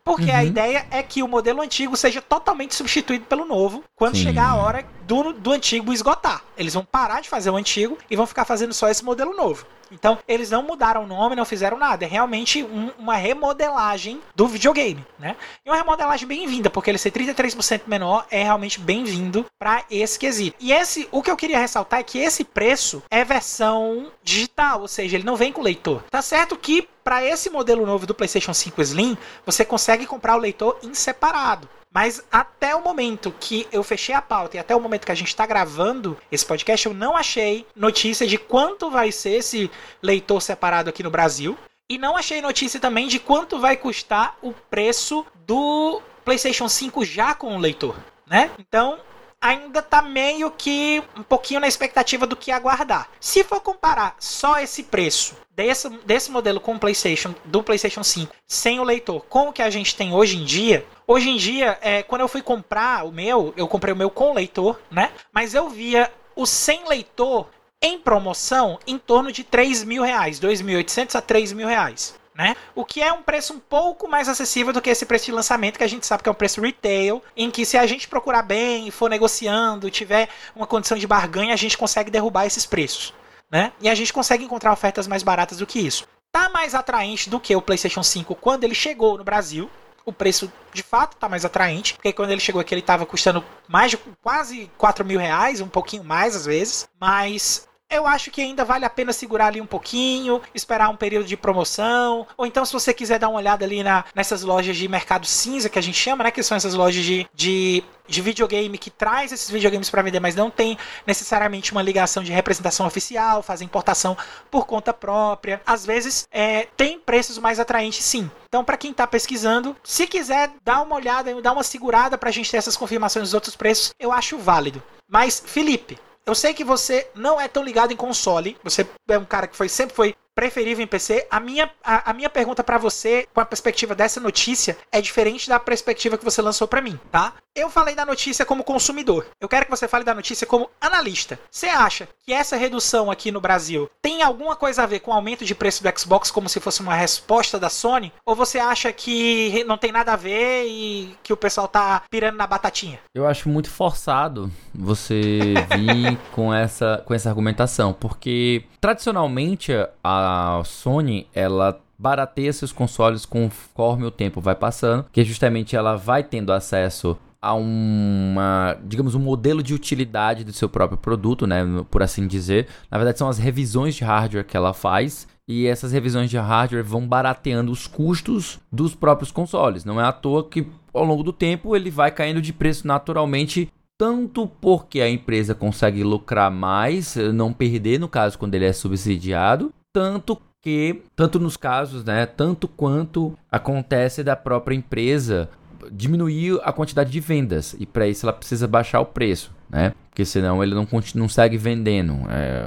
porque 0.05 0.29
uhum. 0.29 0.37
a 0.37 0.43
ideia 0.45 0.85
é 0.91 1.01
que 1.01 1.23
o 1.23 1.27
modelo 1.27 1.61
antigo 1.61 1.97
seja 1.97 2.21
totalmente 2.21 2.75
substituído 2.75 3.25
pelo 3.25 3.43
novo 3.43 3.83
quando 3.95 4.15
Sim. 4.15 4.21
chegar 4.21 4.49
a 4.49 4.55
hora 4.55 4.85
do, 5.07 5.33
do 5.33 5.51
antigo 5.51 5.91
esgotar. 5.91 6.43
Eles 6.55 6.75
vão 6.75 6.85
parar 6.85 7.21
de 7.21 7.27
fazer 7.27 7.49
o 7.49 7.55
antigo 7.55 7.97
e 8.07 8.15
vão 8.15 8.27
ficar 8.27 8.45
fazendo 8.45 8.71
só 8.71 8.87
esse 8.87 9.03
modelo 9.03 9.35
novo. 9.35 9.65
Então, 9.91 10.17
eles 10.27 10.51
não 10.51 10.63
mudaram 10.63 11.03
o 11.03 11.07
nome, 11.07 11.35
não 11.35 11.45
fizeram 11.45 11.77
nada. 11.77 12.05
É 12.05 12.07
realmente 12.07 12.63
um, 12.63 12.91
uma 12.97 13.15
remodelagem 13.15 14.21
do 14.35 14.47
videogame, 14.47 15.05
né? 15.19 15.35
E 15.65 15.69
uma 15.69 15.77
remodelagem 15.77 16.27
bem-vinda, 16.27 16.69
porque 16.69 16.89
ele 16.89 16.97
ser 16.97 17.11
33% 17.11 17.81
menor 17.87 18.25
é 18.29 18.43
realmente 18.43 18.79
bem-vindo 18.79 19.45
para 19.59 19.83
esse 19.89 20.17
quesito. 20.17 20.57
E 20.59 20.71
esse, 20.71 21.07
o 21.11 21.21
que 21.21 21.31
eu 21.31 21.37
queria 21.37 21.59
ressaltar 21.59 21.99
é 21.99 22.03
que 22.03 22.19
esse 22.19 22.43
preço 22.43 23.03
é 23.09 23.23
versão 23.23 24.11
digital, 24.23 24.81
ou 24.81 24.87
seja, 24.87 25.15
ele 25.15 25.25
não 25.25 25.35
vem 25.35 25.51
com 25.51 25.61
leitor. 25.61 26.03
Tá 26.09 26.21
certo 26.21 26.57
que 26.57 26.87
para 27.03 27.23
esse 27.23 27.49
modelo 27.49 27.85
novo 27.85 28.07
do 28.07 28.15
PlayStation 28.15 28.53
5 28.53 28.81
Slim, 28.81 29.17
você 29.45 29.63
consegue 29.63 30.07
comprar 30.07 30.35
o 30.35 30.39
leitor 30.39 30.77
em 30.81 30.93
separado. 30.93 31.69
Mas 31.95 32.21
até 32.29 32.75
o 32.75 32.83
momento 32.83 33.33
que 33.39 33.69
eu 33.71 33.81
fechei 33.81 34.13
a 34.13 34.21
pauta 34.21 34.57
e 34.57 34.59
até 34.59 34.75
o 34.75 34.81
momento 34.81 35.05
que 35.05 35.13
a 35.13 35.15
gente 35.15 35.29
está 35.29 35.45
gravando 35.45 36.17
esse 36.29 36.45
podcast, 36.45 36.85
eu 36.85 36.93
não 36.93 37.15
achei 37.15 37.65
notícia 37.73 38.27
de 38.27 38.37
quanto 38.37 38.91
vai 38.91 39.13
ser 39.13 39.37
esse 39.37 39.71
leitor 40.01 40.41
separado 40.41 40.89
aqui 40.89 41.01
no 41.01 41.09
Brasil. 41.09 41.57
E 41.89 41.97
não 41.97 42.17
achei 42.17 42.41
notícia 42.41 42.81
também 42.81 43.07
de 43.07 43.17
quanto 43.17 43.61
vai 43.61 43.77
custar 43.77 44.35
o 44.41 44.51
preço 44.51 45.25
do 45.47 46.01
PlayStation 46.25 46.67
5 46.67 47.05
já 47.05 47.33
com 47.33 47.55
o 47.55 47.59
leitor, 47.59 47.95
né? 48.27 48.51
Então, 48.59 48.99
ainda 49.45 49.79
tá 49.79 50.01
meio 50.01 50.49
que 50.49 51.03
um 51.15 51.21
pouquinho 51.21 51.59
na 51.59 51.67
expectativa 51.67 52.25
do 52.25 52.35
que 52.35 52.51
aguardar. 52.51 53.07
Se 53.19 53.43
for 53.43 53.61
comparar 53.61 54.15
só 54.19 54.59
esse 54.59 54.81
preço 54.81 55.37
desse, 55.55 55.87
desse 56.03 56.31
modelo 56.31 56.59
com 56.59 56.73
o 56.73 56.79
PlayStation, 56.79 57.35
do 57.45 57.61
PlayStation 57.61 58.03
5, 58.03 58.33
sem 58.47 58.79
o 58.79 58.83
leitor, 58.83 59.23
com 59.29 59.49
o 59.49 59.53
que 59.53 59.61
a 59.61 59.69
gente 59.69 59.95
tem 59.95 60.13
hoje 60.13 60.37
em 60.37 60.43
dia, 60.43 60.83
hoje 61.05 61.29
em 61.29 61.37
dia, 61.37 61.77
é, 61.81 62.01
quando 62.01 62.21
eu 62.21 62.27
fui 62.27 62.41
comprar 62.41 63.05
o 63.05 63.11
meu, 63.11 63.53
eu 63.55 63.67
comprei 63.67 63.93
o 63.93 63.97
meu 63.97 64.09
com 64.09 64.33
leitor, 64.33 64.79
né? 64.89 65.11
Mas 65.31 65.53
eu 65.53 65.69
via 65.69 66.11
o 66.35 66.47
sem 66.47 66.87
leitor 66.87 67.47
em 67.79 67.99
promoção 67.99 68.79
em 68.87 68.97
torno 68.97 69.31
de 69.31 69.43
3 69.43 69.83
mil 69.83 70.01
reais, 70.01 70.39
2.800 70.39 71.13
a 71.13 71.21
3 71.21 71.53
mil 71.53 71.67
reais 71.67 72.15
né? 72.35 72.55
O 72.75 72.83
que 72.83 73.01
é 73.01 73.11
um 73.13 73.23
preço 73.23 73.53
um 73.53 73.59
pouco 73.59 74.07
mais 74.07 74.27
acessível 74.27 74.73
do 74.73 74.81
que 74.81 74.89
esse 74.89 75.05
preço 75.05 75.25
de 75.25 75.31
lançamento, 75.31 75.77
que 75.77 75.83
a 75.83 75.87
gente 75.87 76.05
sabe 76.05 76.21
que 76.21 76.27
é 76.27 76.31
um 76.31 76.35
preço 76.35 76.61
retail, 76.61 77.23
em 77.35 77.49
que 77.49 77.65
se 77.65 77.77
a 77.77 77.87
gente 77.87 78.09
procurar 78.09 78.41
bem, 78.41 78.91
for 78.91 79.09
negociando, 79.09 79.89
tiver 79.89 80.27
uma 80.53 80.67
condição 80.67 80.97
de 80.97 81.07
barganha, 81.07 81.53
a 81.53 81.57
gente 81.57 81.77
consegue 81.77 82.11
derrubar 82.11 82.45
esses 82.45 82.65
preços, 82.65 83.13
né? 83.49 83.71
E 83.79 83.87
a 83.87 83.95
gente 83.95 84.11
consegue 84.11 84.43
encontrar 84.43 84.73
ofertas 84.73 85.07
mais 85.07 85.23
baratas 85.23 85.59
do 85.59 85.65
que 85.65 85.79
isso. 85.79 86.05
Tá 86.31 86.49
mais 86.49 86.75
atraente 86.75 87.29
do 87.29 87.39
que 87.39 87.55
o 87.55 87.61
PlayStation 87.61 88.03
5 88.03 88.35
quando 88.35 88.65
ele 88.65 88.75
chegou 88.75 89.17
no 89.17 89.23
Brasil, 89.23 89.69
o 90.05 90.11
preço 90.11 90.51
de 90.73 90.83
fato 90.83 91.15
tá 91.15 91.29
mais 91.29 91.45
atraente, 91.45 91.93
porque 91.93 92.11
quando 92.11 92.31
ele 92.31 92.41
chegou 92.41 92.59
aqui 92.59 92.75
ele 92.75 92.81
tava 92.81 93.05
custando 93.05 93.43
mais 93.67 93.91
de 93.91 93.97
quase 94.21 94.69
4 94.77 95.05
mil 95.05 95.19
reais, 95.19 95.61
um 95.61 95.67
pouquinho 95.69 96.03
mais 96.03 96.35
às 96.35 96.45
vezes, 96.45 96.87
mas 96.99 97.67
eu 97.89 98.05
acho 98.07 98.31
que 98.31 98.41
ainda 98.41 98.65
vale 98.65 98.83
a 98.85 98.89
pena 98.89 99.13
segurar 99.13 99.47
ali 99.47 99.61
um 99.61 99.65
pouquinho, 99.65 100.41
esperar 100.53 100.89
um 100.89 100.95
período 100.95 101.25
de 101.25 101.37
promoção, 101.37 102.27
ou 102.35 102.45
então 102.45 102.65
se 102.65 102.73
você 102.73 102.93
quiser 102.93 103.19
dar 103.19 103.29
uma 103.29 103.37
olhada 103.37 103.63
ali 103.63 103.83
na, 103.83 104.03
nessas 104.13 104.41
lojas 104.41 104.75
de 104.75 104.87
mercado 104.87 105.25
cinza 105.25 105.69
que 105.69 105.79
a 105.79 105.81
gente 105.81 105.97
chama, 105.97 106.23
né, 106.23 106.31
que 106.31 106.43
são 106.43 106.57
essas 106.57 106.73
lojas 106.73 107.03
de, 107.03 107.27
de, 107.33 107.83
de 108.07 108.21
videogame 108.21 108.77
que 108.77 108.89
traz 108.89 109.31
esses 109.31 109.49
videogames 109.49 109.89
para 109.89 110.01
vender, 110.01 110.19
mas 110.19 110.35
não 110.35 110.49
tem 110.49 110.77
necessariamente 111.05 111.71
uma 111.71 111.81
ligação 111.81 112.23
de 112.23 112.31
representação 112.31 112.85
oficial, 112.85 113.41
faz 113.41 113.61
importação 113.61 114.17
por 114.49 114.65
conta 114.65 114.93
própria. 114.93 115.61
Às 115.65 115.85
vezes 115.85 116.27
é, 116.31 116.67
tem 116.75 116.99
preços 116.99 117.37
mais 117.37 117.59
atraentes, 117.59 118.03
sim. 118.03 118.29
Então, 118.47 118.63
para 118.63 118.77
quem 118.77 118.91
está 118.91 119.05
pesquisando, 119.05 119.75
se 119.83 120.07
quiser 120.07 120.51
dar 120.63 120.81
uma 120.81 120.95
olhada, 120.95 121.41
dar 121.41 121.51
uma 121.51 121.63
segurada 121.63 122.17
para 122.17 122.29
a 122.29 122.31
gente 122.31 122.49
ter 122.49 122.57
essas 122.57 122.77
confirmações 122.77 123.25
dos 123.25 123.33
outros 123.33 123.55
preços, 123.55 123.93
eu 123.99 124.11
acho 124.11 124.37
válido. 124.37 124.81
Mas, 125.09 125.43
Felipe, 125.45 125.99
eu 126.25 126.33
sei 126.33 126.53
que 126.53 126.63
você 126.63 127.07
não 127.15 127.39
é 127.39 127.47
tão 127.47 127.63
ligado 127.63 127.91
em 127.91 127.95
console. 127.95 128.57
Você 128.63 128.85
é 129.07 129.17
um 129.17 129.25
cara 129.25 129.47
que 129.47 129.55
foi 129.55 129.69
sempre 129.69 129.95
foi 129.95 130.15
preferível 130.35 130.83
em 130.83 130.87
PC. 130.87 131.25
A 131.31 131.39
minha, 131.39 131.71
a, 131.83 132.11
a 132.11 132.13
minha 132.13 132.29
pergunta 132.29 132.63
para 132.63 132.77
você, 132.77 133.25
com 133.33 133.39
a 133.39 133.45
perspectiva 133.45 133.95
dessa 133.95 134.19
notícia, 134.19 134.77
é 134.91 135.01
diferente 135.01 135.47
da 135.47 135.59
perspectiva 135.59 136.17
que 136.17 136.25
você 136.25 136.41
lançou 136.41 136.67
para 136.67 136.81
mim, 136.81 136.99
tá? 137.09 137.33
Eu 137.55 137.69
falei 137.69 137.95
da 137.95 138.05
notícia 138.05 138.45
como 138.45 138.65
consumidor. 138.65 139.25
Eu 139.39 139.47
quero 139.47 139.63
que 139.63 139.71
você 139.71 139.87
fale 139.87 140.03
da 140.03 140.13
notícia 140.13 140.45
como 140.45 140.69
analista. 140.79 141.39
Você 141.49 141.67
acha 141.67 142.05
que 142.25 142.33
essa 142.33 142.57
redução 142.57 143.09
aqui 143.09 143.31
no 143.31 143.39
Brasil 143.39 143.89
tem 144.01 144.21
alguma 144.21 144.57
coisa 144.57 144.83
a 144.83 144.85
ver 144.85 144.99
com 144.99 145.11
o 145.11 145.13
aumento 145.13 145.45
de 145.45 145.55
preço 145.55 145.81
do 145.81 145.99
Xbox 145.99 146.29
como 146.29 146.49
se 146.49 146.59
fosse 146.59 146.81
uma 146.81 146.93
resposta 146.93 147.57
da 147.57 147.69
Sony? 147.69 148.11
Ou 148.25 148.35
você 148.35 148.59
acha 148.59 148.91
que 148.91 149.63
não 149.63 149.77
tem 149.77 149.93
nada 149.93 150.13
a 150.13 150.17
ver 150.17 150.65
e 150.67 151.15
que 151.23 151.31
o 151.31 151.37
pessoal 151.37 151.69
tá 151.69 152.03
pirando 152.09 152.35
na 152.35 152.45
batatinha? 152.45 152.99
Eu 153.13 153.25
acho 153.25 153.47
muito 153.47 153.69
forçado 153.69 154.51
você 154.73 155.53
vir 155.77 156.17
com 156.33 156.53
essa 156.53 157.01
com 157.05 157.13
essa 157.13 157.29
argumentação, 157.29 157.93
porque 157.93 158.65
tradicionalmente 158.81 159.71
a 160.03 160.24
a 160.25 160.63
Sony, 160.63 161.27
ela 161.33 161.79
barateia 161.97 162.51
seus 162.51 162.71
consoles 162.71 163.25
conforme 163.25 164.05
o 164.05 164.11
tempo 164.11 164.41
vai 164.41 164.55
passando, 164.55 165.05
que 165.11 165.23
justamente 165.23 165.75
ela 165.75 165.95
vai 165.95 166.23
tendo 166.23 166.51
acesso 166.51 167.17
a 167.41 167.53
uma, 167.53 168.75
digamos, 168.83 169.13
um 169.13 169.19
modelo 169.19 169.61
de 169.61 169.73
utilidade 169.73 170.43
do 170.43 170.51
seu 170.51 170.67
próprio 170.67 170.97
produto, 170.97 171.45
né, 171.45 171.63
por 171.91 172.01
assim 172.01 172.27
dizer. 172.27 172.67
Na 172.89 172.97
verdade, 172.97 173.19
são 173.19 173.29
as 173.29 173.37
revisões 173.37 173.93
de 173.93 174.03
hardware 174.03 174.45
que 174.45 174.57
ela 174.57 174.73
faz. 174.73 175.27
E 175.47 175.67
essas 175.67 175.91
revisões 175.91 176.31
de 176.31 176.37
hardware 176.37 176.83
vão 176.83 177.07
barateando 177.07 177.71
os 177.71 177.85
custos 177.85 178.59
dos 178.71 178.95
próprios 178.95 179.31
consoles. 179.31 179.85
Não 179.85 180.01
é 180.01 180.03
à 180.03 180.11
toa 180.11 180.43
que 180.43 180.65
ao 180.91 181.03
longo 181.03 181.21
do 181.21 181.31
tempo 181.31 181.75
ele 181.75 181.91
vai 181.91 182.09
caindo 182.09 182.41
de 182.41 182.51
preço 182.51 182.87
naturalmente 182.87 183.71
tanto 183.95 184.47
porque 184.47 184.99
a 184.99 185.09
empresa 185.09 185.53
consegue 185.53 186.03
lucrar 186.03 186.51
mais, 186.51 187.15
não 187.15 187.53
perder 187.53 187.99
no 187.99 188.09
caso 188.09 188.37
quando 188.39 188.55
ele 188.55 188.65
é 188.65 188.73
subsidiado, 188.73 189.71
tanto 189.95 190.37
que, 190.61 191.03
tanto 191.15 191.39
nos 191.39 191.55
casos, 191.55 192.03
né, 192.03 192.25
tanto 192.25 192.67
quanto 192.67 193.33
acontece 193.49 194.25
da 194.25 194.35
própria 194.35 194.75
empresa 194.75 195.47
diminuir 195.89 196.59
a 196.63 196.73
quantidade 196.73 197.09
de 197.09 197.21
vendas 197.21 197.73
e 197.79 197.85
para 197.85 198.05
isso 198.05 198.25
ela 198.25 198.33
precisa 198.33 198.67
baixar 198.67 198.99
o 198.99 199.05
preço, 199.05 199.53
né? 199.69 199.93
Porque 200.15 200.23
senão 200.23 200.63
ele 200.63 200.73
não, 200.73 200.87
não 201.13 201.27
segue 201.27 201.57
vendendo. 201.57 202.21
É, 202.29 202.65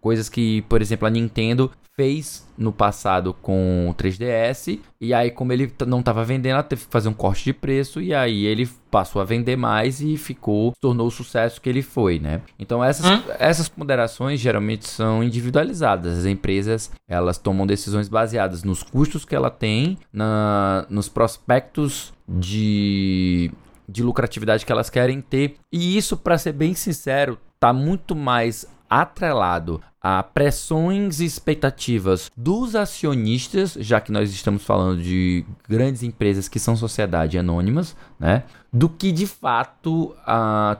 coisas 0.00 0.30
que, 0.30 0.62
por 0.62 0.80
exemplo, 0.80 1.06
a 1.06 1.10
Nintendo 1.10 1.70
fez 1.94 2.46
no 2.56 2.72
passado 2.72 3.34
com 3.34 3.88
o 3.90 3.94
3DS 3.94 4.78
e 4.98 5.12
aí 5.12 5.30
como 5.30 5.52
ele 5.52 5.72
não 5.86 6.00
estava 6.00 6.24
vendendo, 6.24 6.54
ela 6.54 6.62
teve 6.62 6.84
que 6.84 6.90
fazer 6.90 7.08
um 7.08 7.14
corte 7.14 7.44
de 7.44 7.52
preço 7.52 8.00
e 8.00 8.14
aí 8.14 8.44
ele 8.44 8.68
passou 8.90 9.20
a 9.20 9.24
vender 9.24 9.56
mais 9.56 10.00
e 10.00 10.16
ficou, 10.16 10.72
tornou 10.80 11.06
o 11.06 11.10
sucesso 11.10 11.60
que 11.60 11.68
ele 11.68 11.82
foi, 11.82 12.18
né? 12.18 12.40
Então 12.58 12.82
essas, 12.82 13.10
hum? 13.10 13.22
essas 13.38 13.68
ponderações 13.68 14.40
geralmente 14.40 14.88
são 14.88 15.22
individualizadas. 15.22 16.18
As 16.18 16.24
empresas, 16.24 16.90
elas 17.06 17.36
tomam 17.36 17.66
decisões 17.66 18.08
baseadas 18.08 18.62
nos 18.62 18.82
custos 18.82 19.26
que 19.26 19.34
ela 19.34 19.50
tem, 19.50 19.98
na, 20.10 20.86
nos 20.88 21.10
prospectos 21.10 22.14
de 22.26 23.50
de 23.88 24.02
lucratividade 24.02 24.64
que 24.64 24.72
elas 24.72 24.90
querem 24.90 25.20
ter. 25.20 25.56
E 25.72 25.96
isso, 25.96 26.16
para 26.16 26.38
ser 26.38 26.52
bem 26.52 26.74
sincero, 26.74 27.38
tá 27.58 27.72
muito 27.72 28.14
mais 28.14 28.66
atrelado 28.88 29.80
a 30.00 30.22
pressões 30.22 31.18
e 31.18 31.24
expectativas 31.24 32.30
dos 32.36 32.76
acionistas, 32.76 33.76
já 33.80 34.00
que 34.00 34.12
nós 34.12 34.30
estamos 34.30 34.62
falando 34.62 35.02
de 35.02 35.44
grandes 35.68 36.04
empresas 36.04 36.48
que 36.48 36.60
são 36.60 36.76
sociedade 36.76 37.36
anônimas, 37.36 37.96
né? 38.18 38.44
Do 38.72 38.88
que 38.88 39.10
de 39.10 39.26
fato 39.26 40.14
a, 40.24 40.76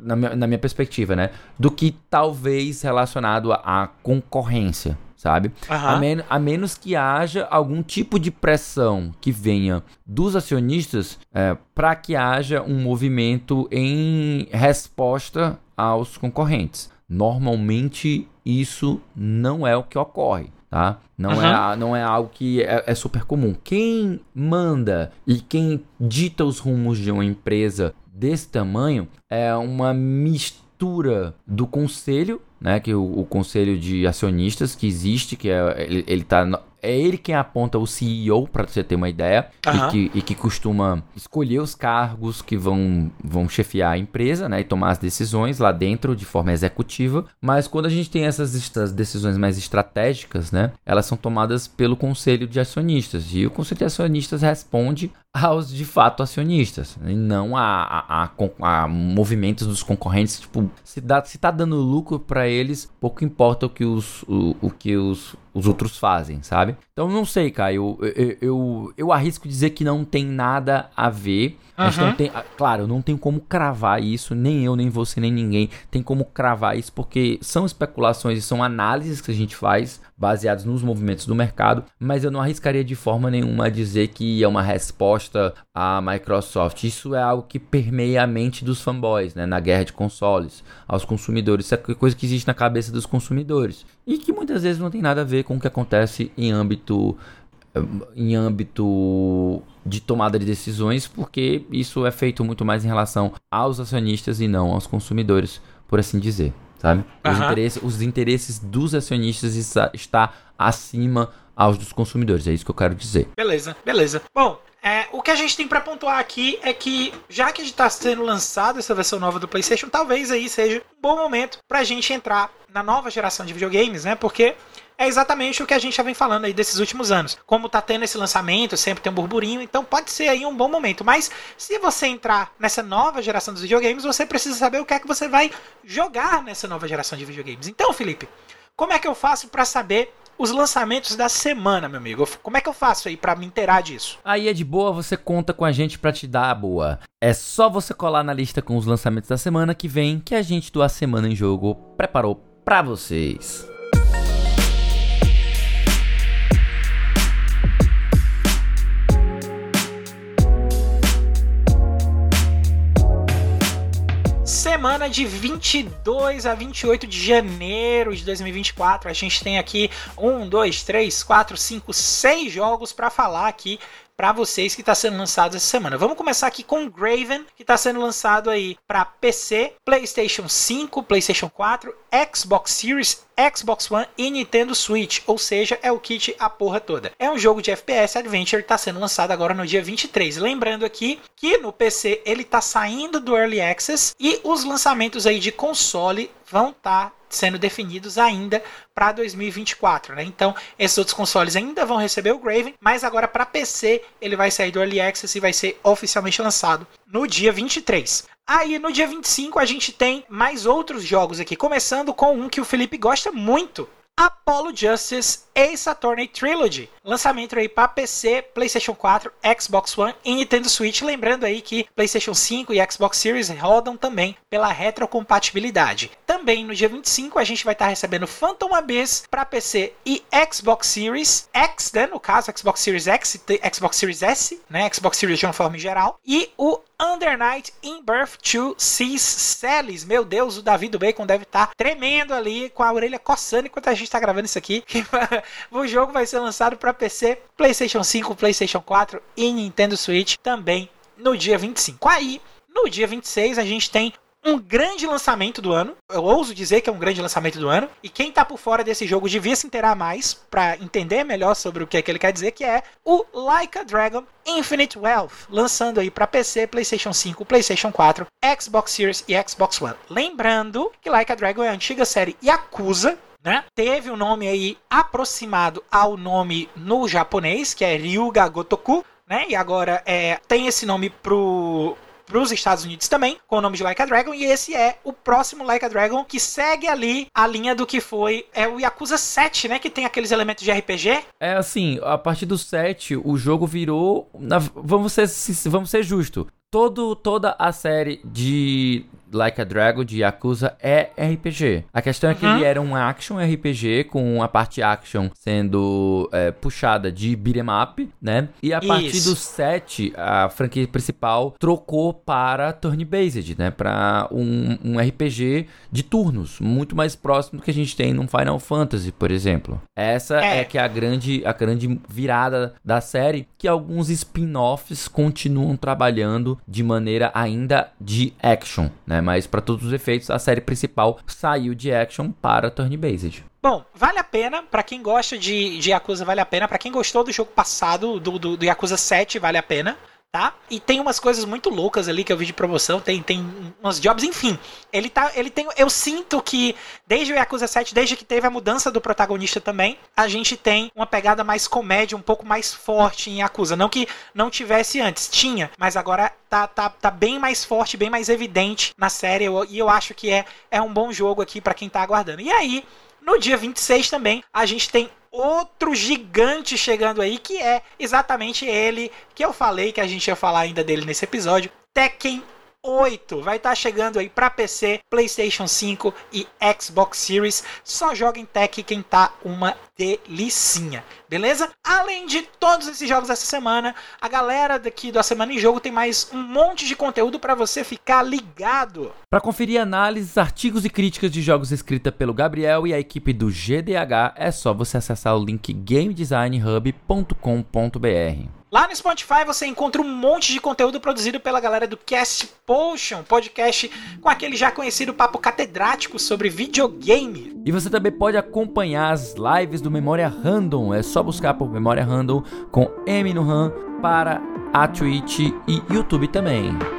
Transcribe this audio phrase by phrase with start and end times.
[0.00, 1.30] na minha, na minha perspectiva, né?
[1.58, 5.48] Do que talvez relacionado à concorrência, sabe?
[5.68, 5.76] Uhum.
[5.76, 11.56] A, men a, menos que haja algum tipo de pressão que venha dos acionistas é,
[11.74, 16.88] para que haja um movimento em resposta aos concorrentes.
[17.08, 20.50] Normalmente isso não é o que ocorre.
[20.70, 20.98] Tá?
[21.16, 21.42] Não, uhum.
[21.42, 23.56] é, não é algo que é, é, super comum.
[23.64, 31.34] Quem manda e quem dita os rumos de uma empresa desse tamanho é uma mistura
[31.46, 36.24] do conselho né, que o, o, conselho de acionistas que existe, que é, ele, ele
[36.24, 36.44] tá
[36.88, 39.74] é ele quem aponta o CEO, para você ter uma ideia, uhum.
[39.74, 44.60] e, que, e, que, costuma escolher os cargos que vão, vão chefiar a empresa, né,
[44.60, 47.24] e tomar as decisões lá dentro de forma executiva.
[47.40, 51.96] Mas quando a gente tem essas, essas decisões mais estratégicas, né, elas são tomadas pelo
[51.96, 57.56] conselho de acionistas, e o conselho de acionistas responde aos de fato acionistas, e não
[57.56, 58.30] a, a, a,
[58.62, 60.40] a movimentos dos concorrentes.
[60.40, 64.56] Tipo, se, dá, se tá dando lucro para eles, pouco importa o que os, o,
[64.60, 66.76] o que os os outros fazem, sabe?
[66.92, 71.10] Então não sei, cara, eu, eu, eu, eu arrisco dizer que não tem nada a
[71.10, 71.58] ver.
[71.78, 71.84] Uhum.
[71.84, 75.30] A gente não tem, claro, não tem como cravar isso, nem eu, nem você, nem
[75.30, 80.00] ninguém tem como cravar isso, porque são especulações e são análises que a gente faz
[80.16, 84.42] baseados nos movimentos do mercado, mas eu não arriscaria de forma nenhuma a dizer que
[84.42, 86.82] é uma resposta à Microsoft.
[86.82, 91.04] Isso é algo que permeia a mente dos fanboys, né, na guerra de consoles, aos
[91.04, 91.66] consumidores.
[91.66, 95.00] Isso é coisa que existe na cabeça dos consumidores e que muitas vezes não tem
[95.00, 97.16] nada a ver com o que acontece em âmbito
[98.16, 103.78] em âmbito de tomada de decisões, porque isso é feito muito mais em relação aos
[103.78, 107.04] acionistas e não aos consumidores, por assim dizer sabe?
[107.24, 107.44] Os, uhum.
[107.44, 112.74] interesses, os interesses dos acionistas está, está acima aos dos consumidores, é isso que eu
[112.74, 113.28] quero dizer.
[113.36, 114.22] Beleza, beleza.
[114.32, 117.90] Bom, é, o que a gente tem para pontuar aqui é que, já que está
[117.90, 121.84] sendo lançada essa versão nova do PlayStation, talvez aí seja um bom momento para a
[121.84, 124.14] gente entrar na nova geração de videogames, né?
[124.14, 124.54] Porque
[124.98, 127.38] é exatamente o que a gente já vem falando aí desses últimos anos.
[127.46, 130.68] Como tá tendo esse lançamento, sempre tem um burburinho, então pode ser aí um bom
[130.68, 131.04] momento.
[131.04, 134.98] Mas se você entrar nessa nova geração dos videogames, você precisa saber o que é
[134.98, 135.52] que você vai
[135.84, 137.68] jogar nessa nova geração de videogames.
[137.68, 138.28] Então, Felipe,
[138.74, 142.26] como é que eu faço para saber os lançamentos da semana, meu amigo.
[142.42, 144.20] Como é que eu faço aí para me inteirar disso?
[144.24, 147.00] Aí é de boa, você conta com a gente para te dar a boa.
[147.20, 150.42] É só você colar na lista com os lançamentos da semana que vem que a
[150.42, 153.77] gente do A Semana em Jogo preparou para vocês.
[164.68, 169.08] Semana de 22 a 28 de janeiro de 2024.
[169.08, 173.80] A gente tem aqui um, dois, três, quatro, cinco, seis jogos para falar aqui
[174.18, 175.96] para vocês que está sendo lançado essa semana.
[175.96, 181.48] Vamos começar aqui com Graven, que está sendo lançado aí para PC, PlayStation 5, PlayStation
[181.48, 181.94] 4,
[182.34, 183.24] Xbox Series,
[183.56, 187.12] Xbox One e Nintendo Switch, ou seja, é o kit a porra toda.
[187.16, 190.38] É um jogo de FPS Adventure está sendo lançado agora no dia 23.
[190.38, 195.38] Lembrando aqui que no PC ele está saindo do Early Access e os lançamentos aí
[195.38, 198.62] de console vão estar tá sendo definidos ainda
[198.94, 200.22] para 2024, né?
[200.22, 204.50] Então, esses outros consoles ainda vão receber o Graven, mas agora para PC ele vai
[204.50, 208.24] sair do Early Access e vai ser oficialmente lançado no dia 23.
[208.46, 212.60] Aí no dia 25 a gente tem mais outros jogos aqui, começando com um que
[212.60, 216.88] o Felipe gosta muito, Apollo Justice Ace Attorney Trilogy.
[217.04, 221.02] Lançamento aí para PC, PlayStation 4, Xbox One e Nintendo Switch.
[221.02, 226.12] Lembrando aí que PlayStation 5 e Xbox Series rodam também pela retrocompatibilidade.
[226.24, 230.22] Também no dia 25 a gente vai estar tá recebendo Phantom Abyss para PC e
[230.48, 232.06] Xbox Series X, né?
[232.06, 234.88] No caso, Xbox Series X e Xbox Series S, né?
[234.92, 236.20] Xbox Series de uma forma geral.
[236.24, 240.04] E o Under Night in Birth to Seas Celis.
[240.04, 243.66] Meu Deus, o Davi do Bacon deve estar tá tremendo ali com a orelha coçando
[243.66, 244.84] enquanto a gente está gravando isso aqui.
[245.70, 250.88] o jogo vai ser lançado para PC, PlayStation 5, PlayStation 4 e Nintendo Switch também
[251.16, 252.08] no dia 25.
[252.08, 254.12] Aí, no dia 26, a gente tem
[254.44, 255.96] um grande lançamento do ano.
[256.10, 257.88] Eu ouso dizer que é um grande lançamento do ano.
[258.02, 261.82] E quem tá por fora desse jogo devia se inteirar mais para entender melhor sobre
[261.82, 265.48] o que é que ele quer dizer, que é o Like a Dragon Infinite Wealth,
[265.50, 268.26] lançando aí para PC, PlayStation 5, PlayStation 4,
[268.58, 269.96] Xbox Series e Xbox One.
[270.08, 273.18] Lembrando que Like a Dragon é a antiga série Yakuza,
[273.48, 273.64] né?
[273.74, 279.46] Teve um nome aí aproximado ao nome no japonês, que é Ryuga Gotoku, né?
[279.48, 281.96] E agora é, tem esse nome pro
[282.26, 284.98] para os Estados Unidos também, com o nome de Like a Dragon, e esse é
[285.02, 288.78] o próximo Like a Dragon que segue ali a linha do que foi é o
[288.78, 291.22] Yakuza 7, né, que tem aqueles elementos de RPG.
[291.40, 294.30] É assim, a partir do 7, o jogo virou,
[294.74, 295.26] vamos ser
[295.70, 301.84] vamos ser justo, todo toda a série de Like a Dragon de Yakuza é RPG.
[301.92, 302.56] A questão é que uhum.
[302.56, 308.08] ele era um action RPG, com a parte action sendo é, puxada de beat'em up,
[308.20, 308.48] né?
[308.62, 309.30] E a partir Isso.
[309.30, 313.70] do 7, a franquia principal trocou para turn-based, né?
[313.70, 318.26] Para um, um RPG de turnos, muito mais próximo do que a gente tem num
[318.26, 319.80] Final Fantasy, por exemplo.
[319.96, 325.08] Essa é, é que é a grande, a grande virada da série, que alguns spin-offs
[325.08, 329.17] continuam trabalhando de maneira ainda de action, né?
[329.18, 329.20] Né?
[329.20, 333.44] Mas para todos os efeitos, a série principal saiu de action para turn-based.
[333.60, 336.68] Bom, vale a pena, para quem gosta de, de Yakuza, vale a pena.
[336.68, 339.96] para quem gostou do jogo passado, do, do, do Yakuza 7, vale a pena
[340.30, 340.54] tá?
[340.70, 343.98] E tem umas coisas muito loucas ali que eu vi de promoção, tem, tem umas
[343.98, 344.58] jobs, enfim.
[344.92, 346.76] Ele tá, ele tem, eu sinto que
[347.06, 350.92] desde o Yakuza 7, desde que teve a mudança do protagonista também, a gente tem
[350.94, 355.28] uma pegada mais comédia, um pouco mais forte em Yakuza, não que não tivesse antes,
[355.28, 359.64] tinha, mas agora tá, tá, tá bem mais forte, bem mais evidente na série, eu,
[359.64, 362.42] e eu acho que é, é um bom jogo aqui para quem tá aguardando.
[362.42, 362.84] E aí,
[363.22, 369.10] no dia 26 também, a gente tem outro gigante chegando aí, que é exatamente ele
[369.34, 372.42] que eu falei que a gente ia falar ainda dele nesse episódio, Tekken
[372.88, 376.46] 8 vai estar tá chegando aí para PC, PlayStation 5 e
[376.80, 377.62] Xbox Series.
[377.84, 381.70] Só joga em Tech quem tá uma delicinha, beleza?
[381.84, 385.90] Além de todos esses jogos dessa semana, a galera daqui da Semana em Jogo tem
[385.90, 389.12] mais um monte de conteúdo para você ficar ligado.
[389.28, 393.50] Para conferir análises, artigos e críticas de jogos escrita pelo Gabriel e a equipe do
[393.50, 398.57] GDH, é só você acessar o link gamedesignhub.com.br.
[398.70, 403.22] Lá no Spotify você encontra um monte de conteúdo produzido pela galera do Cast Potion,
[403.22, 403.90] podcast
[404.20, 407.58] com aquele já conhecido papo catedrático sobre videogame.
[407.64, 412.04] E você também pode acompanhar as lives do Memória Random, é só buscar por Memória
[412.04, 414.42] Random com M no RAM para
[414.74, 416.97] a Twitch e YouTube também.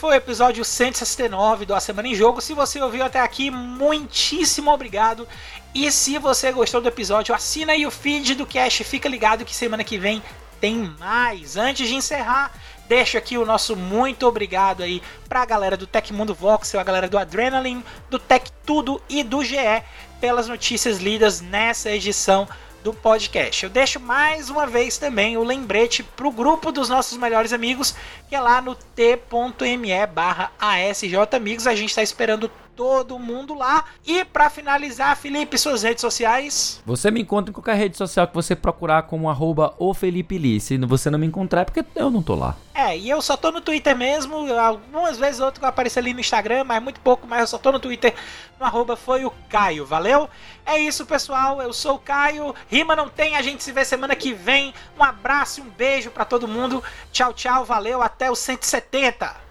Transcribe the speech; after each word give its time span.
Foi 0.00 0.12
o 0.12 0.14
episódio 0.14 0.64
169 0.64 1.66
do 1.66 1.74
A 1.74 1.78
Semana 1.78 2.08
em 2.08 2.14
Jogo. 2.14 2.40
Se 2.40 2.54
você 2.54 2.80
ouviu 2.80 3.04
até 3.04 3.20
aqui, 3.20 3.50
muitíssimo 3.50 4.72
obrigado. 4.72 5.28
E 5.74 5.92
se 5.92 6.16
você 6.16 6.50
gostou 6.50 6.80
do 6.80 6.88
episódio, 6.88 7.34
assina 7.34 7.74
aí 7.74 7.86
o 7.86 7.90
feed 7.90 8.34
do 8.34 8.46
Cash. 8.46 8.78
Fica 8.78 9.10
ligado 9.10 9.44
que 9.44 9.54
semana 9.54 9.84
que 9.84 9.98
vem 9.98 10.22
tem 10.58 10.90
mais. 10.98 11.58
Antes 11.58 11.86
de 11.86 11.94
encerrar, 11.94 12.50
deixo 12.88 13.18
aqui 13.18 13.36
o 13.36 13.44
nosso 13.44 13.76
muito 13.76 14.26
obrigado 14.26 14.82
aí 14.82 15.02
pra 15.28 15.44
galera 15.44 15.76
do 15.76 15.86
Tecmundo 15.86 16.32
Voxel, 16.34 16.80
a 16.80 16.84
galera 16.84 17.06
do 17.06 17.18
Adrenaline, 17.18 17.84
do 18.08 18.18
Tech 18.18 18.50
Tudo 18.64 19.02
e 19.06 19.22
do 19.22 19.44
GE 19.44 19.82
pelas 20.18 20.48
notícias 20.48 20.96
lidas 20.96 21.42
nessa 21.42 21.90
edição 21.90 22.48
do 22.82 22.92
podcast. 22.92 23.64
Eu 23.64 23.70
deixo 23.70 24.00
mais 24.00 24.50
uma 24.50 24.66
vez 24.66 24.98
também 24.98 25.36
o 25.36 25.44
lembrete 25.44 26.02
para 26.02 26.26
o 26.26 26.32
grupo 26.32 26.72
dos 26.72 26.88
nossos 26.88 27.16
melhores 27.18 27.52
amigos, 27.52 27.94
que 28.28 28.34
é 28.34 28.40
lá 28.40 28.60
no 28.60 28.74
t.me 28.74 30.06
barra 30.06 30.52
Amigos. 31.32 31.66
A 31.66 31.74
gente 31.74 31.90
está 31.90 32.02
esperando 32.02 32.50
todo 32.80 33.18
mundo 33.18 33.52
lá. 33.52 33.84
E 34.06 34.24
para 34.24 34.48
finalizar, 34.48 35.14
Felipe, 35.14 35.58
suas 35.58 35.82
redes 35.82 36.00
sociais. 36.00 36.80
Você 36.86 37.10
me 37.10 37.20
encontra 37.20 37.50
em 37.50 37.52
qualquer 37.52 37.76
rede 37.76 37.94
social 37.94 38.26
que 38.26 38.34
você 38.34 38.56
procurar 38.56 39.02
como 39.02 39.28
arroba 39.28 39.74
o 39.78 39.92
Felipe 39.92 40.38
Lee. 40.38 40.58
Se 40.58 40.78
você 40.78 41.10
não 41.10 41.18
me 41.18 41.26
encontrar 41.26 41.60
é 41.60 41.64
porque 41.66 41.84
eu 41.94 42.10
não 42.10 42.22
tô 42.22 42.34
lá. 42.34 42.56
É, 42.72 42.96
e 42.96 43.10
eu 43.10 43.20
só 43.20 43.36
tô 43.36 43.52
no 43.52 43.60
Twitter 43.60 43.94
mesmo. 43.94 44.50
Algumas 44.58 45.18
vezes 45.18 45.42
outro 45.42 45.62
aparece 45.66 45.98
ali 45.98 46.14
no 46.14 46.20
Instagram, 46.20 46.64
mas 46.64 46.82
muito 46.82 47.00
pouco, 47.00 47.26
mas 47.26 47.40
eu 47.40 47.46
só 47.48 47.58
tô 47.58 47.70
no 47.70 47.78
Twitter 47.78 48.14
no 48.58 48.64
arroba 48.64 48.96
foi 48.96 49.26
o 49.26 49.32
Caio, 49.50 49.84
valeu? 49.84 50.30
É 50.64 50.78
isso, 50.78 51.04
pessoal. 51.04 51.60
Eu 51.60 51.74
sou 51.74 51.96
o 51.96 51.98
Caio. 51.98 52.54
Rima 52.66 52.96
não 52.96 53.10
tem, 53.10 53.36
a 53.36 53.42
gente 53.42 53.62
se 53.62 53.72
vê 53.72 53.84
semana 53.84 54.16
que 54.16 54.32
vem. 54.32 54.72
Um 54.98 55.04
abraço 55.04 55.60
e 55.60 55.62
um 55.62 55.68
beijo 55.68 56.10
para 56.10 56.24
todo 56.24 56.48
mundo. 56.48 56.82
Tchau, 57.12 57.34
tchau, 57.34 57.62
valeu. 57.62 58.00
Até 58.00 58.30
o 58.30 58.34
170. 58.34 59.50